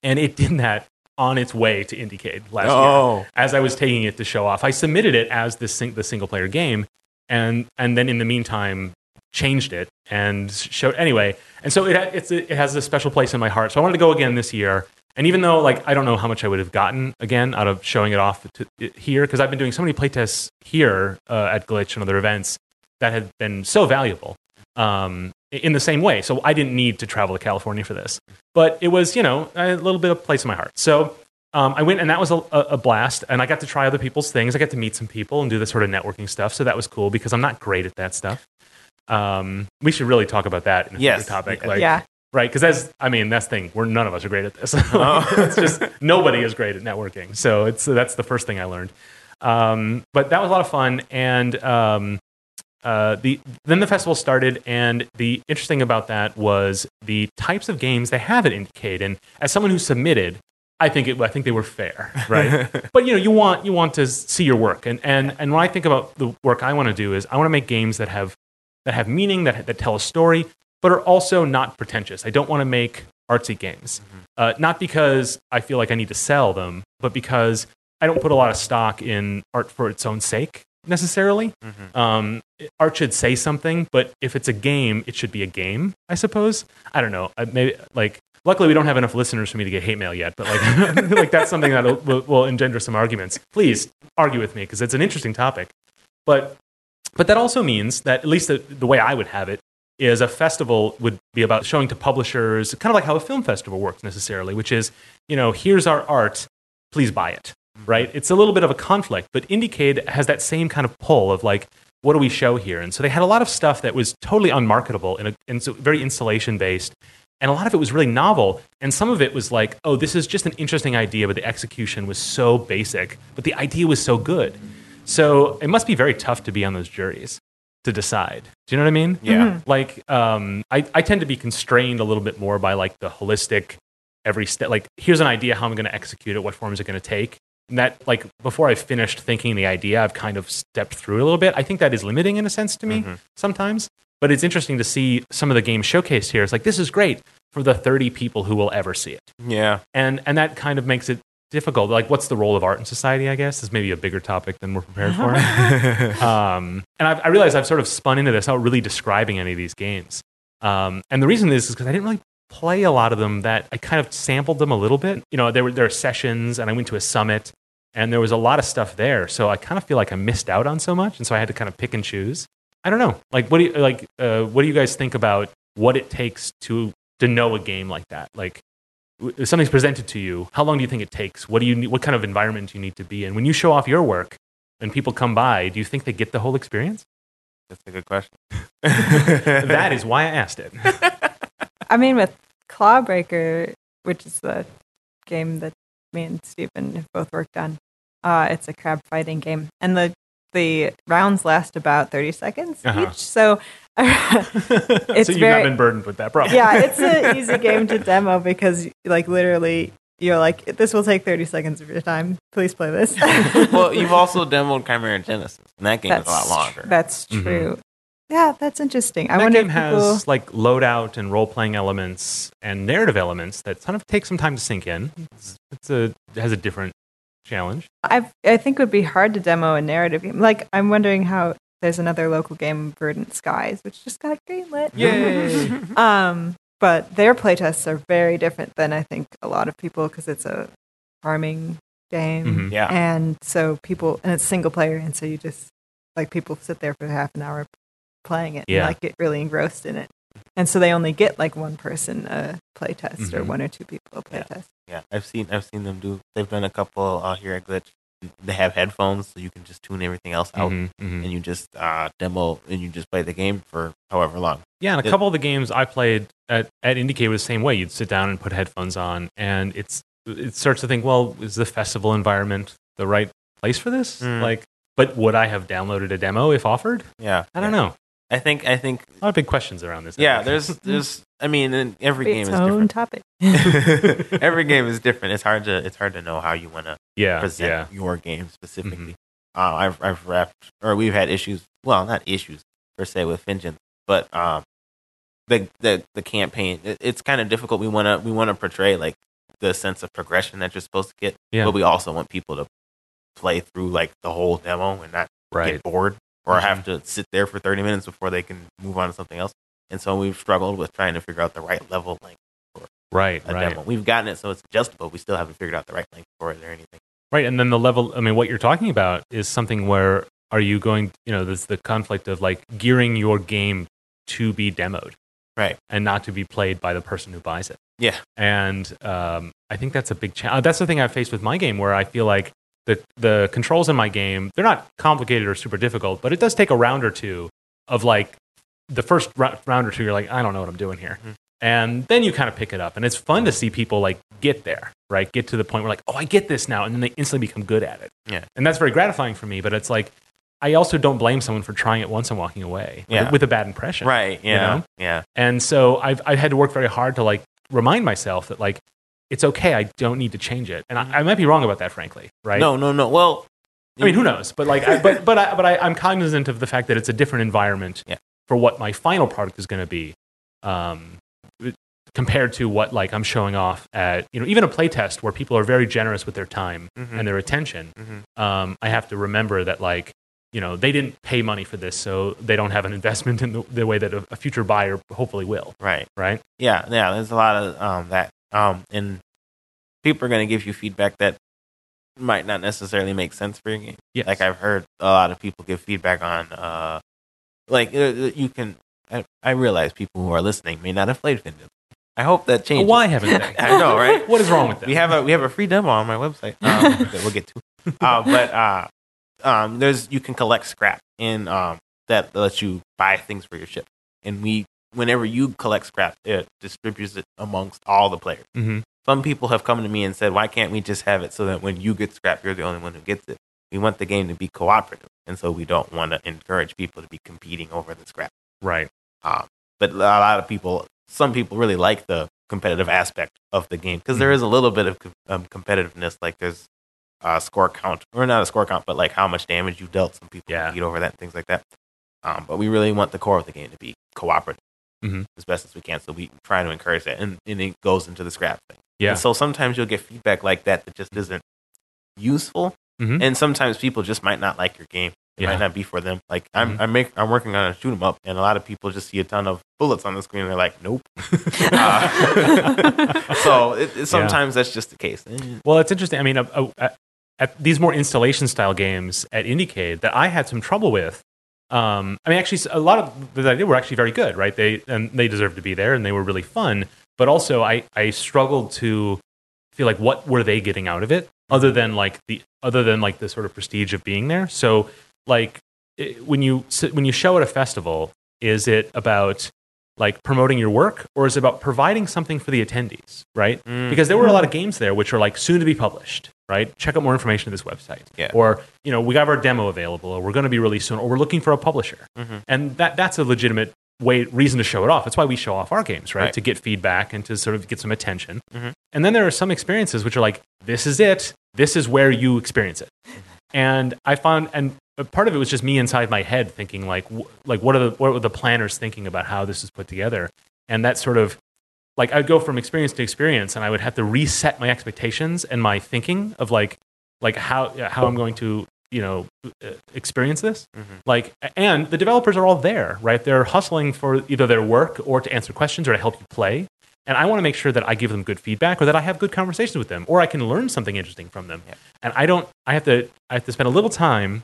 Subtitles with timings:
[0.04, 0.86] and it did that
[1.18, 4.46] on its way to Indiecade last year Oh, as I was taking it to show
[4.46, 4.64] off.
[4.64, 6.86] I submitted it as the sing- the single player game,
[7.30, 8.92] and and then in the meantime
[9.34, 11.36] changed it and showed anyway.
[11.64, 13.72] And so it it's it has a special place in my heart.
[13.72, 14.86] So I wanted to go again this year.
[15.18, 17.68] And even though like I don't know how much I would have gotten again out
[17.68, 21.18] of showing it off to, it- here because I've been doing so many playtests here
[21.30, 22.58] uh, at Glitch and other events
[23.00, 24.36] that have been so valuable.
[24.76, 25.32] Um,
[25.64, 28.20] in the same way, so I didn't need to travel to California for this,
[28.54, 30.72] but it was you know a little bit of place in my heart.
[30.78, 31.16] So
[31.54, 33.24] um, I went and that was a, a a blast.
[33.30, 34.56] And I got to try other people's things.
[34.56, 36.54] I got to meet some people and do this sort of networking stuff.
[36.54, 38.46] So that was cool because I'm not great at that stuff.
[39.08, 41.26] Um, we should really talk about that in a Yes.
[41.26, 41.62] topic.
[41.62, 41.68] Yeah.
[41.68, 42.02] Like, yeah,
[42.34, 42.50] Right.
[42.50, 43.72] Because that's, I mean, that's the thing.
[43.74, 44.74] We're none of us are great at this.
[44.78, 47.36] it's just nobody is great at networking.
[47.38, 48.92] So it's, that's the first thing I learned.
[49.40, 51.04] Um, but that was a lot of fun.
[51.12, 52.20] And um,
[52.86, 54.64] uh, the, then the festival started.
[54.66, 59.02] And the interesting about that was the types of games they have at Indiecade.
[59.02, 60.38] And as someone who submitted,
[60.80, 62.70] I think it, I think they were fair, right?
[62.94, 65.64] but you know, you want you want to see your work, and and and when
[65.64, 67.98] I think about the work I want to do is I want to make games
[67.98, 68.36] that have
[68.84, 70.46] that have meaning, that that tell a story,
[70.82, 72.26] but are also not pretentious.
[72.26, 74.02] I don't want to make artsy games,
[74.38, 77.68] uh, not because I feel like I need to sell them, but because
[78.02, 81.54] I don't put a lot of stock in art for its own sake necessarily.
[81.94, 82.42] Um,
[82.80, 85.94] art should say something, but if it's a game, it should be a game.
[86.10, 86.66] I suppose.
[86.94, 87.32] I don't know.
[87.38, 88.20] I, maybe like.
[88.48, 91.10] Luckily, we don't have enough listeners for me to get hate mail yet, but like,
[91.10, 93.40] like that's something that will, will engender some arguments.
[93.52, 95.70] Please argue with me because it's an interesting topic.
[96.28, 96.56] But
[97.16, 99.60] but that also means that at least the, the way I would have it
[99.98, 103.44] is a festival would be about showing to publishers, kind of like how a film
[103.44, 104.92] festival works necessarily, which is,
[105.30, 106.48] you know, here's our art,
[106.92, 107.54] please buy it,
[107.88, 108.10] right?
[108.14, 111.32] It's a little bit of a conflict, but Indiecade has that same kind of pull
[111.32, 111.68] of like,
[112.02, 112.82] what do we show here?
[112.82, 115.74] And so they had a lot of stuff that was totally unmarketable and, and so
[115.74, 116.94] very installation based.
[117.42, 118.62] And a lot of it was really novel.
[118.80, 121.44] And some of it was like, oh, this is just an interesting idea, but the
[121.44, 124.58] execution was so basic, but the idea was so good.
[125.04, 127.40] So it must be very tough to be on those juries
[127.84, 128.44] to decide.
[128.68, 129.20] Do you know what I mean?
[129.22, 129.60] Yeah.
[129.66, 133.10] Like, um, I, I tend to be constrained a little bit more by like the
[133.10, 133.76] holistic,
[134.24, 134.70] every step.
[134.70, 136.40] Like, here's an idea how I'm going to execute it.
[136.40, 137.38] What form is it going to take?
[137.70, 141.26] And that, like, before I finished thinking the idea, I've kind of stepped through a
[141.26, 141.54] little bit.
[141.58, 143.18] I think that is limiting in a sense to me Mhm.
[143.36, 143.90] sometimes.
[144.22, 146.44] But it's interesting to see some of the games showcased here.
[146.44, 149.80] It's like this is great for the 30 people who will ever see it Yeah.
[149.94, 151.20] and and that kind of makes it
[151.52, 151.90] difficult.
[151.90, 153.30] Like, what's the role of art in society?
[153.30, 155.36] I guess is maybe a bigger topic than we're prepared for.
[156.26, 159.52] um, and I've, I realize I've sort of spun into this, without really describing any
[159.52, 160.22] of these games.
[160.62, 163.42] Um, and the reason is because I didn't really play a lot of them.
[163.42, 165.24] That I kind of sampled them a little bit.
[165.32, 167.52] You know, there were there are sessions, and I went to a summit,
[167.94, 169.28] and there was a lot of stuff there.
[169.28, 171.40] So I kind of feel like I missed out on so much, and so I
[171.40, 172.46] had to kind of pick and choose.
[172.84, 173.20] I don't know.
[173.32, 174.06] Like, what do you like?
[174.20, 177.90] Uh, what do you guys think about what it takes to to know a game
[177.90, 178.30] like that?
[178.36, 178.62] Like,
[179.20, 181.48] if something's presented to you, how long do you think it takes?
[181.48, 183.36] What do you need, what kind of environment do you need to be in?
[183.36, 184.36] When you show off your work
[184.80, 187.06] and people come by, do you think they get the whole experience?
[187.70, 188.38] That's a good question.
[188.82, 190.74] that is why I asked it.
[191.90, 192.36] I mean, with
[192.70, 193.74] Clawbreaker,
[194.04, 194.66] which is the
[195.26, 195.74] game that
[196.14, 197.78] me and Stephen have both worked on,
[198.24, 200.14] uh, it's a crab fighting game, and the
[200.54, 203.08] the rounds last about thirty seconds Uh-huh.
[203.12, 203.18] each.
[203.18, 203.60] So,
[203.98, 204.04] so
[205.14, 206.56] you've very- not been burdened with that problem.
[206.56, 211.26] yeah, it's an easy game to demo because, like, literally, you're like, this will take
[211.26, 212.38] thirty seconds of your time.
[212.54, 213.20] Please play this.
[213.72, 216.84] well, you've also demoed Chimera Genesis, and that game is a lot longer.
[216.88, 217.44] That's Mhm.
[217.44, 217.78] true.
[218.30, 219.30] Yeah, that's interesting.
[219.30, 223.62] I that wonder game if has like loadout and role playing elements and narrative elements
[223.64, 225.12] that kind of take some time to sink in.
[225.34, 226.92] It's, it's a it has a different
[227.46, 227.86] challenge.
[228.04, 230.40] I I think it would be hard to demo a narrative game.
[230.40, 234.90] Like I'm wondering how there's another local game, Verdant Skies, which just got greenlit.
[234.96, 235.70] Yay!
[235.96, 240.28] Um, but their playtests are very different than I think a lot of people because
[240.28, 240.68] it's a
[241.22, 241.78] farming
[242.12, 242.72] game, Mhm.
[242.72, 242.88] yeah.
[242.92, 245.68] and so people and it's single player, and so you just
[246.16, 247.66] like people sit there for half an hour
[248.26, 248.80] playing it, Yeah.
[248.80, 250.10] and like get really engrossed in it.
[250.58, 253.48] And so they only get like one person a playtest or Mhm.
[253.48, 254.44] one or two people a Yeah.
[254.44, 254.64] playtest.
[254.88, 256.20] Yeah, I've seen I've seen them do.
[256.36, 257.88] They've done a couple uh, here at Glitch.
[258.44, 261.24] They have headphones, so you can just tune everything else out, Mhm, mhm.
[261.24, 264.62] and you just uh, demo and you just play the game for however long.
[264.82, 267.46] Yeah, and a It- couple of the games I played at, at Indiecade was the
[267.46, 267.76] same way.
[267.76, 271.54] You'd sit down and put headphones on, and it's it starts to think, well, is
[271.54, 273.30] the festival environment the right
[273.62, 274.22] place for this?
[274.22, 274.42] Mm.
[274.42, 274.64] Like,
[274.98, 277.04] But would I have downloaded a demo if offered?
[277.20, 277.78] Yeah, I don't yeah.
[277.80, 277.94] know.
[278.30, 280.18] I think I think A lot of big questions around this.
[280.18, 280.42] Yeah.
[280.42, 282.92] There's there's I mean, and every game its is own different.
[282.92, 283.22] topic.
[284.42, 285.34] every game is different.
[285.34, 288.18] It's hard to it's hard to know how you want to yeah, present yeah, your
[288.18, 289.16] game specifically.
[289.54, 291.64] Uh, I've I've wrapped or we've had issues.
[291.84, 292.62] Well, not issues
[292.98, 294.64] per se with Vengeance, but um,
[295.48, 296.80] the the the campaign.
[296.84, 297.80] It, it's kind of difficult.
[297.82, 299.16] We want to we want to portray like
[299.60, 301.66] the sense of progression that you're supposed to get, Yeah.
[301.66, 302.66] but we also want people to
[303.36, 305.74] play through like the whole demo and not right.
[305.74, 306.16] get bored
[306.46, 306.62] or Mhm.
[306.62, 309.52] have to sit there for 30 minutes before they can move on to something else.
[309.90, 312.40] And so we've struggled with trying to figure out the right level length
[312.74, 313.82] for Right, a right, demo.
[313.84, 315.10] We've gotten it so it's adjustable.
[315.10, 317.00] We still haven't figured out the right length for it or anything.
[317.32, 317.46] right.
[317.46, 318.14] And then the level.
[318.16, 321.12] I mean, what you're talking about is something where are you going?
[321.26, 323.88] You know, there's the conflict of like gearing your game
[324.28, 325.14] to be demoed,
[325.58, 325.76] Right.
[325.90, 327.76] and not to be played by the person who buys it.
[328.00, 328.16] Yeah.
[328.38, 330.64] And um, I think that's a big challenge.
[330.64, 332.52] That's the thing I've faced with my game, where I feel like
[332.86, 336.54] the the controls in my game they're not complicated or super difficult, but it does
[336.54, 337.50] take a round or two
[337.88, 338.36] of like
[338.90, 340.04] the first rou- round or two.
[340.04, 341.34] You're like, I don't know what I'm doing here, Mhm.
[341.62, 344.20] and then you kind of pick it up, and it's fun to see people like
[344.42, 345.32] get there, right?
[345.32, 347.48] Get to the point where like, oh, I get this now, and then they instantly
[347.48, 348.10] become good at it.
[348.28, 348.44] Yeah.
[348.56, 349.62] and that's very gratifying for me.
[349.62, 350.12] But it's like.
[350.62, 353.30] I also don't blame someone for trying it once and walking away Yeah.
[353.30, 354.08] with a bad impression.
[354.08, 354.40] Right.
[354.42, 354.58] Yeah.
[354.78, 354.84] know?
[354.98, 355.24] Yeah.
[355.36, 358.80] And so I've I've had to work very hard to like remind myself that like
[359.30, 359.74] it's okay.
[359.74, 360.84] I don't need to change it.
[360.90, 362.30] And I, I might be wrong about that, frankly.
[362.44, 362.60] Right?
[362.60, 363.10] No, no, no.
[363.10, 363.46] Well,
[364.00, 364.52] I mean, who knows?
[364.52, 367.10] But like, I, but but I, but I, I'm cognizant of the fact that it's
[367.10, 368.18] a different environment Yeah.
[368.48, 370.14] for what my final product is going to be,
[370.64, 371.18] um,
[372.14, 375.58] compared to what like I'm showing off at you know even a playtest where people
[375.58, 377.20] are very generous with their time Mhm.
[377.20, 377.92] and their attention.
[377.98, 378.42] Mhm.
[378.42, 380.12] Um, I have to remember that like
[380.54, 383.52] you know they didn't pay money for this, so they don't have an investment in
[383.54, 385.74] the, the way that a, a future buyer hopefully will.
[385.82, 386.08] Right.
[386.16, 386.40] Right?
[386.60, 386.86] Yeah.
[386.90, 387.14] Yeah.
[387.14, 388.30] There's a lot of um, that.
[388.56, 389.20] Um, and
[390.02, 391.36] people are going to give you feedback that
[392.18, 393.98] might not necessarily make sense for your game.
[394.14, 394.28] Yes.
[394.28, 397.02] Like I've heard a lot of people give feedback on, uh,
[397.68, 398.78] like uh, you can.
[399.12, 401.70] I, I realize people who are listening may not have played Vengeance.
[402.18, 402.90] I hope that changes.
[402.90, 403.56] Why haven't they?
[403.60, 404.28] I know, right?
[404.28, 404.88] What is wrong with that?
[404.88, 407.48] we have a we have a free demo on my website um, that we'll get
[407.48, 407.62] to.
[408.00, 408.88] Uh, but uh,
[409.44, 411.78] um, there's you can collect scrap in um,
[412.08, 413.86] that lets you buy things for your ship,
[414.24, 414.66] and we
[414.96, 418.46] whenever you collect scrap, it distributes it amongst all the players.
[418.56, 421.32] hmm Some people have come to me and said, "Why can't we just have it
[421.34, 423.38] so that when you get scrap, you're the only one who gets it?"
[423.72, 427.02] We want the game to be cooperative, and so we don't want to encourage people
[427.04, 428.32] to be competing over the scrap.
[428.62, 428.90] Right.
[429.24, 429.48] Um,
[429.80, 434.00] but a lot of people, some people really like the competitive aspect of the game
[434.00, 436.18] because there is a little bit of um, competitiveness.
[436.22, 436.66] Like there's
[437.22, 440.16] a score count, or not a score count, but like how much damage you dealt.
[440.16, 440.68] Some people Yeah.
[440.68, 441.64] compete over that, and things like that.
[442.24, 444.62] Um, but we really want the core of the game to be cooperative
[445.06, 445.26] Mhm.
[445.38, 446.00] as best as we can.
[446.00, 448.80] So we try to encourage that, and, and it goes into the scrap thing.
[449.00, 449.12] Yeah.
[449.12, 451.42] And so sometimes you'll get feedback like that that just isn't
[452.18, 453.22] useful, Mhm.
[453.22, 455.12] and sometimes people just might not like your game.
[455.38, 455.50] It Yeah.
[455.50, 456.22] might not be for them.
[456.30, 456.82] Like I'm, Mhm.
[456.82, 459.10] I'm, make, I'm working on a shoot 'em up, and a lot of people just
[459.10, 461.02] see a ton of bullets on the screen, and they're like, "Nope."
[461.74, 465.24] Uh, so it, it- sometimes that's just the case.
[465.66, 466.20] Well, it's interesting.
[466.20, 466.46] I mean, uh,
[466.78, 466.90] uh,
[467.38, 471.22] at these more installation style games at Indiecade that I had some trouble with.
[471.70, 474.56] Um, I mean, actually, a lot of that I did were actually very good, right?
[474.56, 476.86] They and they deserved to be there, and they were really fun.
[477.18, 479.20] But also, I I struggled to
[479.74, 483.02] feel like what were they getting out of it, other than like the other than
[483.02, 484.48] like the sort of prestige of being there.
[484.48, 484.90] So,
[485.28, 485.60] like
[485.98, 488.12] it- when you when you show at a festival,
[488.42, 489.50] is it about
[489.98, 493.64] like promoting your work, or is it about providing something for the attendees, right?
[493.66, 493.90] Mm.
[493.90, 496.30] because there were a lot of games there which are like soon to be published
[496.50, 498.30] right check out more information at this website Yeah.
[498.34, 501.00] or you know we have our demo available or we're going to be released soon
[501.00, 502.42] or we're looking for a publisher Mhm.
[502.48, 503.72] and that that's a legitimate
[504.02, 506.34] way reason to show it off that's why we show off our games right, Right.
[506.34, 508.74] to get feedback and to sort of get some attention Mhm.
[508.94, 512.12] and then there are some experiences which are like this is it this is where
[512.12, 512.90] you experience it
[513.54, 517.06] and i found and part of it was just me inside my head thinking like
[517.10, 519.88] wh- like what are the what were the planners thinking about how this is put
[519.88, 520.30] together
[520.70, 521.38] and that sort of
[521.98, 525.46] like I'd go from experience to experience, and I would have to reset my expectations
[525.46, 526.78] and my thinking of like
[527.22, 529.28] like how how I'm going to you know
[529.94, 530.66] experience this.
[530.76, 530.84] Mhm.
[531.06, 533.24] Like, and the developers are all there, right?
[533.24, 536.68] They're hustling for either their work or to answer questions or to help you play.
[537.08, 539.02] And I want to make sure that I give them good feedback or that I
[539.02, 541.62] have good conversations with them or I can learn something interesting from them.
[541.68, 541.76] Yeah.
[542.02, 542.48] And I don't.
[542.66, 543.08] I have to.
[543.30, 544.42] I have to spend a little time.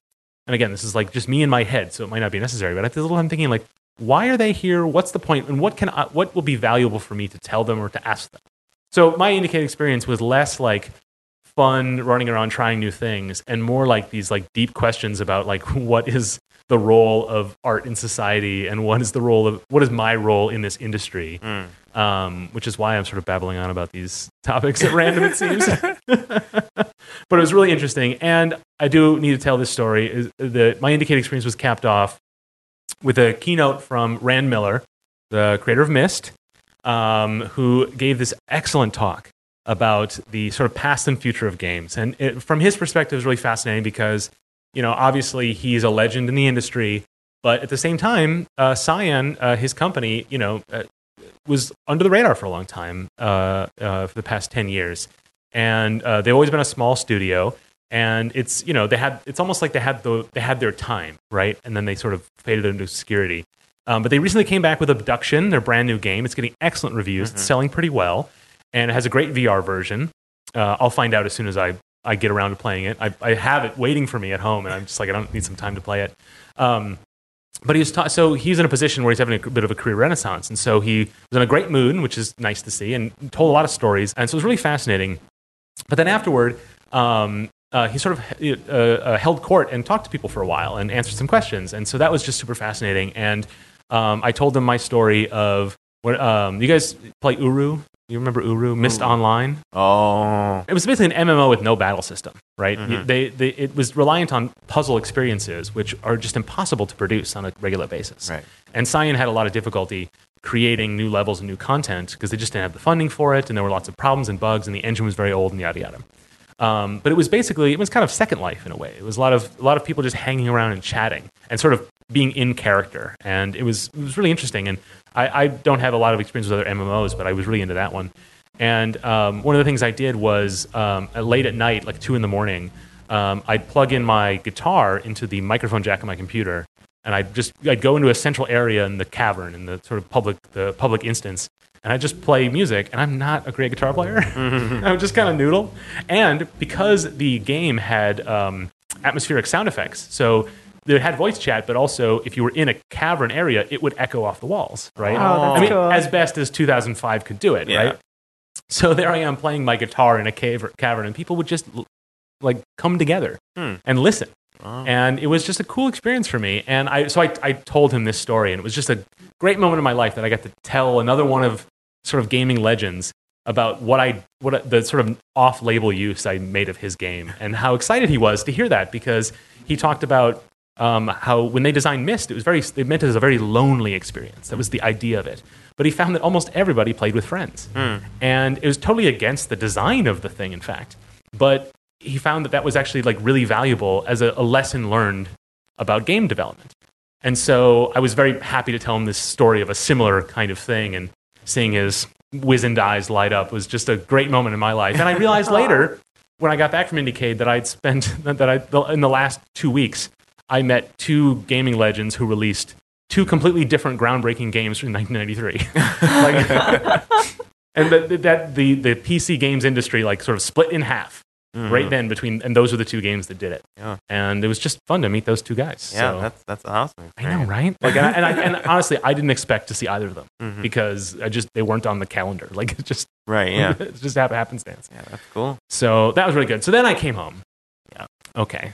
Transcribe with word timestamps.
And 0.52 0.56
again, 0.56 0.72
this 0.72 0.84
is 0.84 0.93
like 0.93 1.14
just 1.14 1.30
me 1.30 1.43
in 1.43 1.49
my 1.49 1.64
head, 1.64 1.93
so 1.93 2.04
it 2.04 2.10
might 2.10 2.20
not 2.20 2.34
be 2.34 2.38
necessary. 2.38 2.76
But 2.76 2.84
I 2.84 2.88
have 2.88 2.93
to 2.95 2.99
a 2.99 3.04
little 3.04 3.16
time 3.16 3.30
thinking 3.30 3.49
like, 3.49 3.64
why 3.99 4.28
are 4.28 4.36
they 4.36 4.52
here? 4.52 4.86
What's 4.86 5.12
the 5.14 5.20
point? 5.20 5.47
And 5.47 5.62
what 5.62 5.78
can 5.78 5.88
I, 5.88 6.08
what 6.08 6.36
will 6.36 6.41
be 6.41 6.58
valuable 6.58 6.99
for 6.99 7.16
me 7.16 7.30
to 7.30 7.39
tell 7.39 7.64
them 7.64 7.80
or 7.80 7.88
to 7.88 8.06
ask 8.06 8.30
them? 8.32 8.41
So 8.91 9.16
my 9.16 9.32
Indiecade 9.32 9.64
experience 9.64 10.08
was 10.08 10.20
less 10.20 10.60
like 10.60 10.91
fun 11.45 12.02
running 12.02 12.28
around 12.28 12.49
trying 12.49 12.82
new 12.82 12.91
things 12.91 13.41
and 13.47 13.64
more 13.64 13.88
like 13.88 14.10
these 14.10 14.30
like 14.30 14.52
deep 14.52 14.74
questions 14.74 15.22
about 15.22 15.47
like 15.47 15.64
what 15.74 16.10
is 16.10 16.41
the 16.68 16.78
role 16.78 17.26
of 17.30 17.58
art 17.64 17.86
in 17.86 17.95
society 17.95 18.68
and 18.68 18.84
what 18.84 18.99
is 19.02 19.14
the 19.14 19.22
role 19.22 19.47
of 19.47 19.64
what 19.70 19.82
is 19.84 19.89
my 19.89 20.14
role 20.14 20.49
in 20.49 20.64
this 20.64 20.76
industry 20.78 21.39
Mm. 21.41 21.68
Um, 21.96 22.50
which 22.52 22.68
is 22.68 22.78
why 22.78 22.98
i'm 22.98 23.06
sort 23.06 23.18
of 23.18 23.26
babbling 23.26 23.58
on 23.58 23.70
about 23.70 23.92
these 23.92 24.30
topics 24.44 24.84
at 24.84 24.94
random 24.94 25.24
it 25.24 25.36
seems 25.36 25.68
but 27.30 27.38
it 27.38 27.42
was 27.42 27.54
really 27.54 27.72
interesting. 27.72 28.16
And 28.16 28.56
I 28.80 28.88
do 28.88 29.20
need 29.20 29.32
to 29.32 29.38
tell 29.38 29.58
this 29.58 29.70
story. 29.70 30.12
Is 30.12 30.30
the 30.38 30.78
my 30.82 30.92
Indiecade 30.92 31.18
experience 31.18 31.46
was 31.46 31.56
capped 31.56 31.86
off 31.86 32.20
with 33.02 33.18
a 33.18 33.34
keynote 33.34 33.82
from 33.82 34.18
Rand 34.18 34.50
Miller, 34.50 34.84
the 35.30 35.60
creator 35.62 35.82
of 35.82 35.89
Myst, 35.89 36.32
um, 36.84 37.42
who 37.42 37.89
gave 37.92 38.18
this 38.18 38.34
excellent 38.50 38.94
talk 38.94 39.30
about 39.66 40.20
the 40.32 40.50
sort 40.52 40.70
of 40.70 40.76
past 40.76 41.08
and 41.08 41.20
future 41.20 41.48
of 41.48 41.58
games. 41.58 41.98
And 41.98 42.16
it, 42.20 42.42
from 42.42 42.60
his 42.60 42.76
perspective, 42.76 43.18
was 43.18 43.26
really 43.26 43.38
fascinating 43.38 43.84
because, 43.84 44.30
you 44.74 44.82
know, 44.82 44.92
obviously 44.92 45.54
he's 45.54 45.84
a 45.84 45.89
legend 45.89 46.28
in 46.30 46.36
the 46.36 46.48
industry, 46.48 47.04
but 47.44 47.62
at 47.62 47.70
the 47.70 47.78
same 47.78 47.98
time, 47.98 48.48
uh, 48.58 48.76
Cyan, 48.76 49.38
uh, 49.39 49.56
his 49.56 49.74
company, 49.74 50.26
you 50.30 50.38
know, 50.38 50.64
uh, 50.72 50.84
was 51.48 51.72
under 51.88 52.04
the 52.04 52.10
radar 52.10 52.36
for 52.36 52.46
a 52.46 52.50
long 52.50 52.66
time 52.66 53.08
uh, 53.18 53.68
uh, 53.80 54.08
for 54.08 54.14
the 54.14 54.24
past 54.24 54.52
10 54.52 54.70
years. 54.70 55.08
And 55.52 56.02
uh, 56.04 56.22
they've 56.22 56.34
always 56.34 56.50
been 56.50 56.60
a 56.60 56.66
small 56.66 56.96
studio. 56.96 57.56
And 57.90 58.32
it's, 58.36 58.66
you 58.66 58.74
know, 58.74 58.88
they 58.88 58.98
had, 58.98 59.20
it's 59.26 59.40
almost 59.40 59.62
like 59.62 59.74
they 59.74 59.80
had, 59.80 60.02
the, 60.04 60.26
they 60.32 60.40
had 60.40 60.60
their 60.60 60.72
time, 60.72 61.18
right? 61.30 61.58
And 61.66 61.76
then 61.76 61.86
they 61.86 61.96
sort 61.96 62.14
of 62.14 62.26
faded 62.38 62.66
into 62.66 62.86
obscurity. 62.86 63.44
Um, 63.86 64.02
but 64.02 64.12
they 64.12 64.20
recently 64.20 64.46
came 64.46 64.62
back 64.62 64.80
with 64.80 64.90
Obduction, 64.90 65.50
their 65.50 65.60
brand 65.60 65.88
new 65.88 65.98
game. 65.98 66.24
It's 66.24 66.36
getting 66.36 66.54
excellent 66.62 66.96
reviews. 66.96 67.32
It's 67.32 67.42
selling 67.42 67.68
pretty 67.68 67.90
well 67.90 68.30
and 68.74 68.92
it 68.92 68.94
has 68.94 69.06
a 69.06 69.10
great 69.10 69.34
VR 69.34 69.64
version. 69.64 70.12
Uh, 70.54 70.78
I'll 70.80 70.90
find 70.90 71.14
out 71.14 71.26
as 71.26 71.34
soon 71.34 71.48
as 71.48 71.58
I, 71.58 71.76
I 72.04 72.16
get 72.16 72.32
around 72.32 72.52
to 72.52 72.56
playing 72.56 72.86
it. 72.86 72.98
I, 73.00 73.14
I 73.22 73.34
have 73.34 73.66
it 73.66 73.78
waiting 73.78 74.08
for 74.08 74.20
me 74.20 74.34
at 74.34 74.40
home, 74.40 74.66
and 74.66 74.74
I'm 74.74 74.86
just 74.86 75.00
like, 75.00 75.10
I 75.10 75.12
don't 75.12 75.34
need 75.34 75.44
some 75.44 75.56
time 75.56 75.76
to 75.76 75.82
play 75.82 76.02
it. 76.02 76.14
Um, 76.58 76.98
but 77.64 77.76
he's 77.76 77.91
ta- 77.91 78.08
so 78.08 78.34
he's 78.34 78.60
in 78.60 78.66
a 78.66 78.70
position 78.70 79.04
where 79.04 79.12
he's 79.12 79.20
having 79.20 79.39
a 79.43 79.49
bit 79.49 79.64
of 79.64 79.72
a 79.72 79.76
career 79.76 79.95
renaissance, 79.95 80.49
and 80.49 80.58
so 80.58 80.80
he 80.80 80.99
was 80.99 81.36
in 81.36 81.41
a 81.41 81.45
great 81.45 81.70
mood, 81.70 81.99
which 81.99 82.18
is 82.18 82.34
nice 82.39 82.62
to 82.64 82.72
see, 82.72 82.93
and 82.93 83.12
told 83.32 83.49
a 83.49 83.54
lot 83.54 83.66
of 83.66 83.72
stories, 83.72 84.14
and 84.18 84.30
so 84.30 84.36
it 84.36 84.38
was 84.38 84.43
really 84.43 84.58
fascinating. 84.58 85.20
But 85.88 85.95
then 85.95 86.08
afterward, 86.08 86.60
um, 86.91 87.49
uh, 87.72 87.88
he 87.88 87.97
sort 87.97 88.18
of 88.18 88.70
uh, 88.70 88.74
uh, 88.74 89.18
held 89.18 89.41
court 89.41 89.70
and 89.72 89.86
talked 89.86 90.06
to 90.06 90.10
people 90.10 90.30
for 90.30 90.41
a 90.41 90.47
while 90.47 90.78
and 90.78 90.91
answered 90.91 91.16
some 91.16 91.28
questions, 91.28 91.74
and 91.74 91.88
so 91.88 91.97
that 91.97 92.12
was 92.12 92.24
just 92.24 92.39
super 92.39 92.56
fascinating. 92.56 93.14
And 93.14 93.47
um, 93.89 94.22
I 94.24 94.32
told 94.32 94.54
them 94.54 94.64
my 94.64 94.78
story 94.78 95.30
of 95.30 95.78
what 96.02 96.20
um, 96.20 96.62
you 96.62 96.68
guys 96.68 96.95
play 97.22 97.38
Uru. 97.38 97.80
You 98.12 98.20
remember 98.20 98.41
Uru, 98.41 98.76
Myst 98.76 99.01
Online? 99.01 99.59
Oh. 99.72 100.66
It 100.68 100.74
was 100.74 100.86
basically 100.86 101.16
an 101.16 101.28
MMO 101.28 101.49
with 101.49 101.62
no 101.62 101.78
battle 101.78 102.01
system, 102.01 102.34
right? 102.57 102.78
Mhm. 102.78 103.07
They, 103.07 103.30
they, 103.30 103.49
it 103.49 103.74
was 103.74 103.95
reliant 103.95 104.34
on 104.34 104.49
puzzle 104.68 104.97
experiences, 104.97 105.74
which 105.74 105.95
are 106.03 106.18
just 106.18 106.36
impossible 106.36 106.86
to 106.88 106.95
produce 106.95 107.38
on 107.38 107.45
a 107.45 107.53
regular 107.62 107.88
basis. 107.88 108.30
Right. 108.30 108.43
And 108.74 108.86
Cyan 108.86 109.16
had 109.16 109.30
a 109.30 109.32
lot 109.32 109.47
of 109.47 109.53
difficulty 109.53 110.09
creating 110.43 110.97
new 110.97 111.09
levels 111.09 111.39
and 111.39 111.47
new 111.47 111.55
content 111.55 112.12
because 112.12 112.32
they 112.32 112.38
just 112.38 112.51
didn't 112.51 112.64
have 112.64 112.74
the 112.74 112.80
funding 112.80 113.07
for 113.07 113.34
it, 113.34 113.49
and 113.49 113.55
there 113.55 113.64
were 113.64 113.70
lots 113.70 113.88
of 113.88 113.95
problems 113.95 114.28
and 114.28 114.41
bugs, 114.41 114.68
and 114.68 114.76
the 114.76 114.84
engine 114.84 115.05
was 115.05 115.16
very 115.16 115.32
old, 115.32 115.53
and 115.53 115.62
yada 115.62 115.80
yada. 115.80 115.99
Um, 116.59 116.99
but 116.99 117.14
it 117.14 117.16
was 117.16 117.30
basically 117.30 117.72
it 117.72 117.80
was 117.80 117.89
kind 117.89 118.03
of 118.03 118.12
Second 118.12 118.39
Life 118.41 118.66
in 118.66 118.74
a 118.74 118.78
way. 118.78 118.93
It 118.97 119.03
was 119.03 119.16
a 119.16 119.22
lot 119.22 119.32
of 119.32 119.57
a 119.57 119.64
lot 119.64 119.78
of 119.78 119.86
people 119.86 120.03
just 120.03 120.18
hanging 120.18 120.49
around 120.49 120.74
and 120.74 120.84
chatting 120.84 121.30
and 121.49 121.59
sort 121.62 121.74
of 121.74 121.89
being 122.12 122.32
in 122.32 122.55
character, 122.55 123.16
and 123.22 123.55
it 123.55 123.64
was 123.64 123.88
it 123.88 124.03
was 124.03 124.18
really 124.18 124.32
interesting. 124.32 124.68
And 124.68 124.78
I, 125.14 125.43
I 125.43 125.47
don't 125.47 125.80
have 125.80 125.93
a 125.93 125.97
lot 125.97 126.14
of 126.14 126.20
experience 126.20 126.49
with 126.49 126.59
other 126.62 126.70
MMOs, 126.70 127.18
but 127.18 127.28
I 127.28 127.34
was 127.34 127.45
really 127.45 127.62
into 127.62 127.76
that 127.76 127.93
one. 127.93 128.12
And 128.59 129.03
um, 129.03 129.43
one 129.43 129.55
of 129.55 129.59
the 129.59 129.66
things 129.66 129.82
I 129.84 129.91
did 129.91 130.16
was 130.16 130.74
um, 130.76 131.09
at- 131.16 131.26
late 131.26 131.45
at 131.45 131.55
night, 131.55 131.86
like 131.86 131.99
two 131.99 132.16
in 132.16 132.22
the 132.22 132.28
morning, 132.28 132.72
um, 133.09 133.43
I'd 133.47 133.68
plug 133.68 133.91
in 133.91 134.03
my 134.03 134.38
guitar 134.38 134.97
into 134.97 135.28
the 135.28 135.41
microphone 135.41 135.84
jack 135.84 135.99
of 135.99 136.05
my 136.05 136.16
computer, 136.16 136.66
and 137.03 137.14
I'd 137.14 137.34
just 137.34 137.53
I'd 137.66 137.82
go 137.82 137.97
into 137.97 138.09
a 138.09 138.16
central 138.16 138.47
area 138.49 138.86
in 138.86 138.97
the 138.97 139.05
cavern 139.05 139.53
in 139.53 139.66
the 139.66 139.82
sort 139.84 139.97
of 139.97 140.09
public 140.09 140.38
the 140.53 140.74
public 140.74 141.03
instance, 141.03 141.49
and 141.84 141.91
I 141.91 141.97
just 141.97 142.22
play 142.22 142.47
music. 142.47 142.89
And 142.93 143.01
I'm 143.01 143.18
not 143.18 143.47
a 143.47 143.51
great 143.51 143.72
guitar 143.72 143.93
player. 143.93 144.20
I'm 144.36 144.99
just 144.99 145.14
kind 145.14 145.28
of 145.28 145.36
noodle. 145.36 145.74
And 146.07 146.47
because 146.59 147.18
the 147.18 147.39
game 147.39 147.78
had 147.78 148.26
um, 148.28 148.72
atmospheric 149.03 149.45
sound 149.45 149.68
effects, 149.68 150.07
so 150.14 150.47
it 150.88 151.02
had 151.02 151.16
voice 151.18 151.38
chat, 151.38 151.68
but 151.68 151.76
also 151.76 152.20
if 152.20 152.36
you 152.38 152.44
were 152.44 152.50
in 152.52 152.70
a 152.70 152.76
cavern 152.90 153.32
area, 153.32 153.66
it 153.70 153.82
would 153.84 153.94
echo 153.98 154.24
off 154.24 154.40
the 154.40 154.48
walls, 154.48 154.92
right? 154.98 155.16
Oh, 155.16 155.42
that's 155.42 155.58
I 155.58 155.60
mean, 155.62 155.70
cool. 155.70 155.92
as 155.92 156.08
best 156.08 156.38
as 156.38 156.50
2005 156.50 157.24
could 157.26 157.40
do 157.40 157.56
it, 157.56 157.70
Yeah. 157.70 157.84
right? 157.84 157.98
So 158.70 158.94
there 158.94 159.12
I 159.12 159.18
am 159.18 159.38
playing 159.38 159.64
my 159.66 159.76
guitar 159.76 160.20
in 160.20 160.28
a 160.28 160.32
cave 160.32 160.66
cavern, 160.78 161.06
and 161.06 161.14
people 161.16 161.36
would 161.36 161.48
just 161.48 161.66
like 162.42 162.62
come 162.78 162.98
together 162.98 163.38
Hmm. 163.58 163.76
and 163.86 164.00
listen. 164.00 164.30
Oh. 164.64 164.84
And 164.86 165.20
it 165.20 165.28
was 165.28 165.44
just 165.46 165.60
a 165.60 165.64
cool 165.64 165.88
experience 165.88 166.28
for 166.28 166.38
me. 166.40 166.64
And 166.68 166.88
I, 166.90 167.08
so 167.08 167.22
I, 167.22 167.34
I 167.42 167.52
told 167.54 167.92
him 167.94 168.04
this 168.04 168.18
story, 168.20 168.52
and 168.54 168.60
it 168.60 168.64
was 168.64 168.76
just 168.76 168.90
a 168.90 169.04
great 169.40 169.60
moment 169.60 169.80
in 169.80 169.84
my 169.84 169.94
life 169.94 170.16
that 170.16 170.26
I 170.26 170.30
got 170.30 170.44
to 170.44 170.52
tell 170.64 171.00
another 171.00 171.26
one 171.26 171.44
of 171.44 171.66
sort 172.04 172.24
of 172.24 172.30
gaming 172.30 172.62
legends 172.62 173.12
about 173.46 173.82
what 173.82 174.00
I, 174.00 174.24
what 174.40 174.70
the 174.70 174.84
sort 174.84 175.00
of 175.08 175.18
off-label 175.36 175.92
use 175.92 176.26
I 176.28 176.38
made 176.38 176.70
of 176.70 176.78
his 176.78 176.96
game, 176.96 177.34
and 177.40 177.56
how 177.56 177.74
excited 177.76 178.10
he 178.10 178.18
was 178.20 178.44
to 178.44 178.52
hear 178.52 178.70
that 178.70 178.92
because 178.92 179.34
he 179.66 179.76
talked 179.76 180.04
about 180.04 180.44
um, 180.78 181.08
how 181.10 181.44
when 181.44 181.64
they 181.64 181.72
designed 181.72 182.06
Myst, 182.06 182.32
it 182.32 182.34
was 182.34 182.44
very, 182.44 182.62
they 182.62 182.84
meant 182.84 183.04
it 183.04 183.08
as 183.08 183.16
a 183.16 183.20
very 183.20 183.38
lonely 183.38 183.94
experience. 183.94 184.50
That 184.50 184.58
was 184.58 184.70
the 184.70 184.82
idea 184.82 185.20
of 185.20 185.28
it. 185.28 185.44
But 185.76 185.86
he 185.86 185.92
found 185.92 186.16
that 186.16 186.22
almost 186.22 186.50
everybody 186.54 186.94
played 186.94 187.16
with 187.16 187.26
friends, 187.26 187.70
and 188.22 188.58
it 188.58 188.68
was 188.68 188.78
totally 188.78 189.08
against 189.08 189.50
the 189.50 189.56
design 189.56 190.06
of 190.08 190.22
the 190.22 190.30
thing, 190.30 190.54
in 190.54 190.62
fact. 190.62 190.96
But 191.36 191.72
he 192.00 192.18
found 192.18 192.46
that 192.46 192.52
that 192.52 192.64
was 192.64 192.76
actually 192.76 193.04
like 193.04 193.18
really 193.22 193.46
valuable 193.46 194.04
as 194.08 194.22
a, 194.22 194.34
a 194.36 194.44
lesson 194.44 194.90
learned 194.90 195.30
about 195.78 196.06
game 196.06 196.28
development. 196.28 196.74
And 197.24 197.38
so 197.38 197.92
I 197.96 198.00
was 198.00 198.14
very 198.14 198.40
happy 198.40 198.72
to 198.72 198.80
tell 198.80 198.96
him 198.96 199.06
this 199.06 199.18
story 199.18 199.62
of 199.62 199.70
a 199.70 199.76
similar 199.76 200.22
kind 200.24 200.52
of 200.52 200.60
thing, 200.60 200.96
and 200.96 201.10
seeing 201.46 201.74
his 201.74 202.08
wizened 202.34 202.80
eyes 202.80 203.10
light 203.10 203.34
up 203.34 203.52
was 203.52 203.68
just 203.68 203.90
a 203.90 203.98
great 203.98 204.30
moment 204.30 204.54
in 204.54 204.60
my 204.60 204.74
life. 204.74 205.00
And 205.00 205.08
I 205.08 205.14
realized 205.14 205.52
later, 205.62 206.00
when 206.40 206.52
I 206.52 206.56
got 206.56 206.72
back 206.72 206.88
from 206.90 206.98
Indiecade, 206.98 207.38
that 207.38 207.48
I'd 207.48 207.68
spent 207.68 208.16
that 208.24 208.50
I 208.50 208.92
in 208.92 209.02
the 209.02 209.10
last 209.10 209.40
two 209.56 209.72
weeks, 209.72 210.10
I 210.52 210.62
met 210.62 210.95
two 210.99 211.38
gaming 211.47 211.78
legends 211.78 212.16
who 212.16 212.26
released 212.28 212.76
two 213.10 213.26
completely 213.26 213.66
different, 213.66 213.99
groundbreaking 213.99 214.52
games 214.52 214.78
from 214.78 214.93
1993. 214.93 215.54
like, 216.22 217.04
and 217.76 217.89
that, 217.91 218.22
that 218.22 218.56
the 218.56 218.76
the 218.76 218.95
PC 218.95 219.39
games 219.39 219.66
industry 219.66 220.04
like 220.04 220.22
sort 220.22 220.36
of 220.36 220.41
split 220.41 220.72
in 220.72 220.82
half 220.82 221.24
right 221.54 221.89
then 221.89 222.08
between, 222.08 222.41
and 222.43 222.56
those 222.56 222.72
were 222.72 222.78
the 222.78 222.86
two 222.86 223.02
games 223.02 223.28
that 223.28 223.38
did 223.38 223.52
it. 223.52 223.62
Mm-hmm. 223.78 223.88
Yeah. 223.89 223.97
And 224.08 224.41
it 224.41 224.47
was 224.47 224.58
just 224.58 224.80
fun 224.88 225.02
to 225.02 225.10
meet 225.10 225.26
those 225.26 225.41
two 225.41 225.54
guys. 225.56 225.91
Yeah, 225.93 225.99
So- 226.14 226.22
that's 226.22 226.43
that's 226.47 226.66
awesome. 226.66 227.12
I 227.18 227.24
know, 227.24 227.43
right? 227.43 227.76
Like, 227.82 227.97
and, 227.97 228.06
I, 228.06 228.12
and, 228.12 228.26
I, 228.26 228.32
and 228.43 228.56
honestly, 228.66 228.97
I 229.04 229.14
didn't 229.14 229.32
expect 229.32 229.68
to 229.68 229.74
see 229.74 229.86
either 229.88 230.08
of 230.08 230.16
them 230.16 230.28
Mhm. 230.41 230.62
because 230.62 231.20
I 231.20 231.28
just 231.28 231.49
they 231.54 231.62
weren't 231.62 231.86
on 231.86 231.99
the 231.99 232.06
calendar. 232.06 232.47
Like, 232.52 232.72
it 232.80 232.86
just 232.86 233.06
Right. 233.28 233.52
Yeah. 233.54 233.76
it 233.78 233.95
just 234.02 234.16
hap- 234.16 234.32
happenstance. 234.32 234.88
Yeah, 234.93 235.02
that's 235.10 235.24
cool. 235.34 235.58
So 235.70 236.14
that 236.14 236.26
was 236.26 236.36
really 236.36 236.47
good. 236.47 236.64
So 236.64 236.72
then 236.72 236.86
I 236.86 236.93
came 236.93 237.16
home. 237.16 237.41
Yeah. 237.93 238.06
Okay. 238.38 238.72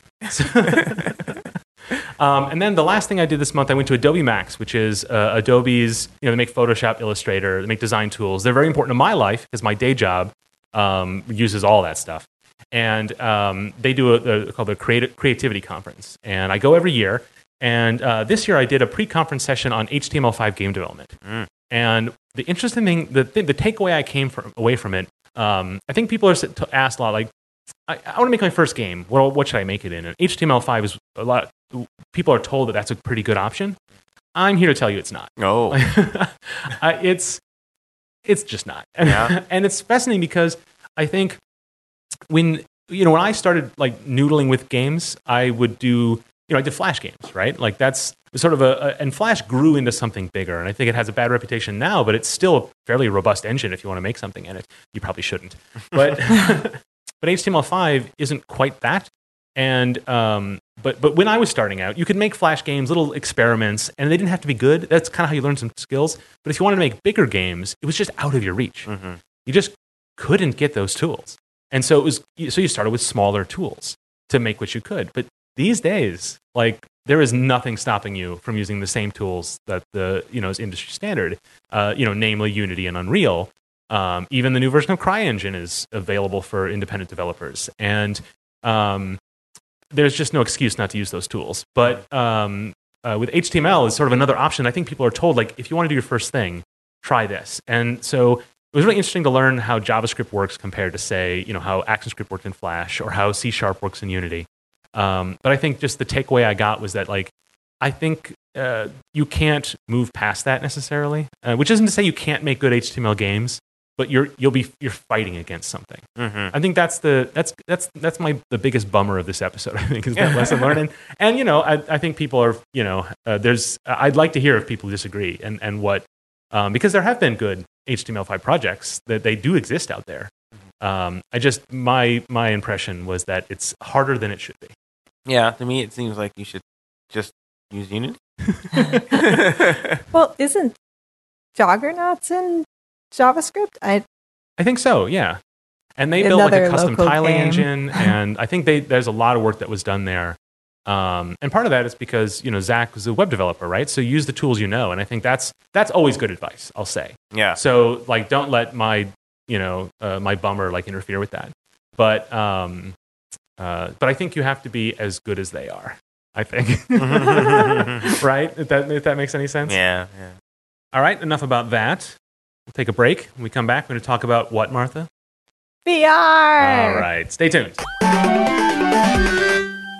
Um, 2.19 2.45
and 2.45 2.61
then 2.61 2.75
the 2.75 2.83
last 2.83 3.09
thing 3.09 3.19
I 3.19 3.25
did 3.25 3.39
this 3.39 3.53
month, 3.53 3.71
I 3.71 3.73
went 3.73 3.87
to 3.89 3.93
Adobe 3.93 4.21
Max, 4.21 4.59
which 4.59 4.75
is 4.75 5.05
uh, 5.05 5.31
Adobe's, 5.35 6.09
you 6.21 6.27
know, 6.27 6.31
they 6.31 6.37
make 6.37 6.53
Photoshop, 6.53 7.01
Illustrator, 7.01 7.61
they 7.61 7.67
make 7.67 7.79
design 7.79 8.09
tools. 8.09 8.43
They're 8.43 8.53
very 8.53 8.67
important 8.67 8.91
in 8.91 8.97
my 8.97 9.13
life 9.13 9.47
because 9.49 9.63
my 9.63 9.73
day 9.73 9.93
job 9.93 10.31
um, 10.73 11.23
uses 11.27 11.63
all 11.63 11.81
that 11.83 11.97
stuff. 11.97 12.25
And 12.71 13.19
um, 13.21 13.73
they 13.81 13.93
do 13.93 14.13
a, 14.13 14.47
a 14.47 14.51
called 14.51 14.67
the 14.67 14.75
Creati- 14.75 15.15
Creativity 15.15 15.61
Conference. 15.61 16.17
And 16.23 16.51
I 16.51 16.57
go 16.57 16.73
every 16.73 16.91
year. 16.91 17.23
And 17.61 18.01
uh, 18.01 18.23
this 18.23 18.47
year 18.47 18.57
I 18.57 18.65
did 18.65 18.81
a 18.81 18.87
pre-conference 18.87 19.43
session 19.43 19.71
on 19.71 19.87
HTML5 19.87 20.55
game 20.55 20.73
development. 20.73 21.15
Mm. 21.25 21.47
And 21.71 22.13
the 22.35 22.43
interesting 22.43 22.85
thing, 22.85 23.07
the, 23.07 23.23
thing, 23.25 23.45
the 23.45 23.53
takeaway 23.53 23.93
I 23.93 24.03
came 24.03 24.29
from, 24.29 24.53
away 24.57 24.75
from 24.75 24.93
it, 24.93 25.07
um, 25.35 25.79
I 25.89 25.93
think 25.93 26.09
people 26.09 26.29
are 26.29 26.35
asked 26.71 26.99
a 26.99 27.01
lot, 27.01 27.11
like, 27.11 27.29
I, 27.87 27.99
I 28.05 28.19
want 28.19 28.27
to 28.27 28.31
make 28.31 28.41
my 28.41 28.49
first 28.49 28.75
game. 28.75 29.05
Well, 29.09 29.31
what 29.31 29.47
should 29.47 29.59
I 29.59 29.63
make 29.63 29.85
it 29.85 29.91
in? 29.91 30.05
And 30.05 30.15
HTML5 30.17 30.83
is 30.83 30.97
a 31.15 31.23
lot. 31.23 31.49
People 32.13 32.33
are 32.33 32.39
told 32.39 32.69
that 32.69 32.73
that's 32.73 32.91
a 32.91 32.95
pretty 32.95 33.23
good 33.23 33.37
option. 33.37 33.75
I'm 34.35 34.57
here 34.57 34.67
to 34.67 34.73
tell 34.73 34.89
you 34.89 34.99
it's 34.99 35.11
not. 35.11 35.29
Oh. 35.39 35.71
uh, 36.81 36.99
it's 37.01 37.39
it's 38.23 38.43
just 38.43 38.67
not. 38.67 38.85
Yeah. 38.97 39.43
and 39.49 39.65
it's 39.65 39.81
fascinating 39.81 40.21
because 40.21 40.57
I 40.95 41.05
think 41.05 41.37
when 42.27 42.63
you 42.89 43.05
know 43.05 43.11
when 43.11 43.21
I 43.21 43.31
started 43.31 43.71
like 43.77 44.05
noodling 44.05 44.49
with 44.49 44.69
games, 44.69 45.17
I 45.25 45.49
would 45.49 45.79
do 45.79 46.21
you 46.47 46.53
know 46.53 46.59
I 46.59 46.61
did 46.61 46.73
Flash 46.73 46.99
games, 47.01 47.33
right? 47.35 47.59
Like 47.59 47.77
that's 47.77 48.13
sort 48.35 48.53
of 48.53 48.61
a, 48.61 48.71
a 48.73 49.01
and 49.01 49.13
Flash 49.13 49.41
grew 49.43 49.75
into 49.75 49.91
something 49.91 50.29
bigger, 50.33 50.59
and 50.59 50.69
I 50.69 50.71
think 50.71 50.89
it 50.89 50.95
has 50.95 51.09
a 51.09 51.13
bad 51.13 51.31
reputation 51.31 51.79
now, 51.79 52.03
but 52.03 52.15
it's 52.15 52.27
still 52.27 52.57
a 52.57 52.67
fairly 52.85 53.09
robust 53.09 53.45
engine 53.45 53.73
if 53.73 53.83
you 53.83 53.89
want 53.89 53.97
to 53.97 54.01
make 54.01 54.17
something 54.17 54.45
in 54.45 54.55
it. 54.55 54.65
You 54.93 55.01
probably 55.01 55.23
shouldn't, 55.23 55.55
but 55.91 56.17
but 57.21 57.29
HTML5 57.29 58.07
isn't 58.17 58.47
quite 58.47 58.79
that. 58.81 59.09
And 59.55 60.07
um, 60.07 60.59
but 60.81 61.01
but 61.01 61.15
when 61.15 61.27
I 61.27 61.37
was 61.37 61.49
starting 61.49 61.81
out, 61.81 61.97
you 61.97 62.05
could 62.05 62.15
make 62.15 62.35
Flash 62.35 62.63
games, 62.63 62.89
little 62.89 63.13
experiments, 63.13 63.89
and 63.97 64.11
they 64.11 64.17
didn't 64.17 64.29
have 64.29 64.41
to 64.41 64.47
be 64.47 64.53
good. 64.53 64.81
That's 64.83 65.09
kind 65.09 65.25
of 65.25 65.29
how 65.29 65.35
you 65.35 65.41
learn 65.41 65.57
some 65.57 65.71
skills. 65.77 66.17
But 66.43 66.51
if 66.51 66.59
you 66.59 66.63
wanted 66.63 66.75
to 66.77 66.81
make 66.81 67.01
bigger 67.03 67.25
games, 67.25 67.75
it 67.81 67.85
was 67.85 67.97
just 67.97 68.11
out 68.17 68.35
of 68.35 68.43
your 68.43 68.53
reach. 68.53 68.85
hmm 68.85 69.15
You 69.45 69.53
just 69.53 69.71
couldn't 70.17 70.57
get 70.57 70.73
those 70.73 70.93
tools, 70.93 71.37
and 71.71 71.83
so 71.83 71.99
it 71.99 72.03
was. 72.03 72.23
So 72.49 72.61
you 72.61 72.67
started 72.67 72.91
with 72.91 73.01
smaller 73.01 73.43
tools 73.43 73.95
to 74.29 74.39
make 74.39 74.59
what 74.61 74.75
you 74.75 74.81
could. 74.81 75.11
But 75.13 75.25
these 75.55 75.81
days, 75.81 76.37
like 76.53 76.85
there 77.05 77.21
is 77.21 77.33
nothing 77.33 77.77
stopping 77.77 78.15
you 78.15 78.37
from 78.37 78.57
using 78.57 78.79
the 78.79 78.87
same 78.87 79.11
tools 79.11 79.59
that 79.67 79.83
the 79.93 80.23
you 80.31 80.41
know 80.41 80.49
is 80.49 80.59
industry 80.59 80.91
standard. 80.91 81.39
Uh, 81.71 81.93
you 81.97 82.05
know, 82.05 82.13
namely 82.13 82.51
Unity 82.51 82.87
and 82.87 82.97
Unreal. 82.97 83.49
Um, 83.89 84.27
even 84.31 84.51
the 84.51 84.59
new 84.59 84.69
version 84.69 84.91
of 84.91 84.99
CryEngine 84.99 85.55
is 85.55 85.87
available 85.93 86.41
for 86.41 86.67
independent 86.67 87.09
developers, 87.09 87.69
and 87.79 88.19
um, 88.63 89.17
there's 89.91 90.15
just 90.15 90.33
no 90.33 90.41
excuse 90.41 90.77
not 90.77 90.89
to 90.91 90.97
use 90.97 91.11
those 91.11 91.27
tools. 91.27 91.63
But 91.75 92.11
um, 92.13 92.73
uh, 93.03 93.17
with 93.19 93.31
HTML 93.31 93.87
is 93.87 93.95
sort 93.95 94.07
of 94.07 94.13
another 94.13 94.37
option. 94.37 94.67
I 94.67 94.71
think 94.71 94.87
people 94.87 95.05
are 95.05 95.11
told 95.11 95.37
like 95.37 95.53
if 95.57 95.69
you 95.69 95.77
want 95.77 95.85
to 95.85 95.89
do 95.89 95.95
your 95.95 96.01
first 96.01 96.31
thing, 96.31 96.63
try 97.03 97.27
this. 97.27 97.61
And 97.67 98.03
so 98.03 98.39
it 98.39 98.75
was 98.75 98.85
really 98.85 98.97
interesting 98.97 99.23
to 99.23 99.29
learn 99.29 99.57
how 99.57 99.79
JavaScript 99.79 100.31
works 100.31 100.57
compared 100.57 100.91
to 100.91 100.97
say 100.97 101.43
you 101.47 101.53
know 101.53 101.59
how 101.59 101.83
ActionScript 101.83 102.29
worked 102.29 102.45
in 102.45 102.53
Flash 102.53 102.99
or 102.99 103.11
how 103.11 103.31
C 103.31 103.51
Sharp 103.51 103.81
works 103.81 104.03
in 104.03 104.09
Unity. 104.09 104.45
Um, 104.93 105.37
but 105.41 105.51
I 105.51 105.57
think 105.57 105.79
just 105.79 105.99
the 105.99 106.05
takeaway 106.05 106.45
I 106.45 106.53
got 106.53 106.81
was 106.81 106.93
that 106.93 107.07
like 107.07 107.29
I 107.79 107.91
think 107.91 108.33
uh, 108.55 108.89
you 109.13 109.25
can't 109.25 109.75
move 109.87 110.11
past 110.13 110.45
that 110.45 110.61
necessarily, 110.61 111.27
uh, 111.43 111.55
which 111.55 111.71
isn't 111.71 111.85
to 111.85 111.91
say 111.91 112.03
you 112.03 112.13
can't 112.13 112.43
make 112.43 112.59
good 112.59 112.73
HTML 112.73 113.15
games, 113.15 113.59
but 113.97 114.09
you're 114.09 114.29
you'll 114.37 114.51
be 114.51 114.67
you're 114.79 114.91
fighting 114.91 115.37
against 115.37 115.69
something. 115.69 115.99
Mm-hmm. 116.17 116.55
I 116.55 116.59
think 116.59 116.75
that's 116.75 116.99
the 116.99 117.29
that's 117.33 117.53
that's 117.67 117.89
that's 117.95 118.19
my 118.19 118.39
the 118.51 118.57
biggest 118.57 118.91
bummer 118.91 119.17
of 119.17 119.25
this 119.25 119.41
episode. 119.41 119.75
I 119.77 119.85
think 119.87 120.07
is 120.07 120.15
that 120.15 120.35
lesson 120.35 120.61
learned, 120.61 120.79
and, 120.79 120.89
and 121.19 121.37
you 121.37 121.43
know 121.43 121.61
I, 121.61 121.81
I 121.89 121.97
think 121.97 122.17
people 122.17 122.39
are 122.39 122.55
you 122.73 122.83
know 122.83 123.07
uh, 123.25 123.37
there's 123.37 123.77
I'd 123.85 124.15
like 124.15 124.33
to 124.33 124.39
hear 124.39 124.55
if 124.57 124.67
people 124.67 124.89
disagree 124.89 125.39
and 125.41 125.59
and 125.61 125.81
what 125.81 126.05
um, 126.51 126.73
because 126.73 126.93
there 126.93 127.01
have 127.01 127.19
been 127.19 127.35
good 127.35 127.65
HTML5 127.89 128.41
projects 128.41 129.01
that 129.07 129.23
they 129.23 129.35
do 129.35 129.55
exist 129.55 129.91
out 129.91 130.05
there. 130.05 130.29
Um, 130.79 131.21
I 131.33 131.39
just 131.39 131.71
my 131.71 132.23
my 132.29 132.49
impression 132.49 133.05
was 133.05 133.23
that 133.25 133.45
it's 133.49 133.73
harder 133.81 134.17
than 134.17 134.31
it 134.31 134.39
should 134.39 134.59
be. 134.61 134.67
Yeah, 135.25 135.51
to 135.51 135.65
me, 135.65 135.81
it 135.81 135.91
seems 135.91 136.17
like 136.17 136.31
you 136.37 136.45
should 136.45 136.61
just 137.09 137.31
use 137.71 137.91
Unity. 137.91 138.15
Well, 140.13 140.35
isn't 140.37 140.75
Joggernauts 141.57 142.31
in 142.31 142.63
JavaScript? 143.13 143.77
I 143.81 144.03
I 144.57 144.63
think 144.63 144.79
so, 144.79 145.05
yeah. 145.05 145.37
And 145.95 146.13
they 146.13 146.23
built 146.23 146.39
like 146.51 146.53
a 146.53 146.69
custom 146.69 146.91
local 146.91 147.05
tiling 147.05 147.33
game. 147.33 147.47
engine, 147.47 147.89
and 147.93 148.37
I 148.37 148.45
think 148.45 148.65
they, 148.65 148.79
there's 148.79 149.07
a 149.07 149.11
lot 149.11 149.35
of 149.35 149.41
work 149.41 149.59
that 149.59 149.69
was 149.69 149.83
done 149.83 150.05
there. 150.05 150.35
Um, 150.85 151.35
and 151.41 151.51
part 151.51 151.65
of 151.65 151.71
that 151.71 151.85
is 151.85 151.95
because 151.95 152.43
you 152.45 152.51
know 152.51 152.59
Zach 152.59 152.93
was 152.95 153.07
a 153.07 153.13
web 153.13 153.29
developer, 153.29 153.67
right? 153.67 153.89
So 153.89 153.99
use 153.99 154.25
the 154.25 154.31
tools 154.31 154.59
you 154.59 154.67
know, 154.67 154.91
and 154.91 155.01
I 155.01 155.03
think 155.03 155.21
that's 155.23 155.51
that's 155.73 155.91
always 155.91 156.17
good 156.17 156.31
advice. 156.31 156.71
I'll 156.75 156.85
say. 156.85 157.13
yeah. 157.33 157.55
So 157.55 158.03
like, 158.07 158.29
don't 158.29 158.49
let 158.49 158.73
my 158.75 159.07
you 159.47 159.59
know 159.59 159.89
uh, 159.99 160.19
my 160.19 160.35
bummer 160.35 160.71
like 160.71 160.87
interfere 160.87 161.19
with 161.19 161.31
that. 161.31 161.51
But 161.97 162.31
um, 162.31 162.93
uh, 163.57 163.91
but 163.99 164.07
I 164.07 164.13
think 164.13 164.35
you 164.35 164.43
have 164.43 164.63
to 164.63 164.69
be 164.69 164.97
as 164.99 165.19
good 165.19 165.39
as 165.39 165.51
they 165.51 165.67
are. 165.67 165.97
I 166.35 166.43
think, 166.43 166.67
right? 168.23 168.53
If 168.57 168.67
that 168.69 168.91
if 168.91 169.03
that 169.03 169.17
makes 169.17 169.33
any 169.33 169.47
sense. 169.47 169.73
Yeah, 169.73 170.05
yeah. 170.17 170.31
All 170.93 171.01
right. 171.01 171.19
Enough 171.21 171.41
about 171.41 171.71
that. 171.71 172.15
We'll 172.67 172.73
take 172.73 172.89
a 172.89 172.93
break. 172.93 173.29
When 173.35 173.43
we 173.43 173.49
come 173.49 173.65
back, 173.65 173.85
we're 173.85 173.93
going 173.93 174.01
to 174.01 174.05
talk 174.05 174.23
about 174.25 174.51
what, 174.51 174.71
Martha? 174.73 175.07
VR. 175.87 176.93
All 176.93 176.99
right, 176.99 177.31
stay 177.31 177.47
tuned. 177.47 177.73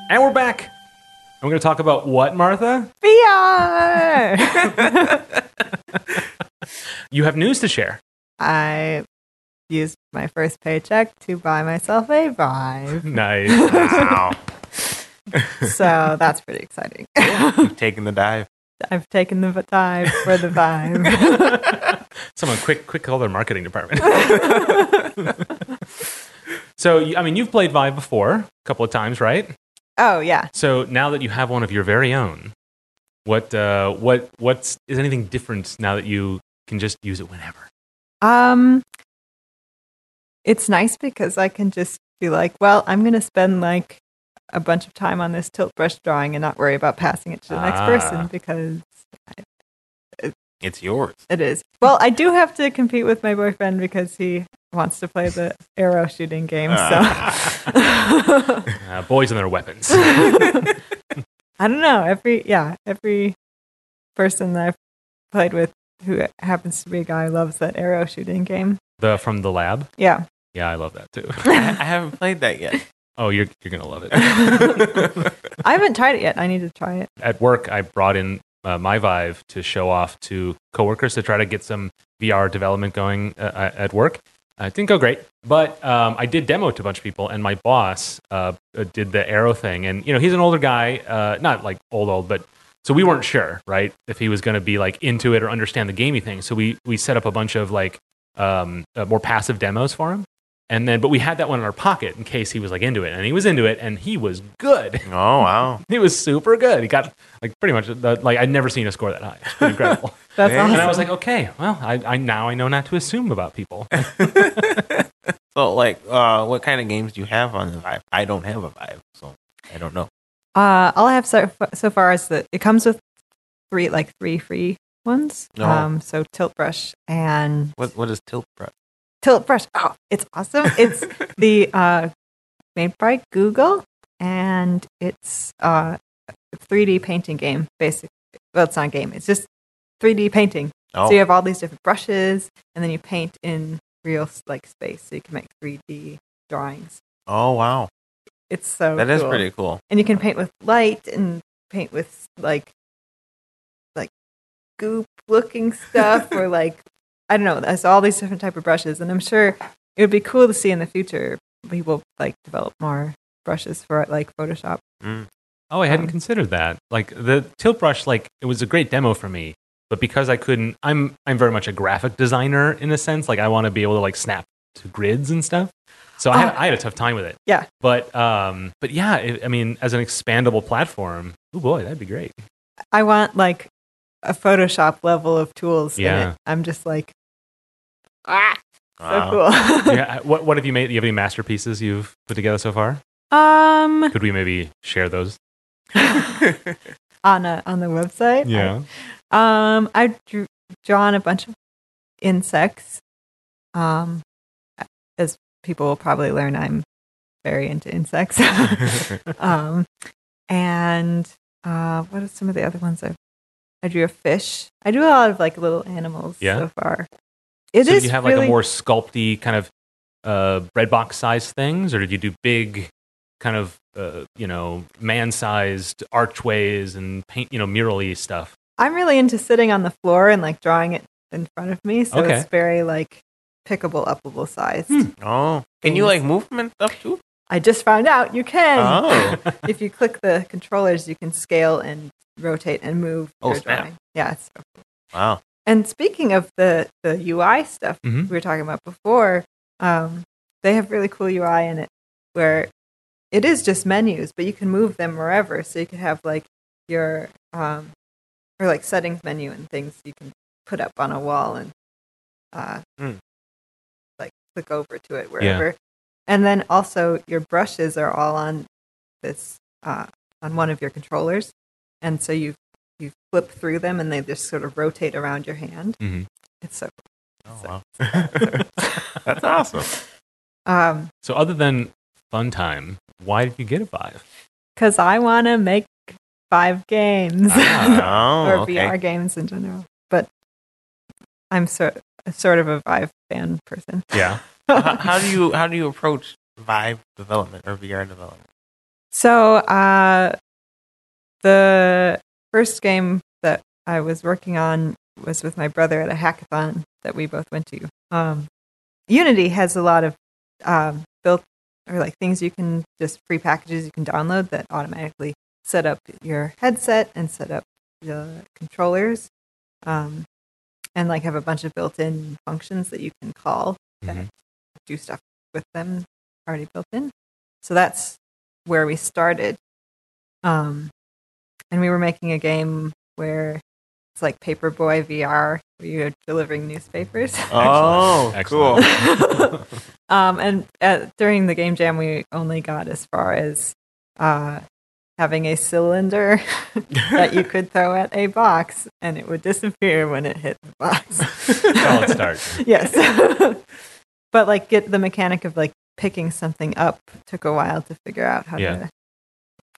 And 0.10 0.22
we're 0.22 0.34
back. 0.34 0.64
And 0.64 1.44
we're 1.44 1.50
going 1.52 1.60
to 1.60 1.64
talk 1.64 1.80
about 1.80 2.08
what, 2.08 2.36
Martha? 2.36 2.92
VR. 3.04 4.38
You 7.10 7.24
have 7.24 7.38
news 7.38 7.62
to 7.62 7.70
share. 7.70 8.02
I 8.38 9.06
used 9.70 9.96
my 10.12 10.28
first 10.28 10.60
paycheck 10.60 11.18
to 11.20 11.38
buy 11.38 11.64
myself 11.64 12.10
a 12.10 12.28
Vive, 12.30 13.06
Nice. 13.06 13.50
Wow. 13.50 14.32
so 15.62 16.18
that's 16.20 16.42
pretty 16.42 16.60
exciting. 16.64 17.06
You've 17.18 17.78
taken 17.78 18.04
the 18.04 18.12
dive. 18.12 18.48
I've 18.92 19.08
taken 19.10 19.40
the 19.42 19.66
dive 19.72 20.12
for 20.26 20.38
the 20.38 20.50
Vive. 20.50 21.02
Someone 22.36 22.58
quick, 22.60 22.88
quick 22.88 23.04
call 23.04 23.20
their 23.20 23.30
marketing 23.30 23.64
department. 23.64 24.02
so, 26.78 27.16
I 27.16 27.22
mean, 27.24 27.36
you've 27.36 27.52
played 27.52 27.72
Vive 27.72 27.96
before 27.96 28.32
a 28.34 28.48
couple 28.66 28.86
of 28.86 28.92
times, 28.92 29.20
right? 29.22 29.50
oh 30.00 30.20
yeah. 30.20 30.48
So 30.54 30.84
now 30.84 31.10
that 31.10 31.24
you 31.24 31.30
have 31.30 31.50
one 31.50 31.64
of 31.64 31.72
your 31.72 31.84
very 31.84 32.14
own, 32.14 32.54
what, 33.24 33.52
uh, 33.54 33.92
what, 33.92 34.30
what's 34.38 34.78
is 34.88 35.00
anything 35.00 35.26
different 35.26 35.76
now 35.80 35.96
that 35.96 36.06
you 36.06 36.40
can 36.68 36.78
just 36.78 36.98
use 37.02 37.20
it 37.20 37.30
whenever? 37.32 37.58
Um, 38.22 38.84
it's 40.44 40.70
nice 40.70 40.96
because 40.98 41.38
I 41.38 41.48
can 41.50 41.72
just 41.72 41.98
be 42.22 42.30
like, 42.30 42.54
well, 42.62 42.84
I'm 42.86 43.02
going 43.02 43.14
to 43.14 43.22
spend 43.22 43.60
like 43.60 43.98
a 44.54 44.60
bunch 44.60 44.86
of 44.88 44.94
time 44.94 45.20
on 45.20 45.32
this 45.32 45.50
tilt 45.50 45.74
brush 45.76 45.98
drawing 46.04 46.36
and 46.36 46.42
not 46.42 46.58
worry 46.60 46.76
about 46.76 46.96
passing 46.96 47.32
it 47.34 47.42
to 47.44 47.50
the 47.50 47.62
next 47.62 47.80
Ah. 47.80 47.86
person 47.88 48.28
because 48.28 48.82
It's 50.62 50.82
yours. 50.82 51.14
it 51.30 51.40
is. 51.42 51.64
Well, 51.82 51.98
I 52.02 52.10
do 52.10 52.32
have 52.32 52.56
to 52.56 52.72
compete 52.72 53.06
with 53.06 53.22
my 53.24 53.36
boyfriend 53.36 53.80
because 53.80 54.16
he 54.18 54.46
wants 54.74 55.00
to 55.02 55.08
play 55.08 55.30
the 55.30 55.56
arrow 55.78 56.08
shooting 56.08 56.46
game. 56.48 56.72
So 56.72 56.74
Uh, 58.90 59.02
boys 59.08 59.32
and 59.32 59.38
their 59.38 59.48
weapons. 59.48 59.90
I 61.60 61.68
don't 61.68 61.82
know. 61.82 62.04
Every 62.04 62.44
yeah, 62.48 62.76
every 62.86 63.34
person 64.16 64.54
that 64.54 64.68
I've 64.70 64.76
played 65.32 65.54
with 65.54 65.72
who 66.06 66.24
happens 66.42 66.84
to 66.84 66.90
be 66.90 67.00
a 67.00 67.04
guy 67.04 67.28
loves 67.28 67.58
that 67.58 67.78
arrow 67.78 68.06
shooting 68.06 68.44
game. 68.44 68.78
the 69.00 69.18
from 69.18 69.42
the 69.42 69.52
lab. 69.52 69.90
Yeah. 69.98 70.26
Yeah, 70.54 70.70
I 70.70 70.76
love 70.76 70.94
that 70.94 71.12
too. 71.12 71.28
I, 71.46 71.52
I 71.80 71.84
haven't 71.84 72.18
played 72.18 72.40
that 72.42 72.60
yet. 72.60 72.84
Oh, 73.18 73.30
you're 73.30 73.48
you're 73.64 73.72
gonna 73.72 73.88
love 73.88 74.04
it. 74.06 74.12
I 75.66 75.72
haven't 75.74 75.96
tried 75.96 76.16
it 76.16 76.22
yet. 76.22 76.38
I 76.38 76.48
need 76.48 76.60
to 76.62 76.70
try 76.70 76.98
it. 76.98 77.10
At 77.22 77.42
work, 77.42 77.70
I 77.72 77.82
brought 77.82 78.16
in 78.16 78.40
uh, 78.64 78.78
my 78.78 78.98
Vive 79.00 79.46
to 79.48 79.62
show 79.62 79.90
off 79.90 80.20
to 80.22 80.56
coworkers 80.74 81.16
to 81.16 81.24
try 81.24 81.38
to 81.38 81.46
get 81.46 81.64
some 81.64 81.92
VR 82.22 82.52
development 82.52 82.94
going 82.94 83.34
uh, 83.38 83.72
at 83.76 83.94
work. 83.94 84.20
Uh, 84.60 84.66
it 84.66 84.74
didn't 84.74 84.90
go 84.90 84.98
great, 84.98 85.20
but 85.46 85.84
um, 85.86 86.16
I 86.18 86.26
did 86.26 86.48
demo 86.48 86.70
it 86.70 86.78
to 86.78 86.82
a 86.82 86.84
bunch 86.84 86.98
of 86.98 87.04
people, 87.04 87.30
and 87.30 87.44
my 87.44 87.56
boss 87.64 88.20
uh, 88.32 88.54
did 88.94 89.12
the 89.12 89.30
arrow 89.30 89.54
thing. 89.54 89.86
And 89.86 90.06
you 90.06 90.14
know, 90.14 90.20
he's 90.20 90.34
an 90.34 90.40
older 90.40 90.58
guy, 90.58 90.98
uh, 91.08 91.38
not 91.40 91.64
like 91.64 91.78
old 91.92 92.10
old, 92.10 92.28
but 92.28 92.44
so 92.84 92.94
we 92.94 93.04
weren't 93.04 93.26
sure, 93.26 93.62
right, 93.68 93.94
if 94.08 94.18
he 94.18 94.30
was 94.30 94.42
going 94.42 94.56
to 94.56 94.62
be 94.62 94.80
like 94.80 94.98
into 95.04 95.34
it 95.36 95.44
or 95.44 95.50
understand 95.50 95.90
the 95.90 95.94
gamey 95.94 96.22
thing. 96.22 96.42
So 96.42 96.56
we 96.56 96.78
we 96.86 96.98
set 96.98 97.18
up 97.18 97.26
a 97.26 97.32
bunch 97.32 97.56
of 97.56 97.70
like 97.70 98.00
um, 98.36 98.84
uh, 98.96 99.06
more 99.06 99.20
passive 99.20 99.60
demos 99.60 99.94
for 99.94 100.12
him. 100.12 100.24
And 100.70 100.86
then, 100.86 101.00
but 101.00 101.08
we 101.08 101.20
had 101.20 101.38
that 101.38 101.48
one 101.48 101.60
in 101.60 101.66
our 101.66 101.72
pocket 101.72 102.18
in 102.18 102.26
case 102.26 102.52
he 102.52 102.60
was 102.60 102.72
like 102.72 102.82
into 102.82 103.04
it, 103.04 103.14
and 103.14 103.26
he 103.26 103.32
was 103.32 103.46
into 103.46 103.66
it, 103.66 103.78
and 103.82 103.98
he 103.98 104.18
was 104.18 104.42
good. 104.58 105.00
Oh 105.08 105.40
wow. 105.40 105.80
He 105.90 106.00
was 106.00 106.18
super 106.20 106.58
good. 106.58 106.82
He 106.82 106.88
got 106.90 107.14
like 107.42 107.58
pretty 107.60 107.74
much 107.74 107.88
the, 107.88 108.20
like 108.22 108.38
I'd 108.38 108.50
never 108.50 108.68
seen 108.70 108.86
a 108.88 108.92
score 108.92 109.12
that 109.12 109.22
high. 109.24 109.38
It's 109.42 109.54
pretty 109.54 109.72
incredible. 109.72 110.14
That's 110.36 110.54
awesome. 110.54 110.74
and 110.74 110.82
I 110.82 110.88
was 110.88 110.98
like, 110.98 111.10
okay, 111.10 111.50
well, 111.58 111.80
I, 111.82 111.94
I 112.06 112.18
now 112.18 112.50
I 112.50 112.54
know 112.54 112.68
not 112.68 112.86
to 112.88 112.96
assume 112.96 113.32
about 113.32 113.54
people. 113.54 113.88
So 115.56 115.74
like, 115.74 116.00
uh, 116.08 116.46
what 116.46 116.62
kind 116.62 116.80
of 116.80 116.88
games 116.88 117.14
do 117.14 117.22
you 117.22 117.26
have 117.26 117.56
on 117.56 117.72
the 117.72 117.80
Vive? 117.80 118.04
I 118.12 118.26
don't 118.26 118.44
have 118.44 118.64
a 118.64 118.70
Vive, 118.70 119.02
so 119.16 119.34
I 119.74 119.80
don't 119.80 119.94
know. 119.96 120.08
Uh, 120.54 120.92
all 120.96 121.08
I 121.08 121.16
have 121.16 121.26
so, 121.26 121.50
so 121.74 121.90
far 121.90 122.14
is 122.14 122.28
that 122.28 122.46
it 122.52 122.60
comes 122.62 122.86
with 122.86 123.00
three, 123.72 123.90
like 123.90 124.12
three 124.20 124.38
free 124.38 124.78
ones. 125.04 125.48
Oh. 125.58 125.64
Um, 125.66 126.00
so 126.02 126.24
Tilt 126.32 126.54
Brush 126.56 126.94
and 127.08 127.72
What 127.76 127.98
what 127.98 128.12
is 128.12 128.20
Tilt 128.28 128.46
Brush? 128.56 128.70
Tilt 129.22 129.46
Brush. 129.48 129.66
Oh, 129.74 129.96
it's 130.10 130.26
awesome. 130.34 130.66
It's 130.78 131.04
the 131.38 131.70
uh, 131.74 132.10
made 132.76 132.94
by 132.98 133.22
Google, 133.32 133.84
and 134.20 134.86
it's 135.02 135.52
uh, 135.62 135.98
a 136.30 136.58
3D 136.58 137.02
painting 137.02 137.38
game. 137.38 137.68
Basically, 137.80 138.10
well, 138.54 138.66
it's 138.66 138.76
not 138.76 138.86
a 138.86 138.90
game. 138.90 139.14
It's 139.14 139.26
just 139.26 139.46
3D 140.02 140.32
painting. 140.32 140.72
Oh, 140.94 141.08
So 141.08 141.14
you 141.14 141.20
have 141.20 141.30
all 141.30 141.42
these 141.42 141.60
different 141.60 141.84
brushes, 141.84 142.50
and 142.76 142.84
then 142.84 142.92
you 142.92 143.00
paint 143.00 143.38
in 143.44 143.80
real 144.04 144.30
like 144.48 144.66
space, 144.68 145.02
so 145.04 145.16
you 145.16 145.22
can 145.22 145.34
make 145.34 145.48
3D 145.64 146.18
drawings. 146.50 147.00
oh 147.28 147.52
wow, 147.54 147.90
It's 148.50 148.68
so 148.68 148.96
that 148.96 149.10
is 149.10 149.22
cool. 149.22 149.30
pretty 149.30 149.52
cool. 149.52 149.80
and 149.90 150.00
you 150.00 150.06
can 150.06 150.18
paint 150.18 150.38
with 150.38 150.50
light 150.64 151.08
and 151.08 151.42
paint 151.70 151.92
with 151.92 152.26
like 152.40 152.70
like 153.98 154.10
goop 154.80 155.06
looking 155.28 155.74
stuff 155.74 156.32
or 156.32 156.48
like 156.48 156.80
I 157.30 157.38
don't 157.38 157.44
know. 157.46 157.60
There's 157.60 157.86
all 157.86 158.02
these 158.02 158.20
different 158.20 158.42
type 158.42 158.56
of 158.58 158.64
brushes, 158.64 159.02
and 159.02 159.12
I'm 159.12 159.20
sure 159.20 159.58
it 159.96 160.02
would 160.02 160.10
be 160.10 160.20
cool 160.20 160.48
to 160.48 160.54
see 160.54 160.72
in 160.72 160.80
the 160.80 160.86
future 160.86 161.38
people 161.70 162.02
like 162.20 162.36
develop 162.46 162.74
more 162.80 163.14
brushes 163.44 163.84
for 163.84 164.06
like 164.10 164.34
Photoshop. 164.38 164.80
Oh, 165.70 165.82
I 165.82 165.88
hadn't 165.88 166.06
Um, 166.06 166.12
considered 166.12 166.50
that. 166.52 166.78
Like 166.92 167.10
the 167.10 167.46
tilt 167.58 167.80
brush, 167.80 168.08
like 168.08 168.28
it 168.42 168.46
was 168.46 168.62
a 168.62 168.66
great 168.66 168.90
demo 168.90 169.14
for 169.14 169.28
me, 169.28 169.54
but 169.90 170.00
because 170.00 170.30
I 170.30 170.38
couldn't, 170.38 170.78
I'm 170.84 171.16
I'm 171.26 171.38
very 171.38 171.52
much 171.52 171.68
a 171.68 171.74
graphic 171.74 172.16
designer 172.16 172.72
in 172.74 172.92
a 172.92 172.98
sense. 172.98 173.28
Like 173.28 173.40
I 173.40 173.48
want 173.50 173.66
to 173.66 173.72
be 173.72 173.84
able 173.84 173.96
to 173.96 174.02
like 174.02 174.16
snap 174.16 174.46
to 174.76 174.88
grids 174.88 175.30
and 175.32 175.44
stuff. 175.44 175.70
So 176.20 176.32
I, 176.32 176.38
had, 176.38 176.54
Oh. 176.54 176.58
I 176.58 176.66
had 176.66 176.74
a 176.74 176.78
tough 176.78 176.96
time 176.96 177.16
with 177.16 177.26
it. 177.26 177.36
Yeah. 177.46 177.66
But 177.82 178.14
um, 178.16 178.72
but 178.82 178.92
yeah, 178.92 179.18
it, 179.18 179.44
I 179.44 179.50
mean, 179.50 179.78
as 179.82 179.94
an 179.94 180.00
expandable 180.02 180.66
platform, 180.66 181.34
oh 181.54 181.60
boy, 181.60 181.84
that'd 181.84 182.00
be 182.00 182.06
great. 182.06 182.32
I 182.92 183.04
want 183.04 183.36
like 183.36 183.68
a 184.28 184.34
Photoshop 184.34 185.00
level 185.04 185.38
of 185.38 185.54
tools. 185.56 185.98
in 185.98 186.04
Yeah. 186.06 186.32
it. 186.32 186.38
I'm 186.46 186.64
just 186.64 186.86
like 186.86 187.12
ah, 188.28 188.56
so 189.00 189.06
Wow. 189.06 189.30
cool. 189.32 189.94
yeah. 189.96 190.20
What 190.24 190.44
what 190.46 190.58
have 190.58 190.66
you 190.66 190.74
made? 190.74 190.88
Do 190.88 190.94
you 190.94 190.98
have 190.98 191.04
any 191.04 191.12
masterpieces 191.12 191.82
you've 191.82 192.14
put 192.28 192.36
together 192.36 192.58
so 192.58 192.72
far? 192.72 193.02
um, 193.32 194.10
Could 194.12 194.24
we 194.24 194.32
maybe 194.32 194.70
share 194.84 195.10
those? 195.10 195.38
on 197.24 197.46
a 197.46 197.64
on 197.66 197.80
the 197.80 197.88
website. 197.88 198.46
I- 198.54 198.84
Um, 199.32 199.90
I've 199.94 200.18
drew, 200.26 200.46
drawn 200.86 201.14
a 201.16 201.20
bunch 201.20 201.48
of 201.48 201.54
insects. 202.22 203.00
Um, 203.74 204.22
as 205.18 205.36
people 205.64 205.88
will 205.88 205.98
probably 205.98 206.32
learn, 206.32 206.56
I'm 206.56 206.84
very 207.44 207.68
into 207.68 207.94
insects. 207.94 208.40
um, 209.40 209.86
and 210.48 211.28
uh, 211.66 212.04
what 212.04 212.24
are 212.24 212.28
some 212.30 212.48
of 212.48 212.56
the 212.56 212.64
other 212.64 212.80
ones 212.80 213.04
I've 213.04 213.16
I 213.88 213.90
drew 213.90 214.04
a 214.04 214.10
fish. 214.10 214.68
I 214.84 214.92
do 214.92 215.02
a 215.02 215.08
lot 215.08 215.32
of 215.32 215.40
like 215.40 215.58
little 215.58 215.88
animals 215.88 216.36
Yeah? 216.42 216.60
so 216.60 216.72
far. 216.78 217.08
It 217.72 217.80
is 217.80 217.88
so 217.88 217.94
did 217.94 218.04
you 218.04 218.10
have 218.10 218.26
like 218.26 218.36
a 218.36 218.46
more 218.48 218.62
sculpty 218.64 219.40
kind 219.40 219.56
of 219.56 219.70
uh, 220.26 220.60
bread 220.74 220.90
box 220.90 221.16
size 221.16 221.54
things, 221.54 221.94
or 221.94 222.00
did 222.00 222.12
you 222.12 222.18
do 222.18 222.34
big, 222.44 222.90
kind 223.40 223.56
of 223.56 223.78
uh, 223.96 224.26
you 224.36 224.46
know 224.48 224.84
man 225.00 225.32
sized 225.32 226.04
archways 226.12 226.96
and 226.96 227.26
paint 227.28 227.52
you 227.54 227.60
know 227.60 227.68
murally 227.68 228.16
stuff? 228.18 228.56
I'm 228.78 228.94
really 228.94 229.18
into 229.18 229.38
sitting 229.38 229.72
on 229.72 229.84
the 229.84 229.94
floor 230.04 230.28
and 230.30 230.42
like 230.42 230.60
drawing 230.60 230.92
it 230.94 231.04
in 231.32 231.48
front 231.56 231.72
of 231.72 231.80
me, 231.86 232.04
so 232.04 232.20
Okay. 232.20 232.40
it's 232.40 232.50
very 232.50 232.84
like 232.84 233.20
pickable, 233.68 234.06
upable 234.06 234.48
sized. 234.48 234.88
Hmm. 234.90 235.10
Oh, 235.22 235.64
can 235.82 235.96
you 235.96 236.06
like 236.06 236.24
movement 236.24 236.74
them 236.78 236.88
stuff 236.90 237.02
too? 237.02 237.20
I 237.50 237.60
just 237.60 237.84
found 237.86 238.08
out 238.08 238.36
you 238.36 238.44
can. 238.44 238.80
Oh, 238.80 239.52
If 239.70 239.82
you 239.82 239.90
click 239.90 240.20
the 240.22 240.46
controllers, 240.50 241.08
you 241.08 241.16
can 241.16 241.32
scale 241.32 241.80
and 241.80 242.10
rotate 242.40 242.80
and 242.84 243.02
move 243.02 243.30
Oh, 243.42 243.52
your 243.52 243.62
snap. 243.62 243.80
drawing. 243.80 243.96
Yeah, 244.14 244.36
so 244.36 244.52
wow. 245.14 245.42
And 245.66 245.88
speaking 245.88 246.32
of 246.34 246.50
the 246.58 246.88
the 247.04 247.16
UI 247.32 247.64
stuff 247.64 247.98
Mhm. 248.06 248.30
we 248.30 248.36
were 248.36 248.42
talking 248.42 248.62
about 248.62 248.84
before, 248.86 249.44
um, 249.80 250.24
they 250.64 250.74
have 250.76 250.92
really 250.92 251.08
cool 251.10 251.28
UI 251.28 251.64
in 251.64 251.78
it 251.80 251.90
where 252.34 252.70
it 253.32 253.44
is 253.44 253.64
just 253.64 253.86
menus, 253.86 254.32
but 254.36 254.46
you 254.46 254.54
can 254.54 254.70
move 254.70 254.96
them 254.98 255.18
wherever. 255.18 255.62
So 255.64 255.80
you 255.80 255.86
could 255.86 256.00
have 256.00 256.22
like 256.24 256.46
your 256.88 257.30
um, 257.54 257.92
or 258.60 258.68
like 258.68 258.84
settings 258.84 259.24
menu 259.24 259.52
and 259.52 259.70
things 259.70 260.00
you 260.06 260.14
can 260.18 260.32
put 260.66 260.80
up 260.80 260.92
on 260.98 261.12
a 261.12 261.20
wall 261.20 261.56
and 261.56 261.72
uh, 262.54 262.82
Mm. 263.00 263.18
like 264.20 264.32
click 264.56 264.72
over 264.72 264.98
to 264.98 265.16
it 265.16 265.30
wherever. 265.32 265.76
And 266.28 266.44
then 266.46 266.66
also 266.70 267.22
your 267.28 267.42
brushes 267.42 267.98
are 267.98 268.12
all 268.12 268.36
on 268.36 268.66
this 269.22 269.58
uh, 269.84 270.08
on 270.42 270.56
one 270.56 270.70
of 270.70 270.82
your 270.82 270.90
controllers, 270.90 271.52
and 272.02 272.22
so 272.22 272.32
you 272.34 272.54
you 273.00 273.12
flip 273.32 273.50
through 273.52 273.80
them 273.80 274.00
and 274.00 274.12
they 274.12 274.22
just 274.22 274.46
sort 274.46 274.64
of 274.64 274.78
rotate 274.78 275.16
around 275.16 275.46
your 275.48 275.56
hand. 275.58 275.96
Mhm. 276.02 276.26
It's 276.62 276.78
so 276.78 276.90
Oh, 277.46 277.62
wow. 277.64 277.82
That's 279.26 279.44
awesome. 279.44 279.84
um 280.66 281.10
So 281.24 281.34
other 281.36 281.54
than 281.54 281.94
fun 282.32 282.52
time, 282.52 282.98
why 283.24 283.46
did 283.46 283.56
you 283.58 283.66
get 283.66 283.82
a 283.82 283.86
Vive? 283.86 284.24
because 284.76 285.00
I 285.00 285.18
want 285.20 285.48
to 285.48 285.58
make 285.58 285.86
Vive 286.52 286.86
games 286.88 287.52
Oh, 287.56 288.46
or 288.48 288.56
okay. 288.60 288.76
VR 288.78 289.00
games 289.00 289.38
in 289.38 289.48
general. 289.48 289.86
But 290.10 290.28
I'm 291.52 291.68
sort 291.68 292.00
sort 292.32 292.60
of 292.60 292.68
a 292.68 292.82
Vive 292.86 293.12
fan 293.30 293.60
person. 293.66 294.04
Yeah. 294.14 294.40
how, 294.68 294.98
how 294.98 295.20
do 295.20 295.30
you 295.30 295.52
how 295.54 295.68
do 295.68 295.76
you 295.78 295.88
approach 295.88 296.36
Vive 296.60 297.00
development 297.16 297.64
or 297.68 297.78
VR 297.78 298.08
development? 298.08 298.50
So 299.12 299.56
uh, 299.56 300.36
the 301.44 302.20
first 302.52 302.82
game 302.82 303.22
that 303.44 303.62
I 303.86 304.02
was 304.02 304.24
working 304.24 304.58
on 304.58 304.96
was 305.24 305.44
with 305.44 305.58
my 305.58 305.68
brother 305.68 306.02
at 306.02 306.10
a 306.10 306.14
hackathon 306.16 306.84
that 307.04 307.16
we 307.16 307.26
both 307.26 307.46
went 307.52 307.66
to. 307.68 307.88
Um, 308.12 308.48
Unity 309.08 309.50
has 309.50 309.76
a 309.76 309.82
lot 309.82 310.04
of 310.04 310.16
um, 310.66 311.04
built 311.24 311.44
or 311.90 312.00
like 312.00 312.14
things 312.20 312.42
you 312.42 312.52
can 312.52 312.84
just 313.00 313.20
free 313.28 313.40
packages 313.40 313.86
you 313.86 313.92
can 313.94 314.04
download 314.06 314.50
that 314.50 314.66
automatically 314.70 315.34
set 315.64 315.86
up 315.86 316.00
your 316.22 316.54
headset 316.60 317.10
and 317.16 317.30
set 317.32 317.50
up 317.52 317.64
the 318.02 318.44
controllers, 318.56 319.28
um, 319.86 320.24
and 320.96 321.08
like 321.10 321.24
have 321.24 321.36
a 321.36 321.42
bunch 321.42 321.64
of 321.64 321.74
built-in 321.76 322.38
functions 322.46 322.90
that 322.90 323.00
you 323.00 323.12
can 323.22 323.32
call 323.34 323.76
that 324.02 324.16
Mhm. 324.16 324.28
do 324.86 324.98
stuff 324.98 325.20
with 325.54 325.64
them 325.74 326.04
already 326.48 326.68
built 326.74 326.86
in. 326.92 327.10
So 327.62 327.74
that's 327.74 328.16
where 328.66 328.86
we 328.86 328.96
started. 328.96 329.58
Um, 330.44 330.90
and 331.72 331.82
we 331.82 331.90
were 331.90 332.00
making 332.00 332.32
a 332.32 332.38
game 332.40 332.94
where 333.16 333.60
it's 334.14 334.22
like 334.22 334.40
Paperboy 334.40 335.06
VR, 335.06 335.60
where 335.78 335.90
you're 335.90 336.14
delivering 336.26 336.68
newspapers. 336.68 337.36
Oh, 337.52 338.34
cool. 338.46 338.80
um, 340.10 340.40
and 340.40 340.66
at, 340.82 341.16
during 341.18 341.48
the 341.48 341.56
game 341.56 341.76
jam, 341.76 341.98
we 341.98 342.24
only 342.32 342.62
got 342.62 342.88
as 342.88 343.06
far 343.12 343.34
as 343.34 343.74
uh, 344.20 344.60
having 345.18 345.46
a 345.46 345.56
cylinder 345.56 346.42
that 347.12 347.34
you 347.34 347.44
could 347.44 347.72
throw 347.72 347.96
at 347.96 348.16
a 348.16 348.28
box, 348.28 348.88
and 349.02 349.18
it 349.18 349.28
would 349.28 349.42
disappear 349.42 350.08
when 350.08 350.26
it 350.26 350.38
hit 350.38 350.58
the 350.64 350.74
box. 350.80 351.18
Solid 351.18 352.10
start. 352.10 352.68
yes, 352.68 352.92
but 354.32 354.48
like 354.48 354.70
get 354.70 354.90
the 354.90 355.00
mechanic 355.00 355.46
of 355.46 355.56
like 355.58 355.72
picking 355.98 356.30
something 356.32 356.78
up 356.78 357.00
took 357.26 357.44
a 357.46 357.52
while 357.54 357.82
to 357.82 357.96
figure 358.06 358.26
out 358.26 358.46
how 358.48 358.58
Yeah. 358.58 358.76
to 358.78 358.90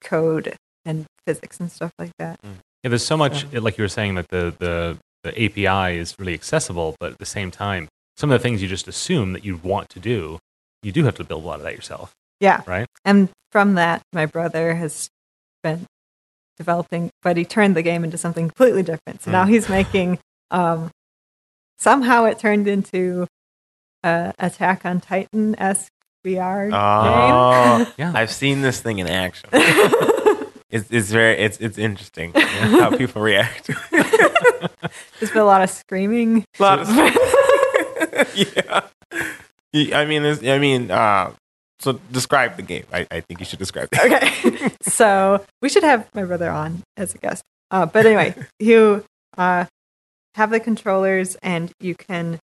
code 0.02 0.56
and 0.86 1.06
physics 1.26 1.60
and 1.60 1.72
stuff 1.72 1.92
like 2.00 2.12
that. 2.20 2.40
Yeah, 2.84 2.90
there's 2.90 3.06
so 3.06 3.18
much, 3.18 3.46
So- 3.52 3.60
like 3.60 3.78
you 3.78 3.84
were 3.84 3.88
saying, 3.90 4.16
that 4.16 4.30
the, 4.30 4.54
the, 4.58 4.98
the 5.24 5.32
API 5.44 5.98
is 5.98 6.16
really 6.20 6.34
accessible, 6.34 6.96
but 7.00 7.14
at 7.14 7.18
the 7.20 7.26
same 7.26 7.52
time, 7.52 7.88
some 8.18 8.32
of 8.32 8.40
the 8.40 8.44
things 8.44 8.62
you 8.62 8.68
just 8.68 8.88
assume 8.88 9.34
that 9.34 9.44
you 9.46 9.58
want 9.58 9.90
to 9.90 10.00
do, 10.00 10.40
you 10.84 10.92
do 10.92 11.04
have 11.06 11.16
to 11.16 11.24
build 11.24 11.44
a 11.44 11.48
lot 11.48 11.58
of 11.60 11.64
that 11.64 11.74
yourself. 11.76 12.12
Yeah. 12.40 12.62
Right. 12.66 12.88
And 13.04 13.30
from 13.52 13.76
that, 13.76 14.02
my 14.14 14.26
brother 14.26 14.76
has 14.76 15.10
been 15.64 15.86
developing, 16.58 17.10
but 17.22 17.36
he 17.38 17.44
turned 17.46 17.76
the 17.76 17.82
game 17.82 18.04
into 18.04 18.18
something 18.18 18.48
completely 18.48 18.84
different. 18.84 19.22
So 19.24 19.32
now 19.32 19.46
Mm. 19.46 19.50
he's 19.50 19.68
making, 19.70 20.20
um, 20.52 20.90
somehow 21.78 22.26
it 22.26 22.40
turned 22.40 22.68
into 22.68 23.28
uh, 24.04 24.32
Attack 24.40 24.86
on 24.86 25.02
Titan 25.02 25.60
esque 25.60 25.92
VR 26.26 26.70
Oh, 26.74 27.94
Yeah. 27.98 28.14
I've 28.16 28.32
seen 28.32 28.62
this 28.62 28.80
thing 28.82 29.00
in 29.00 29.08
action. 29.08 29.50
It's, 30.70 30.92
it's 30.92 31.10
very 31.10 31.36
it's 31.38 31.58
it's 31.58 31.78
interesting 31.80 32.32
how 32.34 32.96
people 32.98 33.22
react. 33.22 33.68
There's 33.92 35.32
been 35.32 35.42
a 35.42 35.46
lot 35.46 35.64
of 35.64 35.70
screaming. 35.70 36.46
A 36.60 36.62
lot 36.62 36.80
of 36.80 36.90
yeah. 38.36 38.82
Yeah, 39.72 40.00
I 40.00 40.06
mean, 40.06 40.26
I 40.26 40.58
mean, 40.58 40.90
uh, 40.90 41.32
so 41.80 41.94
describe 42.12 42.56
the 42.56 42.64
game. 42.64 42.86
I, 42.92 43.08
I 43.12 43.20
think 43.22 43.40
you 43.40 43.46
should 43.46 43.60
describe 43.60 43.90
it. 43.92 44.00
okay. 44.00 44.70
so 44.82 45.46
we 45.62 45.70
should 45.70 45.84
have 45.84 46.08
my 46.14 46.24
brother 46.24 46.50
on 46.50 46.84
as 46.98 47.14
a 47.14 47.18
guest. 47.18 47.44
Uh, 47.72 47.86
but 47.86 48.06
anyway, 48.06 48.34
you 48.60 49.04
uh, 49.38 49.66
have 50.36 50.50
the 50.50 50.60
controllers, 50.60 51.36
and 51.42 51.72
you 51.80 51.96
can. 51.96 52.40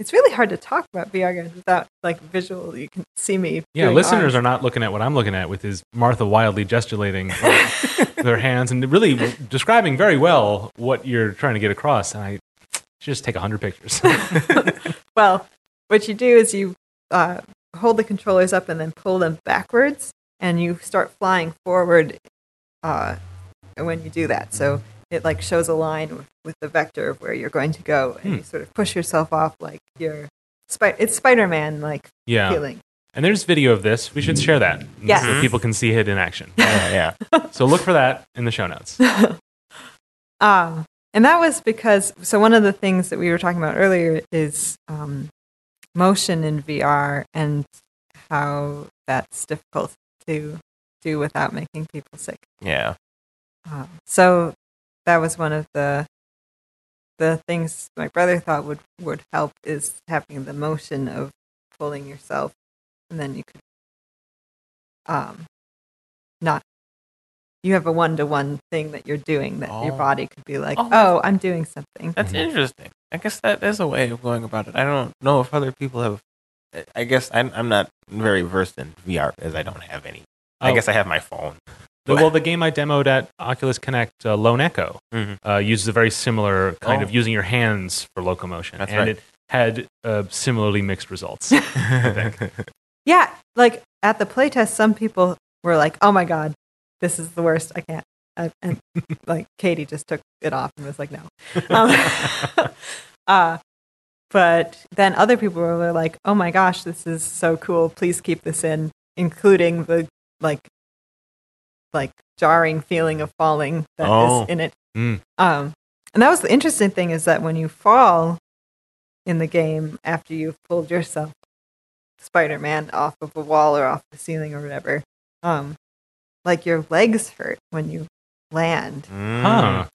It's 0.00 0.14
really 0.14 0.34
hard 0.34 0.48
to 0.48 0.56
talk 0.56 0.86
about 0.94 1.12
VR 1.12 1.34
games 1.34 1.54
without 1.54 1.86
like 2.02 2.22
visual. 2.22 2.74
You 2.74 2.88
can 2.88 3.04
see 3.18 3.36
me. 3.36 3.62
Yeah, 3.74 3.90
listeners 3.90 4.34
are 4.34 4.40
not 4.40 4.62
looking 4.62 4.82
at 4.82 4.92
what 4.92 5.02
I'm 5.02 5.14
looking 5.14 5.34
at 5.34 5.50
with 5.50 5.60
his 5.60 5.82
Martha 5.92 6.24
wildly 6.24 6.64
gesticulating 6.64 7.26
with 7.42 8.24
her 8.24 8.38
hands 8.38 8.72
and 8.72 8.90
really 8.90 9.34
describing 9.50 9.98
very 9.98 10.16
well 10.16 10.72
what 10.76 11.06
you're 11.06 11.32
trying 11.32 11.52
to 11.52 11.60
get 11.60 11.70
across. 11.70 12.14
And 12.14 12.24
I 12.24 12.38
should 12.72 13.12
just 13.12 13.24
take 13.24 13.34
100 13.34 13.60
pictures. 13.60 14.00
well, 15.16 15.46
what 15.88 16.08
you 16.08 16.14
do 16.14 16.34
is 16.38 16.54
you 16.54 16.74
uh, 17.10 17.42
hold 17.76 17.98
the 17.98 18.04
controllers 18.04 18.54
up 18.54 18.70
and 18.70 18.80
then 18.80 18.92
pull 18.96 19.18
them 19.18 19.38
backwards, 19.44 20.12
and 20.40 20.62
you 20.62 20.78
start 20.80 21.12
flying 21.20 21.52
forward 21.62 22.16
uh, 22.82 23.16
when 23.76 24.02
you 24.02 24.08
do 24.08 24.26
that. 24.28 24.54
So 24.54 24.80
it 25.10 25.24
like 25.24 25.42
shows 25.42 25.68
a 25.68 25.74
line 25.74 26.16
with, 26.16 26.26
with 26.44 26.54
the 26.60 26.68
vector 26.68 27.08
of 27.10 27.20
where 27.20 27.32
you're 27.34 27.50
going 27.50 27.72
to 27.72 27.82
go, 27.82 28.18
and 28.22 28.32
Hmm. 28.32 28.36
you 28.38 28.42
sort 28.42 28.62
of 28.62 28.72
push 28.74 28.94
yourself 28.94 29.32
off 29.32 29.54
like 29.60 29.80
you're. 29.98 30.28
Spi- 30.68 30.94
it's 30.98 31.16
Spider-Man 31.16 31.80
like 31.80 32.08
yeah. 32.26 32.50
feeling. 32.50 32.78
And 33.12 33.24
there's 33.24 33.42
video 33.42 33.72
of 33.72 33.82
this. 33.82 34.14
We 34.14 34.22
should 34.22 34.38
share 34.38 34.60
that 34.60 34.84
Yes. 35.02 35.22
so 35.24 35.40
people 35.40 35.58
can 35.58 35.72
see 35.72 35.90
it 35.90 36.06
in 36.06 36.16
action. 36.16 36.52
yeah, 36.56 37.14
yeah. 37.32 37.46
So 37.50 37.64
look 37.64 37.80
for 37.80 37.92
that 37.92 38.22
in 38.36 38.44
the 38.44 38.52
show 38.52 38.66
notes. 38.68 38.98
Um, 40.40 40.84
and 41.12 41.24
that 41.24 41.38
was 41.38 41.60
because 41.60 42.12
so 42.22 42.40
one 42.40 42.54
of 42.54 42.62
the 42.62 42.72
things 42.72 43.10
that 43.10 43.18
we 43.18 43.30
were 43.30 43.38
talking 43.38 43.58
about 43.58 43.76
earlier 43.76 44.22
is 44.32 44.76
um, 44.88 45.28
motion 45.94 46.44
in 46.44 46.62
VR 46.62 47.24
and 47.34 47.64
how 48.30 48.86
that's 49.06 49.44
difficult 49.44 49.92
to 50.26 50.58
do 51.02 51.18
without 51.18 51.52
making 51.52 51.86
people 51.92 52.16
sick. 52.18 52.38
Yeah. 52.60 52.94
Um, 53.70 53.88
so 54.06 54.54
that 55.10 55.16
was 55.20 55.36
one 55.36 55.52
of 55.52 55.66
the 55.74 56.06
the 57.18 57.40
things 57.48 57.88
my 57.96 58.06
brother 58.06 58.38
thought 58.38 58.64
would 58.64 58.78
would 59.00 59.22
help 59.32 59.50
is 59.64 59.96
having 60.06 60.44
the 60.44 60.52
motion 60.52 61.08
of 61.08 61.30
pulling 61.78 62.06
yourself, 62.06 62.52
and 63.10 63.18
then 63.18 63.34
you 63.34 63.42
could 63.44 63.60
um 65.06 65.46
not 66.40 66.62
you 67.64 67.74
have 67.74 67.86
a 67.88 67.92
one 67.92 68.16
to 68.16 68.24
one 68.24 68.60
thing 68.70 68.92
that 68.92 69.04
you're 69.06 69.16
doing 69.34 69.58
that 69.60 69.68
your 69.84 69.94
Oh. 69.94 69.98
body 69.98 70.28
could 70.28 70.44
be 70.44 70.58
like, 70.58 70.78
Oh. 70.78 70.88
oh, 70.92 71.20
I'm 71.24 71.38
doing 71.38 71.64
something. 71.64 72.12
That's 72.12 72.32
interesting. 72.32 72.90
I 73.10 73.16
guess 73.18 73.40
that 73.40 73.62
is 73.64 73.80
a 73.80 73.88
way 73.88 74.08
of 74.10 74.22
going 74.22 74.44
about 74.44 74.68
it. 74.68 74.76
I 74.76 74.84
don't 74.84 75.12
know 75.20 75.40
if 75.40 75.52
other 75.52 75.72
people 75.72 76.00
have. 76.02 76.20
I 76.94 77.02
guess 77.02 77.28
I'm, 77.34 77.50
I'm 77.52 77.68
not 77.68 77.90
very 78.08 78.42
versed 78.42 78.78
in 78.78 78.94
VR 79.04 79.32
as 79.38 79.56
I 79.56 79.64
don't 79.64 79.82
have 79.82 80.06
any. 80.06 80.22
I 80.60 80.70
Oh. 80.70 80.74
guess 80.74 80.86
I 80.88 80.92
have 80.92 81.08
my 81.08 81.18
phone. 81.18 81.56
The- 82.10 82.22
well, 82.22 82.30
the 82.30 82.40
game 82.40 82.62
I 82.62 82.70
demoed 82.70 83.06
at 83.06 83.28
Oculus 83.38 83.78
Connect, 83.78 84.12
uh, 84.26 84.36
Lone 84.36 84.60
Echo, 84.60 84.98
Mhm. 85.14 85.38
uh, 85.46 85.56
uses 85.56 85.88
a 85.88 85.92
very 85.92 86.10
similar 86.10 86.72
kind 86.80 87.00
Oh. 87.00 87.04
of 87.04 87.10
using 87.14 87.32
your 87.32 87.42
hands 87.42 88.06
for 88.14 88.22
locomotion, 88.22 88.78
That's 88.78 88.90
and 88.92 88.98
right. 89.00 89.08
it 89.08 89.22
had 89.48 89.86
uh, 90.04 90.24
similarly 90.28 90.82
mixed 90.82 91.10
results. 91.10 91.52
Yeah, 93.06 93.30
like 93.56 93.82
at 94.02 94.18
the 94.18 94.26
playtest, 94.26 94.68
some 94.68 94.92
people 94.94 95.36
were 95.64 95.76
like, 95.76 95.96
"Oh 96.02 96.12
my 96.12 96.24
god, 96.24 96.52
this 97.00 97.18
is 97.18 97.30
the 97.30 97.42
worst. 97.42 97.72
I 97.74 97.80
can't." 97.80 98.04
I, 98.36 98.50
and 98.62 98.78
like 99.26 99.46
Katie 99.58 99.86
just 99.86 100.06
took 100.06 100.20
it 100.42 100.52
off 100.52 100.70
and 100.76 100.86
was 100.86 100.98
like, 100.98 101.10
"No." 101.10 101.22
Um, 101.70 101.90
uh, 103.26 103.58
but 104.30 104.84
then 104.94 105.14
other 105.14 105.36
people 105.36 105.62
were 105.62 105.92
like, 105.92 106.16
"Oh 106.24 106.34
my 106.34 106.50
gosh, 106.50 106.82
this 106.84 107.06
is 107.06 107.24
so 107.24 107.56
cool! 107.56 107.88
Please 107.88 108.20
keep 108.20 108.42
this 108.42 108.62
in," 108.62 108.90
including 109.16 109.84
the 109.84 110.06
like, 110.40 110.60
like 111.92 112.10
jarring 112.38 112.80
feeling 112.80 113.20
of 113.20 113.30
falling 113.38 113.84
that 113.98 114.04
is 114.04 114.08
Oh. 114.10 114.46
in 114.48 114.60
it. 114.60 114.72
Mm. 114.96 115.20
Um, 115.38 115.72
and 116.14 116.22
that 116.22 116.30
was 116.30 116.40
the 116.40 116.52
interesting 116.52 116.90
thing 116.90 117.10
is 117.10 117.24
that 117.24 117.42
when 117.42 117.56
you 117.56 117.68
fall 117.68 118.38
in 119.26 119.38
the 119.38 119.46
game 119.46 119.98
after 120.04 120.34
you've 120.34 120.56
pulled 120.68 120.90
yourself 120.90 121.32
Spider-Man 122.18 122.90
off 122.92 123.14
of 123.20 123.30
a 123.36 123.40
wall 123.40 123.76
or 123.76 123.84
off 123.86 124.02
the 124.10 124.18
ceiling 124.18 124.54
or 124.54 124.60
whatever, 124.60 125.02
um, 125.42 125.76
like 126.44 126.66
your 126.66 126.84
legs 126.90 127.30
hurt 127.30 127.58
when 127.70 127.90
you 127.90 128.06
land. 128.52 129.06
Mm. 129.12 129.42
Huh. 129.42 129.86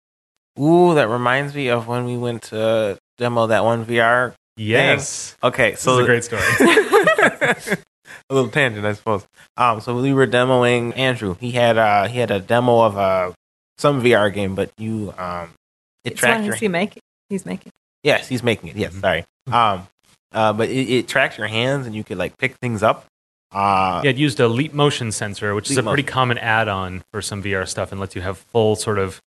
Ooh, 0.62 0.96
that 0.96 1.10
reminds 1.10 1.54
me 1.54 1.68
of 1.68 1.88
when 1.88 2.06
we 2.06 2.18
went 2.18 2.44
to 2.44 2.98
demo 3.18 3.48
that 3.48 3.64
one 3.66 3.86
VR. 3.86 4.34
Yes. 4.58 5.36
Okay, 5.44 5.72
This 5.72 5.82
so 5.82 6.00
is 6.00 6.04
a 6.04 6.06
great 6.06 6.24
story. 6.24 6.42
a 8.30 8.34
little 8.36 8.50
tangent, 8.50 8.86
I 8.86 8.94
suppose. 8.94 9.26
Um, 9.58 9.82
so 9.82 10.00
we 10.02 10.14
were 10.14 10.28
demoing 10.28 10.98
Andrew. 10.98 11.36
He 11.40 11.52
had 11.52 11.78
uh 11.78 12.08
he 12.08 12.20
had 12.20 12.32
a 12.32 12.40
demo 12.40 12.82
of 12.82 12.98
uh 12.98 13.32
some 13.78 14.02
VR 14.02 14.34
game, 14.34 14.56
but 14.56 14.72
you 14.78 15.14
um 15.18 15.50
it 16.04 16.12
It's 16.14 16.20
tracked 16.20 16.38
one 16.40 16.46
your 16.46 16.54
is 16.56 16.60
he 16.62 16.68
making? 16.68 17.02
He's 17.30 17.46
making. 17.46 17.72
yes 18.04 18.28
he's 18.28 18.44
making 18.44 18.70
it 18.70 18.76
yes 18.76 18.94
Mhm. 18.94 19.02
sorry 19.02 19.26
um 19.52 19.88
uh 20.32 20.54
but 20.54 20.70
it, 20.70 20.90
it 20.90 21.08
tracked 21.08 21.38
your 21.40 21.48
hands 21.48 21.88
and 21.88 21.96
you 21.96 22.04
could 22.04 22.18
like 22.18 22.38
pick 22.38 22.56
things 22.58 22.84
up. 22.84 23.06
Uh, 23.54 24.02
Yeah, 24.04 24.10
it 24.10 24.18
used 24.18 24.40
a 24.42 24.48
leap 24.50 24.74
motion 24.74 25.12
sensor, 25.14 25.56
which 25.56 25.70
is 25.72 25.78
Leap 25.78 25.86
a 25.86 25.90
pretty 25.90 26.04
common 26.04 26.38
add-on 26.38 27.04
for 27.14 27.22
some 27.22 27.42
VR 27.42 27.66
stuff, 27.66 27.92
and 27.92 28.02
lets 28.02 28.14
you 28.16 28.22
have 28.22 28.38
full 28.38 28.76
sort 28.76 29.00
of. 29.00 29.22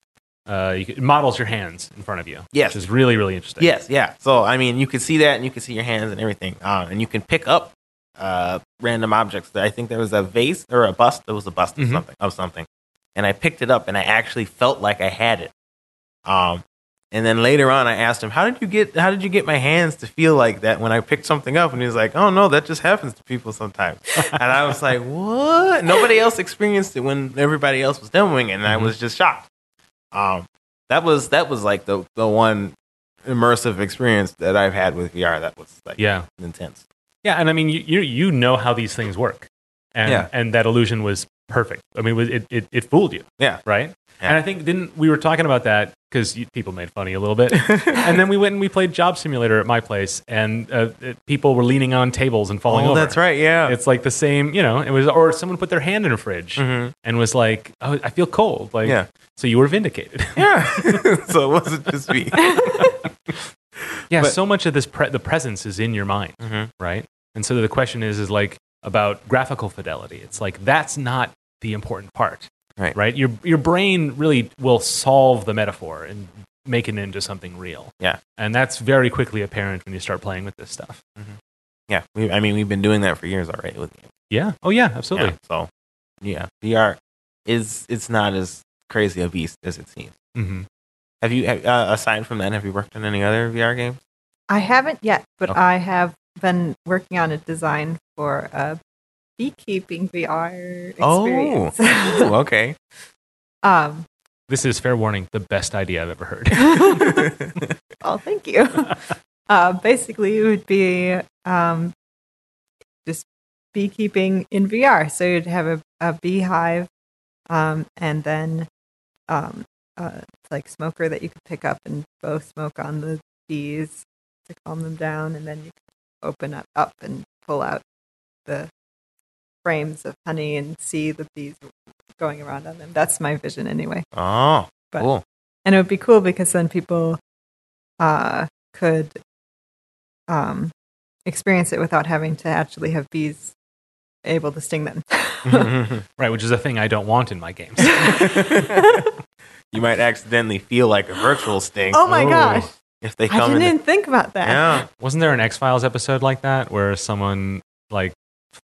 Uh, 0.49 0.75
you, 0.79 0.87
can- 0.87 0.97
it 0.97 1.03
models 1.03 1.39
your 1.39 1.47
hands 1.47 1.91
in 1.97 2.03
front 2.03 2.21
of 2.21 2.29
you, 2.29 2.41
Yes. 2.53 2.71
which 2.75 2.85
is 2.85 2.89
really 2.91 3.17
really 3.19 3.35
interesting. 3.35 3.65
Yes, 3.65 3.91
yeah. 3.91 4.15
So 4.21 4.43
I 4.43 4.57
mean, 4.57 4.79
you 4.79 4.87
can 4.87 5.01
see 5.01 5.19
that, 5.19 5.35
and 5.37 5.45
you 5.45 5.51
can 5.51 5.61
see 5.61 5.75
your 5.75 5.85
hands 5.85 6.11
and 6.11 6.21
everything, 6.21 6.57
uh, 6.63 6.87
and 6.91 7.01
you 7.03 7.07
can 7.07 7.21
pick 7.23 7.47
up 7.49 7.73
uh, 8.19 8.59
random 8.81 9.13
objects. 9.13 9.55
I 9.57 9.71
think 9.71 9.89
there 9.89 9.99
was 9.99 10.13
a 10.13 10.23
vase 10.23 10.65
or 10.71 10.85
a 10.85 10.93
bust. 10.93 11.27
There 11.27 11.35
was 11.35 11.47
a 11.47 11.51
bust 11.51 11.79
of 11.79 11.85
Mhm. 11.89 11.93
something 11.93 12.15
of 12.21 12.33
something, 12.33 12.67
and 13.17 13.27
I 13.27 13.33
picked 13.33 13.63
it 13.63 13.71
up, 13.71 13.89
and 13.89 13.97
I 13.99 14.03
actually 14.03 14.45
felt 14.45 14.81
like 14.81 15.01
I 15.01 15.09
had 15.09 15.41
it. 15.41 15.51
Um, 16.25 16.65
and 17.13 17.25
then 17.25 17.43
later 17.43 17.71
on, 17.71 17.87
I 17.87 17.97
asked 17.97 18.23
him, 18.23 18.31
"How 18.31 18.49
did 18.51 18.61
you 18.61 18.67
get? 18.67 18.97
How 18.97 19.11
did 19.11 19.23
you 19.23 19.29
get 19.29 19.47
my 19.47 19.57
hands 19.57 19.97
to 19.97 20.07
feel 20.07 20.35
like 20.37 20.63
that 20.63 20.81
when 20.81 20.91
I 20.91 21.01
picked 21.01 21.27
something 21.27 21.57
up?" 21.57 21.73
And 21.73 21.81
he 21.81 21.87
was 21.87 21.95
like, 21.95 22.17
"Oh 22.17 22.31
no, 22.31 22.49
that 22.49 22.65
just 22.67 22.83
happens 22.83 23.15
to 23.15 23.23
people 23.25 23.53
sometimes." 23.53 24.01
and 24.33 24.43
I 24.43 24.65
was 24.67 24.83
like, 24.83 25.01
"What? 25.03 25.85
Nobody 25.85 26.19
else 26.19 26.39
experienced 26.39 26.97
it 26.97 27.01
when 27.01 27.35
everybody 27.37 27.83
else 27.83 28.01
was 28.01 28.11
demoing 28.11 28.49
it, 28.49 28.53
and 28.55 28.67
I 28.67 28.77
Mhm. 28.77 28.83
was 28.83 28.99
just 28.99 29.17
shocked." 29.17 29.49
Um, 30.13 30.47
that 30.89 31.03
was 31.05 31.29
that 31.31 31.49
was 31.49 31.63
like 31.63 31.85
the 31.85 32.05
the 32.17 32.27
one 32.27 32.73
immersive 33.27 33.79
experience 33.81 34.33
that 34.39 34.57
I've 34.57 34.75
had 34.75 34.95
with 34.97 35.15
VR 35.15 35.41
that 35.41 35.57
was 35.57 35.81
like 35.87 35.99
yeah, 35.99 36.25
intense. 36.43 36.85
Yeah. 37.25 37.37
And 37.37 37.49
I 37.49 37.53
mean, 37.53 37.69
you 37.69 37.81
you, 37.87 38.01
you 38.01 38.31
know 38.33 38.57
how 38.57 38.73
these 38.75 38.95
things 38.95 39.17
work, 39.19 39.47
and 39.95 40.11
Yeah. 40.11 40.29
and 40.33 40.55
that 40.55 40.67
illusion 40.67 41.03
was 41.03 41.27
perfect. 41.49 41.83
I 41.97 42.03
mean, 42.03 42.19
it 42.21 42.47
it 42.51 42.69
it, 42.73 42.85
fooled 42.91 43.13
you. 43.13 43.25
Yeah. 43.39 43.61
right. 43.67 43.93
Yeah. 44.23 44.29
And 44.29 44.37
I 44.37 44.43
think 44.43 44.65
didn't 44.65 44.97
we 44.97 45.11
were 45.11 45.17
talking 45.19 45.45
about 45.45 45.65
that 45.65 45.93
because 46.09 46.39
people 46.55 46.73
made 46.73 46.91
funny 46.93 47.13
a 47.15 47.21
little 47.21 47.35
bit, 47.35 47.53
and 47.87 48.19
then 48.19 48.29
we 48.29 48.37
went 48.37 48.53
and 48.53 48.61
we 48.61 48.69
played 48.69 48.93
Job 48.93 49.19
Simulator 49.19 49.59
at 49.59 49.67
my 49.67 49.81
place, 49.81 50.23
and 50.29 50.71
uh, 50.73 50.91
it, 51.01 51.17
people 51.27 51.57
were 51.57 51.65
leaning 51.65 51.93
on 51.93 52.13
tables 52.13 52.49
and 52.51 52.63
falling 52.63 52.87
oh, 52.87 52.91
over. 52.93 53.01
that's 53.01 53.17
right. 53.17 53.37
Yeah. 53.39 53.69
It's 53.71 53.87
like 53.89 54.05
the 54.05 54.13
same, 54.13 54.55
you 54.55 54.63
know. 54.63 54.81
It 54.81 54.91
was, 54.91 55.09
or 55.09 55.33
someone 55.33 55.59
put 55.59 55.69
their 55.71 55.81
hand 55.81 56.07
in 56.07 56.13
a 56.13 56.17
fridge 56.17 56.57
Mhm. 56.57 56.93
and 57.03 57.19
was 57.19 57.35
like, 57.35 57.73
"Oh, 57.81 57.99
I 58.05 58.11
feel 58.11 58.27
cold." 58.27 58.73
Like, 58.73 58.89
Yeah. 58.89 59.07
So 59.37 59.49
you 59.49 59.59
were 59.59 59.67
vindicated. 59.67 60.25
Yeah. 60.37 60.65
so 61.27 61.51
it 61.51 61.53
wasn't 61.53 61.85
just 61.91 62.09
me. 62.09 62.31
yeah. 64.11 64.23
But- 64.23 64.33
so 64.33 64.47
much 64.47 64.67
of 64.67 64.75
this, 64.75 64.87
pre- 64.87 65.09
the 65.11 65.19
presence 65.19 65.67
is 65.67 65.79
in 65.81 65.95
your 65.95 66.05
mind, 66.05 66.35
Mhm. 66.41 66.69
right? 66.81 67.05
And 67.35 67.45
so 67.45 67.61
the 67.61 67.69
question 67.69 68.03
is, 68.03 68.19
is 68.19 68.31
like 68.31 68.57
about 68.83 69.27
graphical 69.29 69.69
fidelity. 69.69 70.19
It's 70.23 70.41
like 70.41 70.65
that's 70.65 70.97
not 70.97 71.33
the 71.61 71.73
important 71.73 72.13
part, 72.13 72.49
Right. 72.77 72.95
Right. 72.97 73.17
Your 73.17 73.31
your 73.43 73.59
brain 73.59 74.15
really 74.17 74.51
will 74.61 74.81
solve 74.81 75.45
the 75.45 75.55
metaphor 75.55 76.05
and 76.05 76.29
make 76.67 76.89
it 76.89 76.99
into 76.99 77.21
something 77.21 77.57
real. 77.57 77.91
Yeah. 78.01 78.19
And 78.37 78.55
that's 78.55 78.79
very 78.79 79.11
quickly 79.11 79.43
apparent 79.43 79.85
when 79.85 79.95
you 79.95 80.01
start 80.01 80.21
playing 80.21 80.45
with 80.45 80.57
this 80.57 80.71
stuff. 80.71 81.01
Yeah. 81.89 82.03
We, 82.15 82.31
I 82.31 82.41
mean, 82.41 82.55
we've 82.55 82.69
been 82.69 82.83
doing 82.83 83.03
that 83.03 83.19
for 83.19 83.27
years 83.27 83.49
already 83.49 83.79
with 83.79 83.93
games. 83.95 84.11
Yeah. 84.31 84.53
Oh 84.63 84.71
yeah. 84.71 84.91
Absolutely. 84.95 85.31
Yeah. 85.31 85.37
So, 85.49 85.69
yeah, 86.23 86.47
VR 86.63 86.97
is 87.47 87.87
it's 87.89 88.09
not 88.09 88.35
as 88.35 88.63
crazy 88.91 89.21
a 89.21 89.29
beast 89.29 89.57
as 89.63 89.79
it 89.79 89.89
seems. 89.89 90.13
hmm 90.35 90.63
Have 91.23 91.33
you, 91.33 91.47
have, 91.47 91.65
uh, 91.65 91.87
aside 91.91 92.27
from 92.27 92.39
that, 92.39 92.53
have 92.53 92.65
you 92.65 92.73
worked 92.73 92.97
on 92.97 93.05
any 93.05 93.23
other 93.23 93.51
VR 93.51 93.77
games? 93.77 93.99
I 94.49 94.59
haven't 94.59 94.99
yet, 95.03 95.25
but 95.39 95.51
Okay. 95.51 95.61
I 95.61 95.77
have 95.77 96.15
been 96.41 96.75
working 96.87 97.19
on 97.19 97.31
a 97.33 97.39
design 97.39 97.99
for 98.17 98.51
a 98.53 98.79
beekeeping 99.39 100.09
VR 100.09 100.91
experience. 100.91 101.77
Oh, 101.79 102.35
okay. 102.41 102.77
um, 103.63 104.05
This 104.49 104.65
is 104.65 104.79
fair 104.79 104.97
warning. 104.97 105.29
The 105.33 105.41
best 105.41 105.75
idea 105.75 106.03
I've 106.03 106.11
ever 106.11 106.25
heard. 106.27 106.49
oh, 108.05 108.19
thank 108.19 108.47
you. 108.47 108.69
uh, 109.49 109.73
basically, 109.73 110.39
it 110.39 110.43
would 110.45 110.67
be 110.67 111.19
um, 111.45 111.93
just 113.07 113.25
beekeeping 113.73 114.47
in 114.51 114.69
VR. 114.69 115.11
So 115.11 115.25
you'd 115.25 115.47
have 115.47 115.67
a, 115.67 115.81
a 116.01 116.19
beehive, 116.23 116.87
um, 117.51 117.87
and 117.97 118.23
then 118.25 118.69
um, 119.29 119.65
uh, 119.97 120.21
like 120.51 120.69
smoker 120.69 121.09
that 121.09 121.23
you 121.23 121.29
could 121.29 121.45
pick 121.45 121.65
up 121.65 121.79
and 121.85 122.05
blow 122.23 122.39
smoke 122.39 122.79
on 122.79 123.01
the 123.01 123.19
bees 123.49 124.05
to 124.47 124.55
calm 124.65 124.83
them 124.83 124.97
down, 124.97 125.35
and 125.35 125.47
then 125.47 125.59
you 125.59 125.71
could 125.75 125.84
open 126.25 126.55
up, 126.55 126.65
up 126.75 126.93
and 127.01 127.23
pull 127.47 127.63
out 127.63 127.83
the 128.47 128.69
frames 129.65 130.05
of 130.05 130.15
honey 130.27 130.57
and 130.57 130.77
see 130.81 131.11
the 131.13 131.27
bees 131.37 131.55
going 132.19 132.43
around 132.43 132.67
on 132.67 132.79
them. 132.79 132.91
That's 132.93 133.21
my 133.21 133.37
vision, 133.37 133.67
anyway 133.67 134.03
oh, 134.17 134.69
But- 134.93 135.01
cool. 135.01 135.23
and 135.65 135.75
it 135.75 135.79
would 135.79 135.89
be 135.89 135.97
cool 135.97 136.21
because 136.21 136.53
then 136.53 136.69
people 136.69 137.19
uh, 137.99 138.47
could 138.73 139.11
um, 140.29 140.71
experience 141.27 141.73
it 141.73 141.81
without 141.81 142.07
having 142.07 142.37
to 142.37 142.49
actually 142.49 142.91
have 142.93 143.07
bees 143.11 143.53
able 144.25 144.51
to 144.53 144.61
sting 144.61 144.85
them. 144.85 145.03
right. 146.19 146.31
Which 146.31 146.43
is 146.43 146.51
a 146.51 146.57
thing 146.59 146.79
I 146.79 146.89
don't 146.89 147.07
want 147.07 147.31
in 147.31 147.39
my 147.39 147.53
games. 147.53 147.79
you 149.73 149.81
might 149.81 149.99
accidentally 150.01 150.59
feel 150.59 150.89
like 150.89 151.09
a 151.11 151.15
virtual 151.15 151.61
sting 151.61 151.93
oh 151.97 152.07
my 152.09 152.25
Oh. 152.25 152.29
gosh! 152.31 152.65
If 153.05 153.15
they 153.17 153.29
I 153.29 153.39
didn't 153.47 153.57
in. 153.57 153.63
even 153.63 153.79
think 153.79 154.09
about 154.09 154.33
that. 154.33 154.49
yeah. 154.49 154.87
Wasn't 155.01 155.21
there 155.21 155.33
an 155.33 155.39
X 155.41 155.57
Files 155.57 155.85
episode 155.85 156.23
like 156.23 156.41
that 156.41 156.73
where 156.73 156.97
someone 156.97 157.63
like 157.91 158.13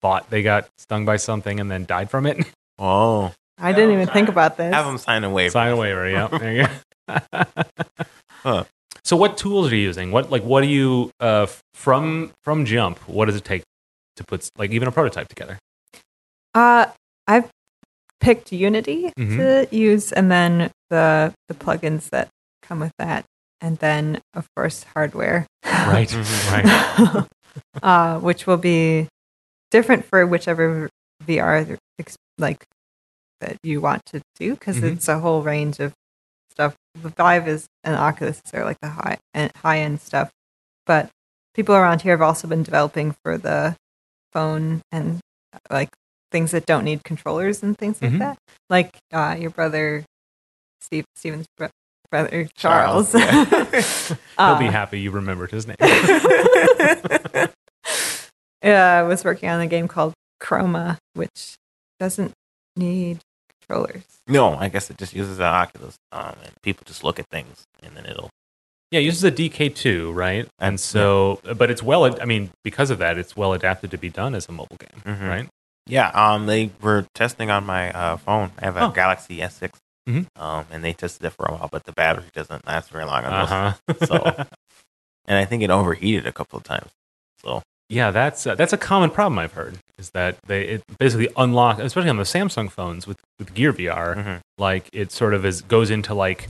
thought 0.01 0.29
they 0.31 0.41
got 0.41 0.67
stung 0.79 1.05
by 1.05 1.17
something 1.17 1.59
and 1.59 1.69
then 1.69 1.85
died 1.85 2.09
from 2.09 2.25
it? 2.25 2.37
Oh, 2.81 3.33
I 3.57 3.73
didn't 3.73 3.91
even 3.91 4.07
think 4.07 4.29
about 4.29 4.55
this. 4.55 4.73
have 4.73 4.85
them 4.85 4.97
sign 4.97 5.25
a 5.25 5.29
waiver. 5.29 5.51
Sign 5.51 5.73
a 5.73 5.75
waiver. 5.75 6.07
Yeah. 6.09 6.27
There 6.39 6.53
you 6.53 6.65
go. 6.65 7.43
Huh. 8.41 8.63
So 9.03 9.17
what 9.17 9.37
tools 9.37 9.69
are 9.71 9.75
you 9.75 9.81
using? 9.81 10.11
What 10.11 10.31
like 10.31 10.43
what 10.43 10.61
do 10.61 10.67
you 10.67 11.11
uh, 11.19 11.47
from 11.73 12.31
from 12.43 12.63
Jump? 12.65 12.99
What 13.07 13.25
does 13.25 13.35
it 13.35 13.43
take 13.43 13.63
to 14.15 14.23
put 14.23 14.47
like 14.57 14.71
even 14.71 14.87
a 14.87 14.91
prototype 14.91 15.27
together? 15.27 15.57
Uh, 16.55 16.85
I've 17.27 17.49
picked 18.21 18.51
Unity 18.51 19.11
Mhm. 19.19 19.37
to 19.69 19.75
use, 19.75 20.11
and 20.13 20.31
then 20.31 20.71
the 20.89 21.33
the 21.49 21.53
plugins 21.53 22.09
that 22.11 22.29
come 22.61 22.79
with 22.79 22.93
that, 22.97 23.25
and 23.61 23.77
then 23.77 24.21
of 24.33 24.47
course 24.55 24.83
hardware. 24.93 25.45
Right. 25.65 26.07
Mhm. 26.09 26.51
right. 26.51 27.27
uh, 27.83 28.19
which 28.19 28.45
will 28.47 28.57
be 28.57 29.07
different 29.71 30.05
for 30.05 30.25
whichever 30.25 30.89
VR 31.25 31.77
like 32.37 32.63
that 33.41 33.57
you 33.63 33.81
want 33.81 34.05
to 34.07 34.21
do 34.37 34.53
because 34.55 34.77
Mhm. 34.77 34.93
it's 34.95 35.07
a 35.07 35.19
whole 35.19 35.41
range 35.43 35.79
of 35.79 35.93
stuff. 36.51 36.75
The 36.95 37.09
Vive 37.09 37.47
is 37.47 37.67
and 37.83 37.95
Oculus 37.95 38.41
are 38.53 38.63
like 38.65 38.77
the 38.81 38.89
high 38.89 39.17
and 39.33 39.51
high 39.57 39.79
end 39.79 40.01
stuff, 40.01 40.29
but 40.85 41.09
people 41.53 41.75
around 41.75 42.01
here 42.01 42.13
have 42.13 42.21
also 42.21 42.47
been 42.47 42.63
developing 42.63 43.15
for 43.23 43.37
the 43.37 43.75
phone 44.33 44.81
and 44.91 45.19
like 45.71 45.89
things 46.31 46.51
that 46.51 46.65
don't 46.65 46.83
need 46.85 47.03
controllers 47.03 47.63
and 47.63 47.77
things 47.77 47.99
Mhm. 47.99 48.11
like 48.11 48.19
that. 48.19 48.37
Like 48.69 48.97
uh, 49.11 49.35
your 49.39 49.49
brother 49.51 50.03
Steve 50.81 51.05
Steven's 51.15 51.47
bro- 51.57 51.69
brother 52.11 52.49
Charles. 52.55 53.11
Charles, 53.11 54.07
He'll 54.37 54.57
be 54.57 54.67
Uh, 54.67 54.71
happy 54.71 54.99
you 54.99 55.11
remembered 55.11 55.51
his 55.51 55.67
name. 55.67 55.75
yeah, 58.63 58.99
I 58.99 59.03
was 59.03 59.23
working 59.23 59.49
on 59.49 59.61
a 59.61 59.67
game 59.67 59.87
called 59.87 60.13
Chroma, 60.41 60.97
which 61.13 61.55
doesn't 61.99 62.33
need 62.75 63.19
controllers. 63.59 64.03
no, 64.27 64.55
I 64.55 64.69
guess 64.69 64.89
it 64.89 64.97
just 64.97 65.13
uses 65.13 65.39
an 65.39 65.45
Oculus, 65.45 65.95
um, 66.11 66.35
and 66.43 66.51
people 66.63 66.83
just 66.85 67.03
look 67.03 67.19
at 67.19 67.25
things, 67.31 67.63
and 67.83 67.95
then 67.95 68.05
it'll. 68.05 68.29
Yeah, 68.91 69.01
it 69.01 69.03
uses 69.03 69.23
a 69.23 69.31
DK2, 69.31 70.13
right? 70.15 70.47
And 70.57 70.79
so, 70.79 71.39
but 71.57 71.69
it's 71.69 71.83
well, 71.83 72.19
I 72.21 72.25
mean, 72.25 72.49
because 72.63 72.89
of 72.89 72.97
that, 72.99 73.17
it's 73.19 73.35
well 73.37 73.53
adapted 73.53 73.91
to 73.91 73.97
be 73.97 74.09
done 74.09 74.33
as 74.33 74.49
a 74.49 74.51
mobile 74.51 74.77
game, 74.77 75.01
Mhm. 75.15 75.29
right? 75.29 75.47
Yeah, 75.85 76.09
um, 76.09 76.45
they 76.47 76.71
were 76.81 77.05
testing 77.15 77.49
on 77.51 77.65
my 77.65 77.91
uh, 77.91 78.17
phone. 78.17 78.51
I 78.59 78.65
have 78.65 78.77
a 78.77 78.85
Oh. 78.85 78.89
Galaxy 78.89 79.37
S6, 79.41 79.71
Mhm. 80.09 80.25
um, 80.35 80.65
and 80.71 80.83
they 80.83 80.93
tested 80.93 81.25
it 81.25 81.31
for 81.31 81.45
a 81.45 81.53
while, 81.53 81.69
but 81.71 81.83
the 81.85 81.91
battery 81.91 82.25
doesn't 82.33 82.65
last 82.65 82.89
very 82.89 83.05
long 83.05 83.23
on 83.25 83.31
those. 83.41 83.51
Uh-huh. 83.51 84.05
So- 84.07 84.45
And 85.27 85.37
I 85.37 85.45
think 85.45 85.61
it 85.61 85.69
overheated 85.69 86.25
a 86.25 86.31
couple 86.31 86.57
of 86.57 86.63
times. 86.63 86.89
So 87.43 87.61
yeah, 87.89 88.09
that's 88.11 88.47
uh, 88.47 88.55
that's 88.55 88.73
a 88.73 88.77
common 88.77 89.09
problem 89.11 89.37
I've 89.39 89.53
heard 89.53 89.77
is 89.99 90.09
that 90.11 90.37
they 90.47 90.61
it 90.63 90.83
basically 90.99 91.29
unlock, 91.37 91.79
especially 91.79 92.09
on 92.09 92.17
the 92.17 92.23
Samsung 92.23 92.71
phones 92.71 93.05
with 93.05 93.19
with 93.37 93.53
Gear 93.53 93.71
VR, 93.73 94.15
mhm. 94.15 94.39
like 94.57 94.89
it 94.93 95.11
sort 95.11 95.33
of 95.35 95.45
is 95.45 95.61
goes 95.61 95.89
into 95.91 96.13
like 96.15 96.47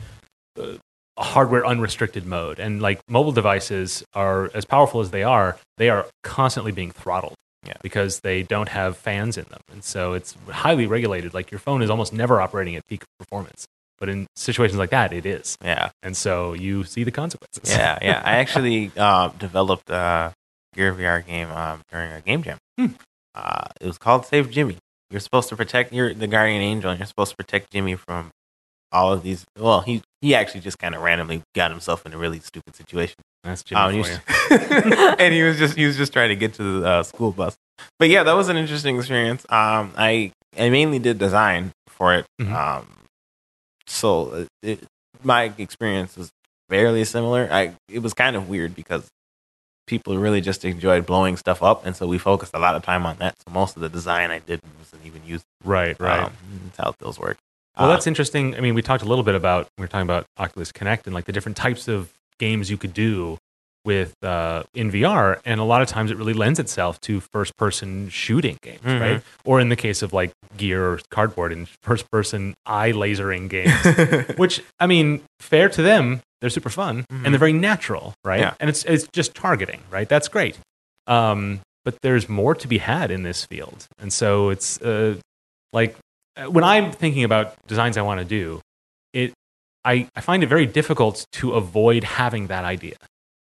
uh, 0.58 0.78
a 1.18 1.24
hardware 1.24 1.66
unrestricted 1.66 2.26
mode, 2.26 2.60
and 2.60 2.82
like 2.82 3.02
mobile 3.10 3.34
devices 3.34 4.04
are 4.14 4.50
as 4.54 4.64
powerful 4.66 5.02
as 5.02 5.12
they 5.12 5.24
are, 5.24 5.58
they 5.78 5.90
are 5.90 6.06
constantly 6.24 6.72
being 6.72 6.92
throttled. 6.92 7.36
Yeah. 7.66 7.74
Because 7.82 8.22
they 8.22 8.44
don't 8.44 8.70
have 8.70 8.98
fans 8.98 9.38
in 9.38 9.46
them. 9.50 9.60
And 9.72 9.84
so 9.84 10.14
it's 10.14 10.36
highly 10.50 10.88
regulated. 10.88 11.34
Like 11.34 11.52
your 11.52 11.60
phone 11.60 11.82
is 11.82 11.90
almost 11.90 12.14
never 12.14 12.40
operating 12.42 12.76
at 12.76 12.86
peak 12.88 13.04
performance. 13.20 13.66
But 13.98 14.08
in 14.08 14.28
situations 14.36 14.78
like 14.80 14.92
that, 14.92 15.12
it 15.12 15.26
is. 15.26 15.58
yeah, 15.62 15.90
And 16.02 16.16
so 16.16 16.54
you 16.54 16.86
see 16.86 17.04
the 17.04 17.12
consequences. 17.12 17.70
yeah, 17.70 18.00
yeah. 18.02 18.22
I 18.24 18.38
actually 18.38 18.92
uh, 18.96 19.28
developed 19.38 19.90
a 19.90 20.34
Gear 20.74 20.94
VR 20.94 21.26
game 21.26 21.50
um, 21.52 21.82
during 21.92 22.12
a 22.12 22.22
game 22.22 22.42
jam. 22.44 22.58
Hmm. 22.78 22.88
Uh, 23.36 23.66
it 23.82 23.88
was 23.88 23.98
called 23.98 24.26
Save 24.26 24.50
Jimmy. 24.52 24.78
You're 25.10 25.20
supposed 25.20 25.50
to 25.50 25.56
protect. 25.58 25.92
You're 25.92 26.14
the 26.14 26.28
guardian 26.28 26.62
angel, 26.62 26.92
and 26.92 27.00
you're 27.00 27.08
supposed 27.08 27.32
to 27.32 27.36
protect 27.38 27.72
Jimmy 27.72 27.96
from 27.96 28.30
all 28.92 29.12
of 29.12 29.24
these. 29.24 29.44
Well, 29.58 29.82
he 29.82 30.02
he 30.22 30.34
actually 30.36 30.62
just 30.62 30.78
kind 30.80 30.96
of 30.96 31.02
randomly 31.02 31.42
got 31.56 31.72
himself 31.72 32.06
in 32.06 32.14
a 32.14 32.18
really 32.18 32.40
stupid 32.40 32.76
situation. 32.76 33.16
That's 33.50 33.64
Jimmy 33.64 33.82
Um, 33.82 34.04
for 34.04 34.10
you. 34.10 35.16
and 35.20 35.34
he 35.34 35.42
was 35.44 35.58
just 35.58 35.76
he 35.76 35.86
was 35.86 35.98
just 35.98 36.14
trying 36.14 36.30
to 36.30 36.36
get 36.36 36.54
to 36.56 36.82
the 36.82 36.88
uh, 36.88 37.04
school 37.04 37.32
bus. 37.32 37.56
But 37.98 38.10
yeah, 38.10 38.24
that 38.24 38.34
was 38.34 38.50
an 38.50 38.58
interesting 38.58 38.98
experience. 38.98 39.46
Um, 39.50 39.94
I 39.98 40.32
I 40.58 40.70
mainly 40.70 41.00
did 41.00 41.18
design 41.18 41.72
for 41.88 42.14
it. 42.16 42.26
Mhm. 42.42 42.54
Um, 42.54 42.88
so 43.88 44.34
it, 44.34 44.48
it, 44.62 44.84
my 45.24 45.52
experience 45.58 46.16
was 46.16 46.30
fairly 46.70 47.04
similar. 47.06 47.50
I 47.52 47.74
it 47.92 48.00
was 48.00 48.14
kind 48.14 48.36
of 48.36 48.48
weird 48.50 48.76
because 48.76 49.08
people 49.88 50.16
really 50.20 50.42
just 50.42 50.64
enjoyed 50.66 51.06
blowing 51.08 51.36
stuff 51.36 51.64
up, 51.64 51.84
and 51.86 51.96
so 51.96 52.06
we 52.06 52.20
focused 52.20 52.54
a 52.54 52.60
lot 52.60 52.76
of 52.76 52.84
time 52.84 53.06
on 53.08 53.18
that. 53.18 53.34
So 53.44 53.52
most 53.52 53.76
of 53.76 53.82
the 53.82 53.90
design 53.90 54.30
I 54.30 54.38
did 54.40 54.62
wasn't 54.78 55.04
even 55.06 55.24
used. 55.26 55.44
Right, 55.64 56.00
right. 56.00 56.26
Um, 56.26 56.34
that's 56.66 56.78
how 56.78 56.94
those 57.00 57.18
work. 57.20 57.38
Well, 57.78 57.90
Uh, 57.90 57.94
that's 57.94 58.06
interesting. 58.06 58.56
I 58.56 58.60
mean, 58.60 58.76
we 58.76 58.84
talked 58.84 59.04
a 59.04 59.08
little 59.08 59.24
bit 59.24 59.34
about 59.36 59.68
we 59.78 59.82
were 59.84 59.88
talking 59.88 60.04
about 60.06 60.26
Oculus 60.38 60.72
Connect 60.72 61.08
and 61.08 61.14
like 61.16 61.26
the 61.26 61.32
different 61.32 61.58
types 61.58 61.88
of 61.88 62.12
games 62.38 62.70
you 62.70 62.78
could 62.78 62.94
do 62.94 63.38
with 63.86 64.14
uh, 64.24 64.64
in 64.74 64.92
VR, 64.92 65.40
and 65.46 65.60
a 65.60 65.64
lot 65.64 65.82
of 65.82 65.88
times 65.88 66.12
it 66.12 66.18
really 66.18 66.34
lends 66.34 66.60
itself 66.60 67.00
to 67.02 67.20
first-person 67.20 68.10
shooting 68.10 68.58
games, 68.62 68.82
Mhm. 68.84 69.00
right? 69.00 69.22
Or 69.46 69.60
in 69.60 69.70
the 69.70 69.76
case 69.76 70.02
of 70.02 70.14
like 70.14 70.32
Gear 70.58 70.86
or 70.86 71.00
Cardboard, 71.10 71.52
and 71.52 71.68
first-person 71.84 72.56
eye 72.66 72.92
lasering 72.92 73.50
games, 73.50 73.74
which 74.38 74.62
I 74.80 74.88
mean, 74.88 75.22
fair 75.40 75.70
to 75.70 75.82
them, 75.82 76.22
they're 76.42 76.50
super 76.50 76.70
fun 76.70 77.06
Mhm. 77.12 77.26
and 77.26 77.34
they're 77.34 77.40
very 77.40 77.54
natural, 77.54 78.14
right? 78.24 78.40
Yeah. 78.42 78.54
And 78.60 78.70
it's 78.70 78.84
it's 78.86 79.08
just 79.14 79.34
targeting, 79.34 79.82
right? 79.90 80.08
That's 80.10 80.28
great. 80.28 80.58
Um, 81.08 81.62
but 81.86 81.96
there's 82.02 82.28
more 82.30 82.54
to 82.56 82.68
be 82.68 82.78
had 82.80 83.10
in 83.12 83.24
this 83.24 83.46
field, 83.46 83.88
and 83.98 84.12
so 84.14 84.50
it's 84.50 84.80
uh, 84.82 85.16
like 85.74 85.96
uh, 86.38 86.50
when 86.52 86.64
I'm 86.64 86.92
thinking 86.92 87.24
about 87.24 87.56
designs 87.68 87.98
I 87.98 88.02
want 88.02 88.20
to 88.20 88.26
do, 88.26 88.62
it 89.14 89.34
I, 89.86 90.08
I 90.16 90.22
find 90.22 90.44
it 90.44 90.48
very 90.48 90.66
difficult 90.66 91.26
to 91.34 91.54
avoid 91.54 92.04
having 92.04 92.48
that 92.48 92.66
idea 92.66 92.96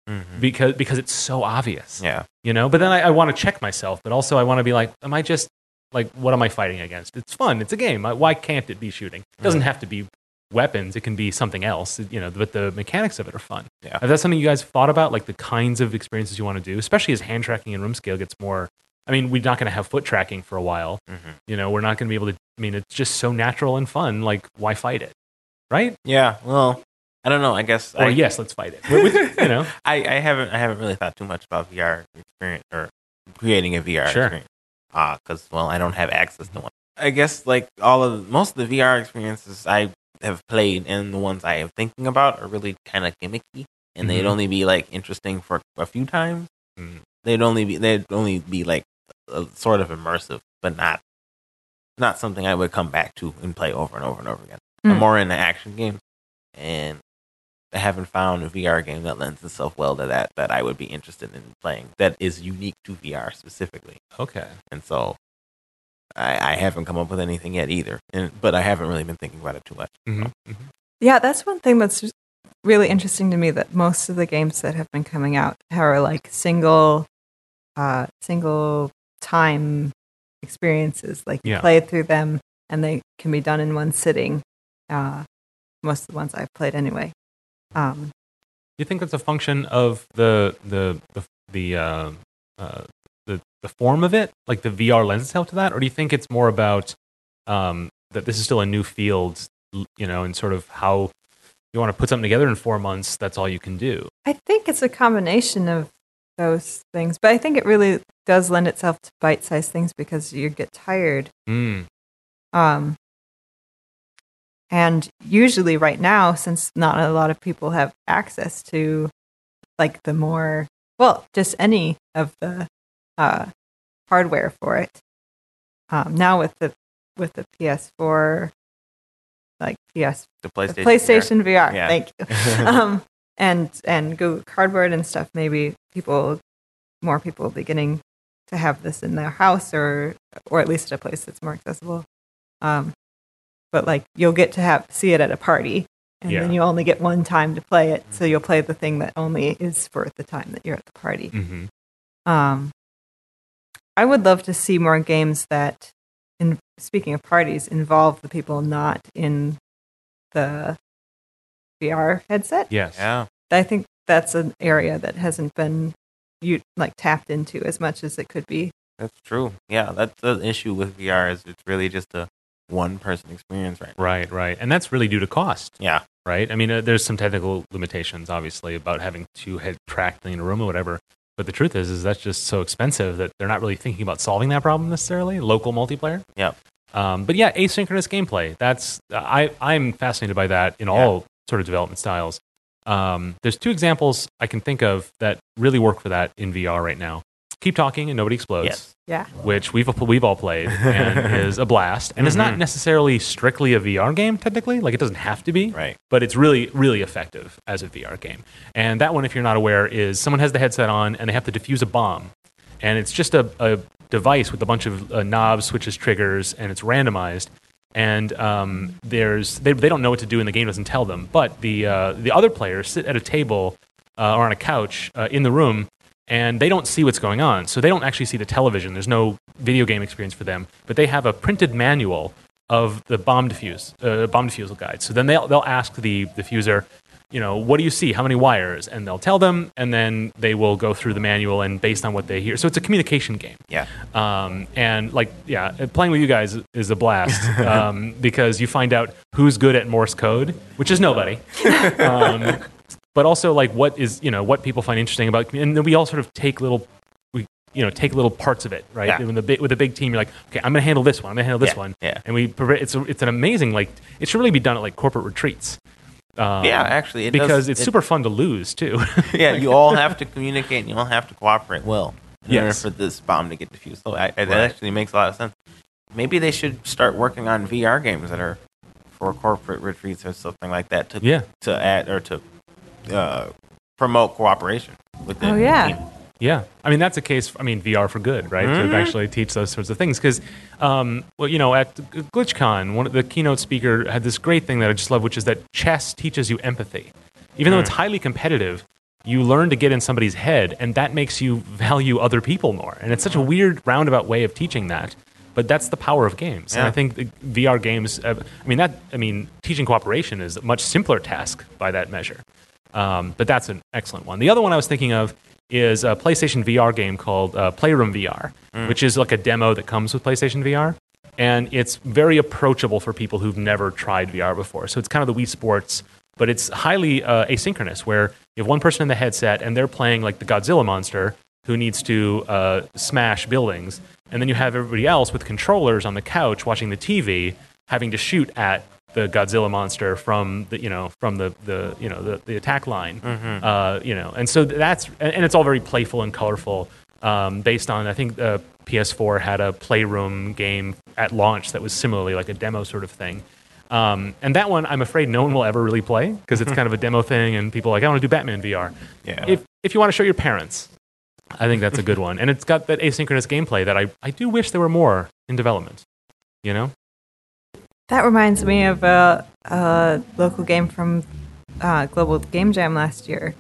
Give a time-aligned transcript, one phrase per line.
[0.10, 0.40] Mhm.
[0.40, 2.70] because because it's so obvious, yeah, you know.
[2.70, 4.92] But then I, I want to check myself, but also I want to be like,
[5.02, 5.48] am I just
[5.94, 7.16] like what am I fighting against?
[7.18, 7.62] It's fun.
[7.62, 8.04] It's a game.
[8.04, 9.24] Why can't it be shooting?
[9.40, 9.66] It doesn't Mm.
[9.66, 10.08] have to be
[10.54, 10.96] weapons.
[10.96, 12.30] It can be something else, you know.
[12.30, 13.66] But the mechanics of it are fun.
[13.84, 13.98] Yeah.
[14.02, 16.64] Is that something you guys thought about, like the kinds of experiences you want to
[16.64, 18.70] do, especially as hand tracking and room scale gets more.
[19.08, 21.00] I mean, we're not going to have foot tracking for a while.
[21.10, 21.36] Mhm.
[21.48, 22.34] You know, we're not going to be able to.
[22.58, 24.22] I mean, it's just so natural and fun.
[24.22, 25.12] Like, why fight it,
[25.72, 25.96] right?
[26.06, 26.38] yeah.
[26.44, 26.82] Well,
[27.26, 27.56] I don't know.
[27.56, 28.82] I guess Or I, yes, let's fight it.
[28.90, 32.04] With- with- you know, I, I haven't I haven't really thought too much about VR
[32.16, 32.90] experience or
[33.38, 34.24] creating a VR Sure.
[34.26, 34.48] experience.
[34.94, 36.72] Ah, because well, I don't have access to one.
[36.98, 39.90] I guess like all of most of the VR experiences I
[40.22, 43.66] have played and the ones I am thinking about are really kind of gimmicky,
[43.96, 44.28] and they'd Mhm.
[44.30, 46.48] only be like interesting for a few times.
[46.80, 47.00] Mm.
[47.24, 48.84] They'd only be they'd only be like
[49.28, 51.02] a, sort of immersive, but not
[51.98, 54.60] not something I would come back to and play over and over and over again.
[54.84, 55.00] I'm Mm.
[55.00, 56.00] more into action games,
[56.54, 57.00] and
[57.74, 60.78] I haven't found a VR game that lends itself well to that that I would
[60.78, 61.90] be interested in playing.
[61.98, 64.48] That is unique to VR specifically, okay.
[64.72, 65.16] and so
[66.16, 68.00] I, I haven't come up with anything yet either.
[68.14, 69.90] And but I haven't really been thinking about it too much.
[70.08, 70.56] Mhm, mhm.
[71.02, 72.10] Yeah, that's one thing that's
[72.64, 76.00] really interesting to me that most of the games that have been coming out are
[76.00, 77.06] like single
[77.76, 79.92] uh single time
[80.42, 81.24] experiences.
[81.28, 81.60] Like you Yeah.
[81.62, 82.40] play through them
[82.70, 84.42] and they can be done in one sitting.
[84.90, 85.24] Uh
[85.84, 87.12] most of the ones I've played anyway.
[87.76, 88.06] Um
[88.78, 92.12] Do you think that's a function of the the the the uh,
[92.58, 92.84] uh,
[93.28, 95.92] the the form of it, like the VR lends itself to that, or do you
[95.92, 96.94] think it's more about
[97.48, 99.48] um, that this is still a new field,
[99.98, 101.12] you know, and sort of how
[101.74, 103.18] you want to put something together in four months?
[103.18, 104.08] That's all you can do.
[104.26, 105.90] I think it's a combination of
[106.38, 110.50] those things, but I think it really does lend itself to bite-sized things because you
[110.50, 111.86] get tired Mm,
[112.52, 112.96] Um,
[114.72, 119.10] and usually, right now, since not a lot of people have access to
[119.78, 120.68] like the more,
[120.98, 122.68] well, just any of the
[123.18, 123.48] uh,
[124.10, 124.90] hardware for it.
[125.90, 126.74] Um, now with the
[127.18, 128.52] with the PS4,
[129.60, 130.84] like PS The the PlayStation.
[130.84, 131.88] PlayStation VR, Yeah.
[131.88, 132.66] thank you.
[132.66, 133.02] um,
[133.38, 135.30] and and Google Cardboard and stuff.
[135.34, 136.40] Maybe people,
[137.02, 138.00] more people, beginning
[138.48, 140.16] to have this in their house or
[140.50, 142.04] or at least at a place that's more accessible.
[142.62, 142.94] Um,
[143.76, 145.86] but like you'll get to have see it at a party,
[146.22, 148.06] and then you only get one time to play it.
[148.10, 150.98] So you'll play the thing that only is for the time that you're at the
[150.98, 151.28] party.
[151.28, 151.66] hmm
[152.26, 152.72] Um,
[153.98, 155.92] I would love to see more games that,
[156.40, 159.58] in speaking of parties, involve the people not in
[160.32, 160.78] the
[161.84, 162.68] VR headset.
[162.70, 162.96] Yes.
[162.98, 163.26] Yeah.
[163.52, 165.94] I think that's an area that hasn't been
[166.40, 168.72] you like tapped into as much as it could be.
[168.98, 169.52] That's true.
[169.68, 172.30] Yeah, that's the issue with VR is it's really just a
[172.68, 174.04] one person experience right now.
[174.04, 174.32] Right.
[174.32, 174.58] Right.
[174.60, 175.76] And that's really due to cost.
[175.80, 176.02] Yeah.
[176.26, 176.52] right?
[176.52, 180.44] I mean, uh, there's some technical limitations, obviously, about having two head tracked in a
[180.44, 181.00] room or whatever.
[181.38, 184.22] But the truth is, is that's just so expensive that they're not really thinking about
[184.22, 185.40] solving that problem necessarily.
[185.40, 186.22] Local multiplayer.
[186.38, 186.58] Yep.
[186.94, 188.58] Um, but yeah, asynchronous gameplay.
[188.58, 192.40] That's I I'm fascinated by that in all sort of development styles.
[192.86, 196.82] Um, there's two examples I can think of that really work for that in VR
[196.82, 197.22] right now.
[197.60, 198.94] Keep talking and nobody explodes Yes.
[199.08, 199.26] Yeah.
[199.44, 203.80] which we've we've all played and is a blast, and it's not necessarily strictly a
[203.80, 204.80] VR game technically.
[204.80, 205.96] Like it doesn't have to be, Right.
[206.10, 208.44] But it's really really effective as a VR game.
[208.74, 211.34] And that one, if you're not aware, is someone has the headset on and they
[211.34, 212.32] have to defuse a bomb,
[212.82, 213.80] and it's just a, a
[214.10, 217.50] device with a bunch of uh, knobs, switches, triggers, and it's randomized.
[217.94, 221.06] And um, there's they, they don't know what to do, and the game doesn't tell
[221.06, 221.30] them.
[221.32, 223.76] But the uh, the other players sit at a table
[224.18, 225.88] uh, or on a couch uh, in the room,
[226.28, 227.68] and they don't see what's going on.
[227.68, 228.94] So they don't actually see the television.
[228.94, 232.34] There's no video game experience for them, but they have a printed manual
[232.70, 235.02] of the bomb defuse uh, bomb defusal guide.
[235.02, 236.86] So then they'll they'll ask the diffuser,
[237.32, 238.14] you know, what do you see?
[238.14, 238.88] How many wires?
[238.88, 242.14] And they'll tell them, and then they will go through the manual and based on
[242.14, 242.58] what they hear.
[242.58, 243.58] So it's a communication game.
[243.70, 243.88] Yeah.
[244.14, 248.94] Um, and like, yeah, playing with you guys is a blast um, because you find
[248.94, 251.40] out who's good at Morse code, which is nobody.
[252.00, 252.58] um,
[253.16, 255.96] but also like what is you know what people find interesting about, and then we
[255.96, 256.86] all sort of take little.
[257.34, 259.08] We, you know, take little parts of it, right?
[259.10, 259.20] Yeah.
[259.26, 261.22] With, a big, with a big team, you're like, okay, I'm going to handle this
[261.22, 261.32] one.
[261.32, 261.96] I'm going to handle this Yeah, one.
[262.02, 262.22] yeah.
[262.24, 263.90] And we, it's, a, it's an amazing, like,
[264.22, 265.78] it should really be done at like corporate retreats.
[266.38, 269.02] Um, Yeah, actually, it does- because it's it- super fun to lose too.
[269.34, 272.14] yeah, you all have to communicate and you all have to cooperate well
[272.48, 272.82] in order Yes.
[272.82, 274.04] for this bomb to get defused.
[274.08, 274.58] So I, I, that Right.
[274.60, 275.54] actually makes a lot of sense.
[276.16, 278.58] Maybe they should start working on VR games that are
[279.12, 282.40] for corporate retreats or something like that to yeah, to add or to
[283.12, 283.50] uh,
[283.98, 284.94] promote cooperation
[285.26, 285.50] within.
[285.50, 285.88] Oh, the yeah.
[285.88, 285.98] team.
[286.40, 287.54] Yeah, I mean that's a case.
[287.58, 288.68] I mean VR for good, right?
[288.68, 288.92] Mhm.
[288.92, 290.42] To actually teach those sorts of things, because,
[290.82, 294.80] um, well, you know, at GlitchCon, one of the keynote speaker had this great thing
[294.80, 297.12] that I just love, which is that chess teaches you empathy.
[297.58, 298.84] Even though it's highly competitive,
[299.24, 302.98] you learn to get in somebody's head, and that makes you value other people more.
[303.00, 305.16] And it's such a weird roundabout way of teaching that,
[305.54, 306.76] but that's the power of games.
[306.76, 307.30] And I think the
[307.66, 308.20] VR games.
[308.20, 309.00] Uh, I mean that.
[309.14, 312.42] I mean teaching cooperation is a much simpler task by that measure.
[312.96, 314.40] Um, but that's an excellent one.
[314.40, 315.36] The other one I was thinking of
[315.70, 318.54] is a PlayStation VR game called uh, Playroom VR,
[318.88, 320.96] which is like a demo that comes with PlayStation VR.
[321.38, 324.88] And it's very approachable for people who've never tried VR before.
[324.88, 326.04] So it's kind of the Wii Sports,
[326.38, 329.88] but it's highly uh, asynchronous, where you have one person in the headset and they're
[329.88, 331.36] playing like the Godzilla monster
[331.66, 334.00] who needs to uh, smash buildings.
[334.32, 337.56] And then you have everybody else with controllers on the couch watching the TV
[337.88, 338.86] having to shoot at
[339.16, 342.86] the Godzilla monster from the you know from the the you know the, the attack
[342.86, 346.90] line, uh, you know, and so that's and and it's all very playful and colorful,
[347.24, 351.94] um, based on I think uh, PS4 had a playroom game at launch that was
[351.94, 353.42] similarly like a demo sort of thing.
[353.90, 356.88] Um, and that one, I'm afraid no one will ever really play because it's kind
[356.88, 358.94] of a demo thing, and people are like, I want to do Batman VR.
[359.24, 359.46] Yeah.
[359.48, 360.90] If if you want to show your parents,
[361.52, 364.32] I think that's a good one, and it's got that asynchronous gameplay that I I
[364.32, 366.04] do wish there were more in development.
[366.64, 366.92] You know.
[368.10, 371.24] That reminds me of a, a local game from
[371.82, 373.56] uh, Global Game Jam last year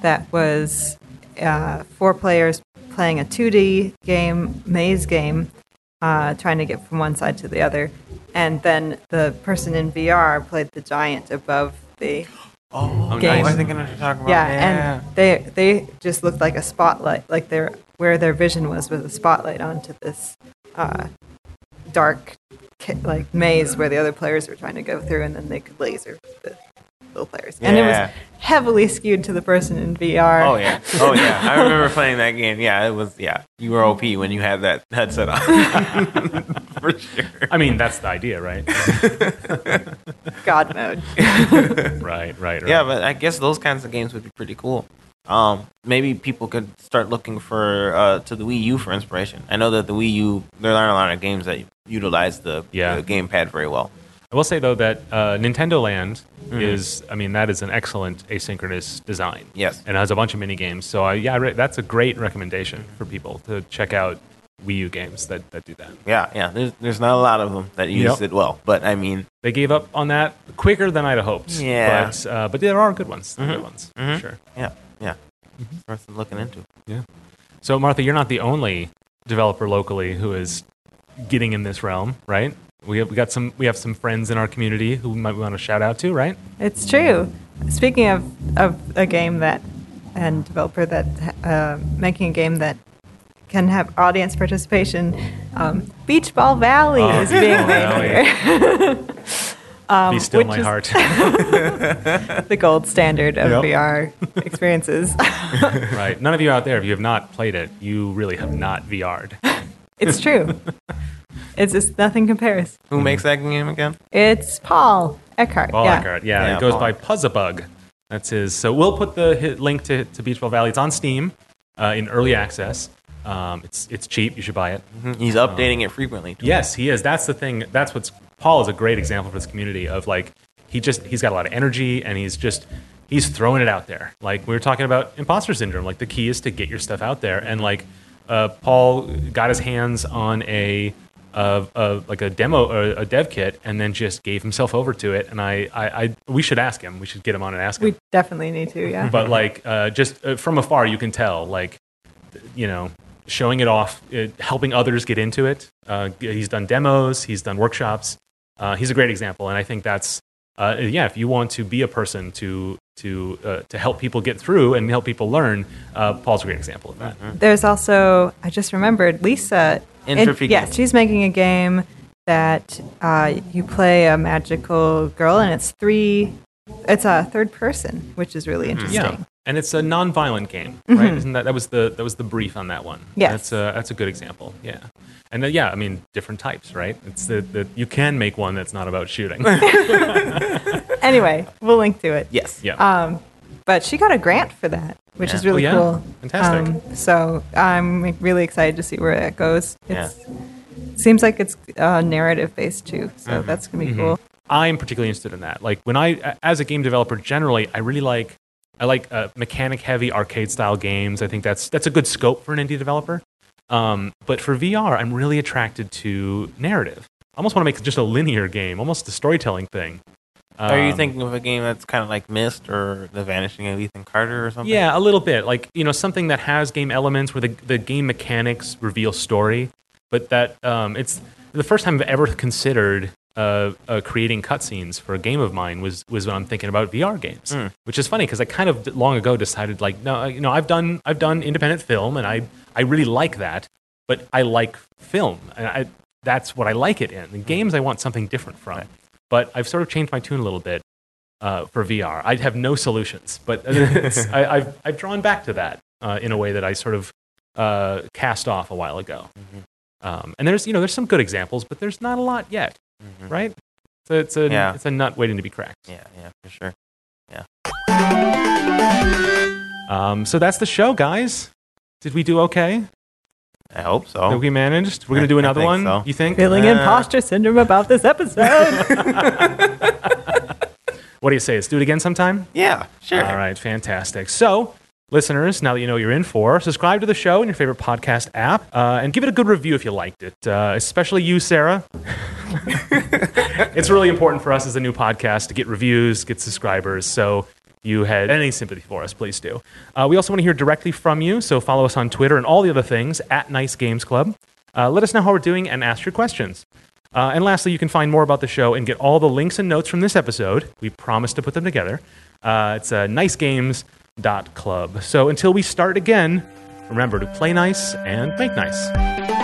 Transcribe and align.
that 0.00 0.30
was 0.32 0.98
uh, 1.40 1.84
four 1.84 2.12
players 2.12 2.60
playing 2.90 3.20
a 3.20 3.24
2D 3.24 3.94
game, 4.04 4.62
maze 4.66 5.06
game, 5.06 5.50
uh, 6.02 6.34
trying 6.34 6.58
to 6.58 6.64
get 6.64 6.86
from 6.86 6.98
one 6.98 7.14
side 7.16 7.38
to 7.38 7.48
the 7.48 7.62
other. 7.62 7.90
And 8.34 8.60
then 8.62 8.98
the 9.10 9.34
person 9.44 9.74
in 9.74 9.92
VR 9.92 10.46
played 10.46 10.70
the 10.72 10.80
giant 10.80 11.30
above 11.30 11.74
the. 11.98 12.26
Oh, 12.76 13.20
Game. 13.20 13.44
I 13.44 13.52
think 13.52 13.70
I 13.70 13.74
know 13.74 13.78
what 13.82 13.88
you're 13.88 13.98
talking 13.98 14.22
about. 14.22 14.30
Yeah, 14.30 14.46
and 14.46 15.14
they 15.14 15.48
they 15.54 15.86
just 16.00 16.24
looked 16.24 16.40
like 16.40 16.56
a 16.56 16.62
spotlight, 16.62 17.22
like 17.30 17.48
their 17.48 17.72
where 17.98 18.18
their 18.18 18.32
vision 18.32 18.68
was 18.68 18.90
was 18.90 19.04
a 19.04 19.08
spotlight 19.08 19.60
onto 19.60 19.94
this 20.00 20.36
uh, 20.74 21.06
dark 21.92 22.34
like 23.02 23.32
maze 23.32 23.76
where 23.76 23.88
the 23.88 23.96
other 23.96 24.12
players 24.12 24.48
were 24.48 24.56
trying 24.56 24.74
to 24.74 24.82
go 24.82 25.00
through, 25.00 25.22
and 25.22 25.34
then 25.34 25.48
they 25.48 25.60
could 25.60 25.78
laser 25.80 26.18
the 26.42 26.56
little 27.14 27.26
players. 27.26 27.58
And 27.60 27.76
it 27.76 27.82
was 27.82 28.10
heavily 28.38 28.88
skewed 28.88 29.24
to 29.24 29.32
the 29.32 29.40
person 29.40 29.78
in 29.78 29.96
VR. 29.96 30.46
Oh 30.46 30.56
yeah, 30.56 30.80
oh 30.94 31.14
yeah. 31.14 31.40
I 31.42 31.62
remember 31.62 31.88
playing 31.88 32.18
that 32.18 32.32
game. 32.32 32.60
Yeah, 32.60 32.86
it 32.86 32.90
was. 32.90 33.18
Yeah, 33.18 33.42
you 33.58 33.70
were 33.70 33.82
OP 33.84 34.02
when 34.02 34.30
you 34.30 34.40
had 34.40 34.62
that 34.62 34.84
headset 34.90 35.28
on, 35.28 35.40
for 36.80 36.98
sure. 36.98 37.24
I 37.50 37.56
mean, 37.56 37.76
that's 37.76 37.98
the 37.98 38.08
idea, 38.08 38.40
right? 38.40 38.66
God 40.44 40.74
mode. 40.74 41.02
right, 42.02 42.38
right, 42.38 42.38
right. 42.38 42.66
Yeah, 42.66 42.84
but 42.84 43.02
I 43.02 43.12
guess 43.12 43.38
those 43.38 43.58
kinds 43.58 43.84
of 43.84 43.90
games 43.90 44.12
would 44.12 44.24
be 44.24 44.30
pretty 44.36 44.54
cool. 44.54 44.86
Um, 45.26 45.66
maybe 45.84 46.14
people 46.14 46.48
could 46.48 46.68
start 46.80 47.08
looking 47.08 47.38
for 47.38 47.94
uh, 47.94 48.18
to 48.20 48.36
the 48.36 48.44
Wii 48.44 48.62
U 48.64 48.78
for 48.78 48.92
inspiration. 48.92 49.42
I 49.48 49.56
know 49.56 49.70
that 49.70 49.86
the 49.86 49.94
Wii 49.94 50.12
U 50.14 50.44
there 50.60 50.72
aren't 50.74 50.90
a 50.90 50.94
lot 50.94 51.12
of 51.12 51.20
games 51.20 51.46
that 51.46 51.58
utilize 51.86 52.40
the, 52.40 52.64
Yeah. 52.72 52.96
the 52.96 53.02
gamepad 53.02 53.48
very 53.48 53.66
well. 53.68 53.90
I 54.30 54.36
will 54.36 54.44
say 54.44 54.58
though 54.58 54.74
that 54.74 55.00
uh, 55.12 55.36
Nintendo 55.38 55.80
Land 55.82 56.22
Mm-hmm. 56.44 56.60
is, 56.60 57.02
I 57.10 57.14
mean, 57.14 57.32
that 57.32 57.48
is 57.48 57.62
an 57.62 57.70
excellent 57.70 58.28
asynchronous 58.28 59.02
design. 59.06 59.46
Yes. 59.54 59.78
and 59.86 59.96
it 59.96 59.98
has 59.98 60.10
a 60.10 60.14
bunch 60.14 60.34
of 60.34 60.40
mini 60.40 60.56
games. 60.56 60.84
So 60.84 61.02
I, 61.02 61.14
yeah, 61.14 61.38
re- 61.38 61.54
that's 61.54 61.78
a 61.78 61.82
great 61.82 62.18
recommendation 62.18 62.84
for 62.98 63.06
people 63.06 63.38
to 63.46 63.62
check 63.70 63.94
out 63.94 64.18
Wii 64.66 64.76
U 64.76 64.88
games 64.90 65.28
that, 65.28 65.50
that 65.52 65.64
do 65.64 65.74
that. 65.76 65.88
Yeah, 66.06 66.28
yeah. 66.34 66.48
There's 66.48 66.72
there's 66.82 67.00
not 67.00 67.14
a 67.14 67.22
lot 67.22 67.40
of 67.40 67.50
them 67.50 67.70
that 67.76 67.88
use 67.88 68.20
Yep. 68.20 68.30
it 68.30 68.32
well, 68.34 68.60
but 68.66 68.84
I 68.84 68.94
mean, 68.94 69.24
They 69.42 69.52
gave 69.52 69.72
up 69.72 69.88
on 69.94 70.08
that 70.08 70.34
quicker 70.58 70.90
than 70.90 71.06
I'd 71.06 71.16
have 71.16 71.24
hoped. 71.24 71.52
Yeah. 71.58 72.04
but 72.12 72.26
uh, 72.26 72.48
but 72.48 72.60
there 72.60 72.78
are 72.78 72.92
good 72.92 73.08
ones. 73.08 73.36
Mhm. 73.40 73.48
Good 73.48 73.62
ones, 73.62 73.90
Mhm. 73.96 74.14
for 74.14 74.20
sure. 74.20 74.38
yeah, 74.54 74.70
yeah. 75.00 75.14
Mm-hmm. 75.60 75.76
Worth 75.88 76.08
looking 76.08 76.38
into. 76.38 76.60
Yeah. 76.86 77.02
So 77.60 77.78
Martha, 77.78 78.02
you're 78.02 78.14
not 78.14 78.28
the 78.28 78.40
only 78.40 78.90
developer 79.26 79.68
locally 79.68 80.14
who 80.14 80.32
is 80.34 80.64
getting 81.28 81.52
in 81.52 81.62
this 81.62 81.82
realm, 81.82 82.16
right? 82.26 82.54
We 82.86 82.98
have 82.98 83.08
we 83.08 83.16
got 83.16 83.32
some 83.32 83.52
we 83.56 83.66
have 83.66 83.76
some 83.76 83.94
friends 83.94 84.30
in 84.30 84.36
our 84.38 84.48
community 84.48 84.96
who 84.96 85.10
we 85.10 85.18
might 85.18 85.36
want 85.36 85.54
to 85.54 85.58
shout 85.58 85.80
out 85.80 85.98
to, 86.00 86.12
right? 86.12 86.36
It's 86.58 86.86
true. 86.86 87.32
Speaking 87.70 88.08
of, 88.08 88.58
of 88.58 88.96
a 88.96 89.06
game 89.06 89.38
that 89.38 89.62
and 90.14 90.44
developer 90.44 90.84
that 90.86 91.06
uh, 91.44 91.78
making 91.96 92.30
a 92.30 92.32
game 92.32 92.56
that 92.58 92.76
can 93.48 93.68
have 93.68 93.96
audience 93.96 94.34
participation, 94.36 95.16
um, 95.54 95.90
Beach 96.06 96.34
Ball 96.34 96.56
Valley 96.56 97.02
Oh, 97.02 97.20
is 97.22 97.30
Beach 97.30 97.40
being 97.40 97.56
Ball 97.56 97.66
made 97.68 98.26
here. 98.26 98.98
Um, 99.88 100.14
Be 100.14 100.20
still 100.20 100.38
which 100.40 100.46
my 100.48 100.58
is 100.58 100.64
heart. 100.64 100.84
The 102.48 102.56
gold 102.58 102.86
standard 102.86 103.36
of 103.38 103.50
Yep. 103.50 103.64
VR 103.64 104.12
experiences. 104.44 105.14
right. 105.92 106.16
None 106.20 106.34
of 106.34 106.40
you 106.40 106.50
out 106.50 106.64
there, 106.64 106.78
if 106.78 106.84
you 106.84 106.90
have 106.90 107.00
not 107.00 107.32
played 107.32 107.54
it, 107.54 107.70
you 107.80 108.12
really 108.12 108.36
have 108.36 108.54
not 108.54 108.84
VR'd. 108.84 109.36
it's 109.98 110.20
true. 110.20 110.58
It's 111.56 111.72
just 111.72 111.96
nothing 111.98 112.26
compares. 112.26 112.76
Who 112.90 113.00
makes 113.00 113.22
that 113.24 113.36
game 113.36 113.68
again? 113.68 113.96
It's 114.10 114.58
Paul 114.60 115.20
Eckhart. 115.38 115.70
Paul 115.70 115.84
yeah. 115.84 115.98
Eckhart. 115.98 116.24
Yeah, 116.24 116.46
Yeah, 116.48 116.56
it 116.56 116.60
goes 116.60 116.72
Paul. 116.72 116.80
by 116.80 116.92
Puzzabug. 116.92 117.64
That's 118.10 118.30
his. 118.30 118.54
So 118.54 118.72
we'll 118.72 118.96
put 118.96 119.14
the 119.14 119.34
hit 119.36 119.60
link 119.60 119.82
to, 119.84 120.04
to 120.04 120.22
Beach 120.22 120.40
Ball 120.40 120.50
Valley. 120.50 120.68
It's 120.70 120.78
on 120.78 120.90
Steam 120.90 121.32
uh, 121.78 121.94
in 121.96 122.08
early 122.08 122.34
access. 122.34 122.88
Um, 123.24 123.62
it's 123.64 123.88
it's 123.90 124.06
cheap. 124.06 124.36
You 124.36 124.42
should 124.42 124.54
buy 124.54 124.72
it. 124.72 124.82
Mhm. 125.02 125.16
He's 125.16 125.34
updating 125.34 125.82
it 125.82 125.90
frequently. 125.90 126.34
too. 126.34 126.44
Yes, 126.46 126.74
he 126.74 126.90
is. 126.90 127.00
That's 127.02 127.24
the 127.26 127.32
thing. 127.34 127.64
That's 127.72 127.94
what's 127.94 128.10
Paul 128.38 128.60
is 128.62 128.68
a 128.68 128.72
great 128.72 128.98
example 128.98 129.30
for 129.30 129.38
this 129.38 129.46
community 129.46 129.88
of 129.88 130.06
like 130.06 130.32
he 130.68 130.80
just 130.80 131.02
he's 131.04 131.22
got 131.22 131.32
a 131.32 131.34
lot 131.34 131.46
of 131.46 131.52
energy 131.52 132.04
and 132.04 132.18
he's 132.18 132.36
just 132.36 132.66
he's 133.08 133.28
throwing 133.28 133.62
it 133.62 133.68
out 133.68 133.86
there. 133.86 134.14
Like 134.20 134.46
we 134.46 134.54
were 134.54 134.60
talking 134.60 134.84
about 134.84 135.12
imposter 135.16 135.54
syndrome. 135.54 135.84
Like 135.84 135.98
the 135.98 136.06
key 136.06 136.28
is 136.28 136.40
to 136.42 136.50
get 136.50 136.68
your 136.68 136.78
stuff 136.78 137.02
out 137.02 137.20
there. 137.20 137.38
And 137.38 137.60
like 137.60 137.84
uh, 138.28 138.48
Paul 138.48 139.02
got 139.32 139.50
his 139.50 139.60
hands 139.60 140.04
on 140.04 140.42
a 140.44 140.94
uh, 141.34 142.00
like 142.06 142.22
a 142.22 142.30
demo 142.30 142.70
or 142.70 142.82
a 142.96 143.04
dev 143.04 143.28
kit 143.28 143.60
and 143.64 143.80
then 143.80 143.92
just 143.92 144.22
gave 144.22 144.42
himself 144.42 144.74
over 144.74 144.94
to 144.94 145.14
it. 145.14 145.28
And 145.30 145.40
I, 145.40 145.68
I, 145.74 145.86
I 145.88 146.16
we 146.28 146.42
should 146.42 146.58
ask 146.58 146.80
him. 146.80 147.00
We 147.00 147.06
should 147.06 147.22
get 147.22 147.34
him 147.34 147.42
on 147.42 147.54
and 147.54 147.62
ask 147.62 147.80
him 147.80 147.86
We 147.86 147.94
definitely 148.12 148.50
need 148.50 148.70
to, 148.70 148.88
yeah. 148.88 149.08
but 149.08 149.28
like 149.28 149.62
uh, 149.64 149.90
just 149.90 150.24
uh, 150.24 150.36
from 150.36 150.58
afar 150.58 150.86
you 150.86 150.98
can 150.98 151.12
tell 151.12 151.46
like 151.46 151.76
you 152.54 152.66
know 152.66 152.90
showing 153.26 153.60
it 153.60 153.68
off 153.68 154.02
uh, 154.12 154.28
helping 154.38 154.72
others 154.72 155.04
get 155.04 155.18
into 155.18 155.46
it 155.46 155.70
uh, 155.86 156.10
he's 156.20 156.48
done 156.48 156.66
demos 156.66 157.24
he's 157.24 157.42
done 157.42 157.56
workshops 157.56 158.18
uh, 158.58 158.76
he's 158.76 158.90
a 158.90 158.94
great 158.94 159.10
example 159.10 159.48
and 159.48 159.58
i 159.58 159.62
think 159.62 159.82
that's 159.82 160.20
uh, 160.58 160.76
yeah 160.78 161.06
if 161.06 161.16
you 161.16 161.26
want 161.28 161.50
to 161.50 161.64
be 161.64 161.82
a 161.82 161.88
person 161.88 162.30
to 162.32 162.78
to 162.96 163.38
uh, 163.44 163.60
to 163.68 163.76
help 163.78 163.98
people 163.98 164.20
get 164.20 164.38
through 164.40 164.74
and 164.74 164.88
help 164.88 165.04
people 165.04 165.30
learn 165.30 165.66
uh, 165.96 166.12
paul's 166.14 166.42
a 166.42 166.46
great 166.46 166.56
example 166.58 166.90
of 166.92 166.98
that 166.98 167.16
There's 167.40 167.64
also, 167.64 168.32
I 168.42 168.50
just 168.50 168.72
remembered, 168.72 169.22
Lisa. 169.22 169.82
Entropy 170.06 170.46
yes, 170.46 170.66
Games. 170.66 170.76
she's 170.76 170.92
making 170.94 171.24
a 171.24 171.28
game 171.30 171.82
that 172.26 172.80
uh, 173.00 173.34
you 173.52 173.64
play 173.64 174.06
a 174.06 174.16
magical 174.18 175.08
girl, 175.08 175.38
and 175.40 175.52
it's 175.52 175.72
three. 175.72 176.32
It's 176.86 177.04
a 177.04 177.24
third 177.32 177.50
person, 177.52 178.12
which 178.14 178.36
is 178.36 178.46
really 178.46 178.68
interesting. 178.70 179.02
yeah 179.02 179.24
and 179.46 179.58
it's 179.58 179.74
a 179.74 179.82
non-violent 179.82 180.48
game 180.48 180.78
right 180.88 181.12
isn't 181.14 181.32
that 181.32 181.44
that 181.44 181.54
was 181.54 181.66
the 181.68 181.92
that 181.96 182.02
was 182.02 182.14
the 182.16 182.24
brief 182.24 182.56
on 182.56 182.68
that 182.68 182.84
one 182.84 183.00
Yes. 183.16 183.30
that's 183.32 183.52
a 183.52 183.72
that's 183.74 183.90
a 183.90 183.94
good 183.94 184.08
example 184.08 184.54
yeah 184.62 184.80
and 185.32 185.44
uh, 185.44 185.46
yeah 185.46 185.68
i 185.70 185.74
mean 185.74 186.02
different 186.12 186.40
types 186.40 186.74
right 186.74 186.96
it's 187.06 187.26
the, 187.26 187.40
the 187.42 187.66
you 187.74 187.86
can 187.86 188.18
make 188.18 188.38
one 188.38 188.54
that's 188.54 188.72
not 188.72 188.88
about 188.88 189.08
shooting 189.08 189.42
Anyway, 191.02 191.46
we'll 191.60 191.76
link 191.76 192.00
to 192.00 192.08
it. 192.14 192.26
Yes. 192.30 192.60
yeah 192.62 192.76
Um, 192.76 193.20
but 193.66 193.82
she 193.82 193.98
got 193.98 194.10
a 194.10 194.16
grant 194.18 194.52
for 194.52 194.68
that, 194.68 194.96
which 195.16 195.30
Yeah. 195.30 195.36
is 195.36 195.44
really 195.44 195.66
Oh, 195.66 195.70
yeah? 195.70 195.78
cool. 195.78 196.02
Fantastic. 196.22 196.74
Um, 196.90 196.94
so 196.96 197.42
I'm 197.54 198.16
really 198.20 198.42
excited 198.44 198.76
to 198.76 198.82
see 198.82 198.96
where 198.96 199.18
that 199.20 199.36
goes. 199.36 199.76
Yeah. 199.88 200.08
Seems 200.96 201.22
like 201.22 201.40
it's 201.40 201.56
uh, 201.76 202.00
narrative 202.00 202.56
based 202.56 202.86
too, 202.86 203.10
so 203.16 203.30
Mm-hmm. 203.32 203.46
that's 203.46 203.66
gonna 203.66 203.84
be 203.84 203.92
cool. 203.94 204.18
I'm 204.48 204.78
particularly 204.78 205.08
interested 205.10 205.32
in 205.34 205.40
that. 205.40 205.62
Like 205.62 205.80
when 205.84 205.96
I, 205.96 206.36
as 206.42 206.60
a 206.60 206.64
game 206.64 206.82
developer, 206.82 207.16
generally, 207.16 207.68
I 207.74 207.78
really 207.78 208.00
like, 208.02 208.34
I 208.80 208.86
like 208.86 209.10
uh, 209.12 209.28
mechanic-heavy 209.36 210.12
arcade-style 210.12 210.76
games. 210.76 211.22
I 211.22 211.26
think 211.28 211.44
that's 211.44 211.68
that's 211.68 211.86
a 211.86 211.90
good 211.90 212.06
scope 212.06 212.44
for 212.44 212.52
an 212.52 212.58
indie 212.58 212.78
developer. 212.78 213.22
Um, 213.70 214.12
but 214.26 214.40
for 214.40 214.56
VR, 214.56 214.98
I'm 214.98 215.12
really 215.14 215.38
attracted 215.38 215.90
to 215.92 216.52
narrative. 216.58 217.06
I 217.34 217.38
almost 217.38 217.54
want 217.56 217.62
to 217.62 217.72
make 217.72 217.82
just 217.82 217.98
a 217.98 218.02
linear 218.02 218.46
game, 218.48 218.78
almost 218.78 219.08
a 219.08 219.10
storytelling 219.10 219.66
thing. 219.72 220.00
Are 220.58 220.78
you 220.78 220.90
Um, 220.92 220.96
thinking 220.96 221.22
of 221.22 221.34
a 221.34 221.40
game 221.40 221.62
that's 221.62 221.84
kind 221.84 222.02
of 222.04 222.08
like 222.08 222.28
Myst 222.30 222.68
or 222.68 223.08
The 223.12 223.24
Vanishing 223.24 223.66
of 223.66 223.80
Ethan 223.80 224.04
Carter 224.04 224.46
or 224.46 224.50
something? 224.52 224.72
Yeah, 224.72 224.96
a 224.96 225.00
little 225.00 225.18
bit. 225.18 225.44
Like, 225.44 225.68
you 225.74 225.82
know, 225.82 225.90
something 225.90 226.28
that 226.28 226.38
has 226.40 226.70
game 226.70 226.92
elements 226.92 227.34
where 227.34 227.40
the, 227.40 227.48
the 227.48 227.78
game 227.78 228.06
mechanics 228.06 228.76
reveal 228.80 229.12
story, 229.12 229.70
but 230.12 230.28
that 230.28 230.56
um, 230.62 230.96
it's 230.96 231.20
the 231.52 231.64
first 231.64 231.84
time 231.84 231.96
I've 231.96 232.02
ever 232.02 232.28
considered 232.28 233.10
uh, 233.36 233.72
uh, 233.88 234.00
creating 234.04 234.42
cutscenes 234.42 235.00
for 235.00 235.14
a 235.14 235.18
game 235.18 235.40
of 235.40 235.52
mine 235.52 235.80
was, 235.80 236.04
was 236.08 236.26
when 236.26 236.36
I'm 236.36 236.44
thinking 236.44 236.68
about 236.68 236.92
VR 236.92 237.20
games, 237.20 237.50
Mm. 237.52 237.72
which 237.84 237.98
is 237.98 238.06
funny 238.06 238.26
because 238.26 238.40
I 238.40 238.44
kind 238.44 238.68
of 238.70 238.96
long 238.96 239.16
ago 239.16 239.36
decided 239.36 239.80
like, 239.80 240.02
no, 240.02 240.24
you 240.24 240.40
know, 240.40 240.52
I've 240.52 240.66
done, 240.66 241.00
I've 241.04 241.18
done 241.18 241.42
independent 241.42 241.82
film 241.82 242.16
and 242.16 242.26
I, 242.26 242.42
I 242.76 242.82
really 242.82 243.04
like 243.04 243.38
that, 243.38 243.66
but 244.06 244.26
I 244.32 244.42
like 244.42 244.76
film 244.98 245.40
and 245.56 245.66
I, 245.66 245.86
that's 246.22 246.56
what 246.56 246.68
I 246.68 246.72
like 246.72 247.00
it 247.00 247.10
in. 247.12 247.34
In 247.34 247.42
games, 247.42 247.74
I 247.74 247.80
want 247.80 248.00
something 248.00 248.26
different 248.28 248.58
from. 248.58 248.78
Right. 248.78 248.86
But 249.30 249.50
I've 249.54 249.66
sort 249.68 249.82
of 249.82 249.88
changed 249.88 250.12
my 250.12 250.20
tune 250.20 250.38
a 250.40 250.42
little 250.44 250.60
bit 250.60 250.80
uh, 251.40 251.66
for 251.66 251.84
VR. 251.84 252.22
I 252.24 252.36
have 252.36 252.54
no 252.56 252.74
solutions, 252.76 253.40
but 253.44 253.64
I, 254.32 254.56
I've, 254.56 254.78
I've 254.84 254.96
drawn 254.96 255.20
back 255.22 255.44
to 255.46 255.52
that 255.54 255.80
uh, 256.00 256.18
in 256.22 256.30
a 256.32 256.36
way 256.36 256.52
that 256.52 256.62
I 256.64 256.72
sort 256.72 256.94
of 256.94 257.10
uh, 257.56 258.02
cast 258.14 258.46
off 258.48 258.70
a 258.70 258.74
while 258.74 258.98
ago. 258.98 259.28
Mhm. 259.38 259.62
Um, 260.06 260.34
and 260.38 260.46
there's, 260.46 260.66
you 260.66 260.72
know, 260.72 260.80
there's 260.80 260.92
some 260.94 261.06
good 261.06 261.20
examples, 261.20 261.64
but 261.64 261.80
there's 261.80 262.00
not 262.00 262.18
a 262.18 262.20
lot 262.22 262.46
yet, 262.50 262.76
Mhm. 263.02 263.30
right? 263.30 263.52
So 264.06 264.14
it's 264.14 264.36
a, 264.36 264.48
Yeah. 264.48 264.74
it's 264.74 264.84
a 264.86 264.90
nut 264.90 265.16
waiting 265.16 265.36
to 265.36 265.42
be 265.42 265.50
cracked. 265.50 265.88
Yeah, 265.88 266.04
yeah, 266.18 266.28
for 266.42 266.50
sure. 266.50 266.72
Yeah. 267.30 267.44
Um, 269.88 270.24
so 270.26 270.38
that's 270.38 270.58
the 270.58 270.66
show, 270.66 270.92
guys. 270.94 271.50
Did 272.00 272.14
we 272.14 272.22
do 272.22 272.40
okay? 272.40 272.84
I 273.74 273.82
hope 273.82 274.06
so. 274.08 274.30
Did 274.30 274.40
we 274.40 274.50
managed? 274.50 275.08
We're 275.08 275.16
gonna 275.16 275.26
do 275.26 275.36
I 275.38 275.40
another 275.40 275.60
think 275.60 275.66
one. 275.68 275.84
so. 275.84 276.02
You 276.06 276.12
think? 276.12 276.36
Feeling 276.36 276.64
Uh, 276.66 276.72
imposter 276.72 277.20
syndrome 277.20 277.58
about 277.58 277.88
this 277.88 278.04
episode. 278.04 278.40
What 281.20 281.30
do 281.30 281.36
you 281.36 281.40
say? 281.40 281.54
Let's 281.54 281.68
do 281.68 281.78
it 281.78 281.82
again 281.82 282.00
sometime. 282.00 282.46
Yeah, 282.52 282.84
sure. 283.00 283.24
All 283.24 283.36
right, 283.36 283.58
fantastic. 283.58 284.28
So, 284.28 284.74
listeners, 285.14 285.62
now 285.62 285.74
that 285.74 285.80
you 285.80 285.86
know 285.86 285.94
you're 285.94 286.10
in 286.10 286.24
for, 286.24 286.58
subscribe 286.58 287.00
to 287.00 287.06
the 287.06 287.14
show 287.14 287.40
in 287.40 287.46
your 287.46 287.54
favorite 287.54 287.78
podcast 287.78 288.28
app 288.34 288.66
uh, 288.74 288.98
and 289.00 289.12
give 289.12 289.22
it 289.22 289.28
a 289.28 289.32
good 289.32 289.46
review 289.46 289.76
if 289.76 289.84
you 289.84 289.92
liked 289.92 290.24
it, 290.24 290.46
uh, 290.46 290.72
especially 290.74 291.22
you, 291.22 291.38
Sarah. 291.38 291.84
it's 293.76 293.88
really 293.88 294.08
important 294.08 294.42
for 294.42 294.52
us 294.52 294.66
as 294.66 294.74
a 294.74 294.80
new 294.80 294.92
podcast 294.92 295.46
to 295.48 295.54
get 295.54 295.68
reviews, 295.68 296.24
get 296.24 296.40
subscribers. 296.40 297.06
So, 297.06 297.46
you 297.84 298.04
had 298.04 298.30
any 298.30 298.50
sympathy 298.50 298.80
for 298.80 299.04
us, 299.04 299.12
please 299.12 299.38
do. 299.38 299.62
Uh, 299.94 300.06
we 300.10 300.16
also 300.16 300.32
want 300.32 300.38
to 300.38 300.42
hear 300.42 300.54
directly 300.54 300.90
from 300.90 301.20
you, 301.20 301.40
so 301.40 301.60
follow 301.60 301.84
us 301.84 301.96
on 301.96 302.10
Twitter 302.10 302.36
and 302.36 302.44
all 302.44 302.62
the 302.62 302.70
other 302.70 302.82
things 302.82 303.20
at 303.30 303.50
Nice 303.50 303.76
Games 303.76 304.04
Club. 304.04 304.34
Uh, 304.76 304.90
let 304.90 305.04
us 305.04 305.14
know 305.14 305.22
how 305.22 305.30
we're 305.30 305.38
doing 305.38 305.68
and 305.68 305.84
ask 305.84 306.04
your 306.04 306.12
questions. 306.12 306.66
Uh, 307.12 307.30
and 307.34 307.44
lastly, 307.44 307.70
you 307.70 307.78
can 307.78 307.88
find 307.88 308.10
more 308.10 308.22
about 308.22 308.40
the 308.40 308.48
show 308.48 308.74
and 308.74 308.86
get 308.86 308.96
all 308.96 309.20
the 309.20 309.28
links 309.28 309.58
and 309.60 309.68
notes 309.68 309.88
from 309.88 310.00
this 310.00 310.16
episode. 310.16 310.72
We 310.80 310.90
promise 310.90 311.34
to 311.34 311.42
put 311.42 311.54
them 311.54 311.62
together. 311.62 312.00
Uh, 312.42 312.78
it's 312.78 312.90
uh, 312.90 313.06
nicegames.club. 314.20 315.02
So 315.02 315.28
until 315.28 315.52
we 315.52 315.62
start 315.62 315.96
again, 315.96 316.46
remember 316.88 317.18
to 317.18 317.26
play 317.26 317.52
nice 317.52 317.94
and 317.94 318.32
make 318.38 318.54
nice. 318.56 319.43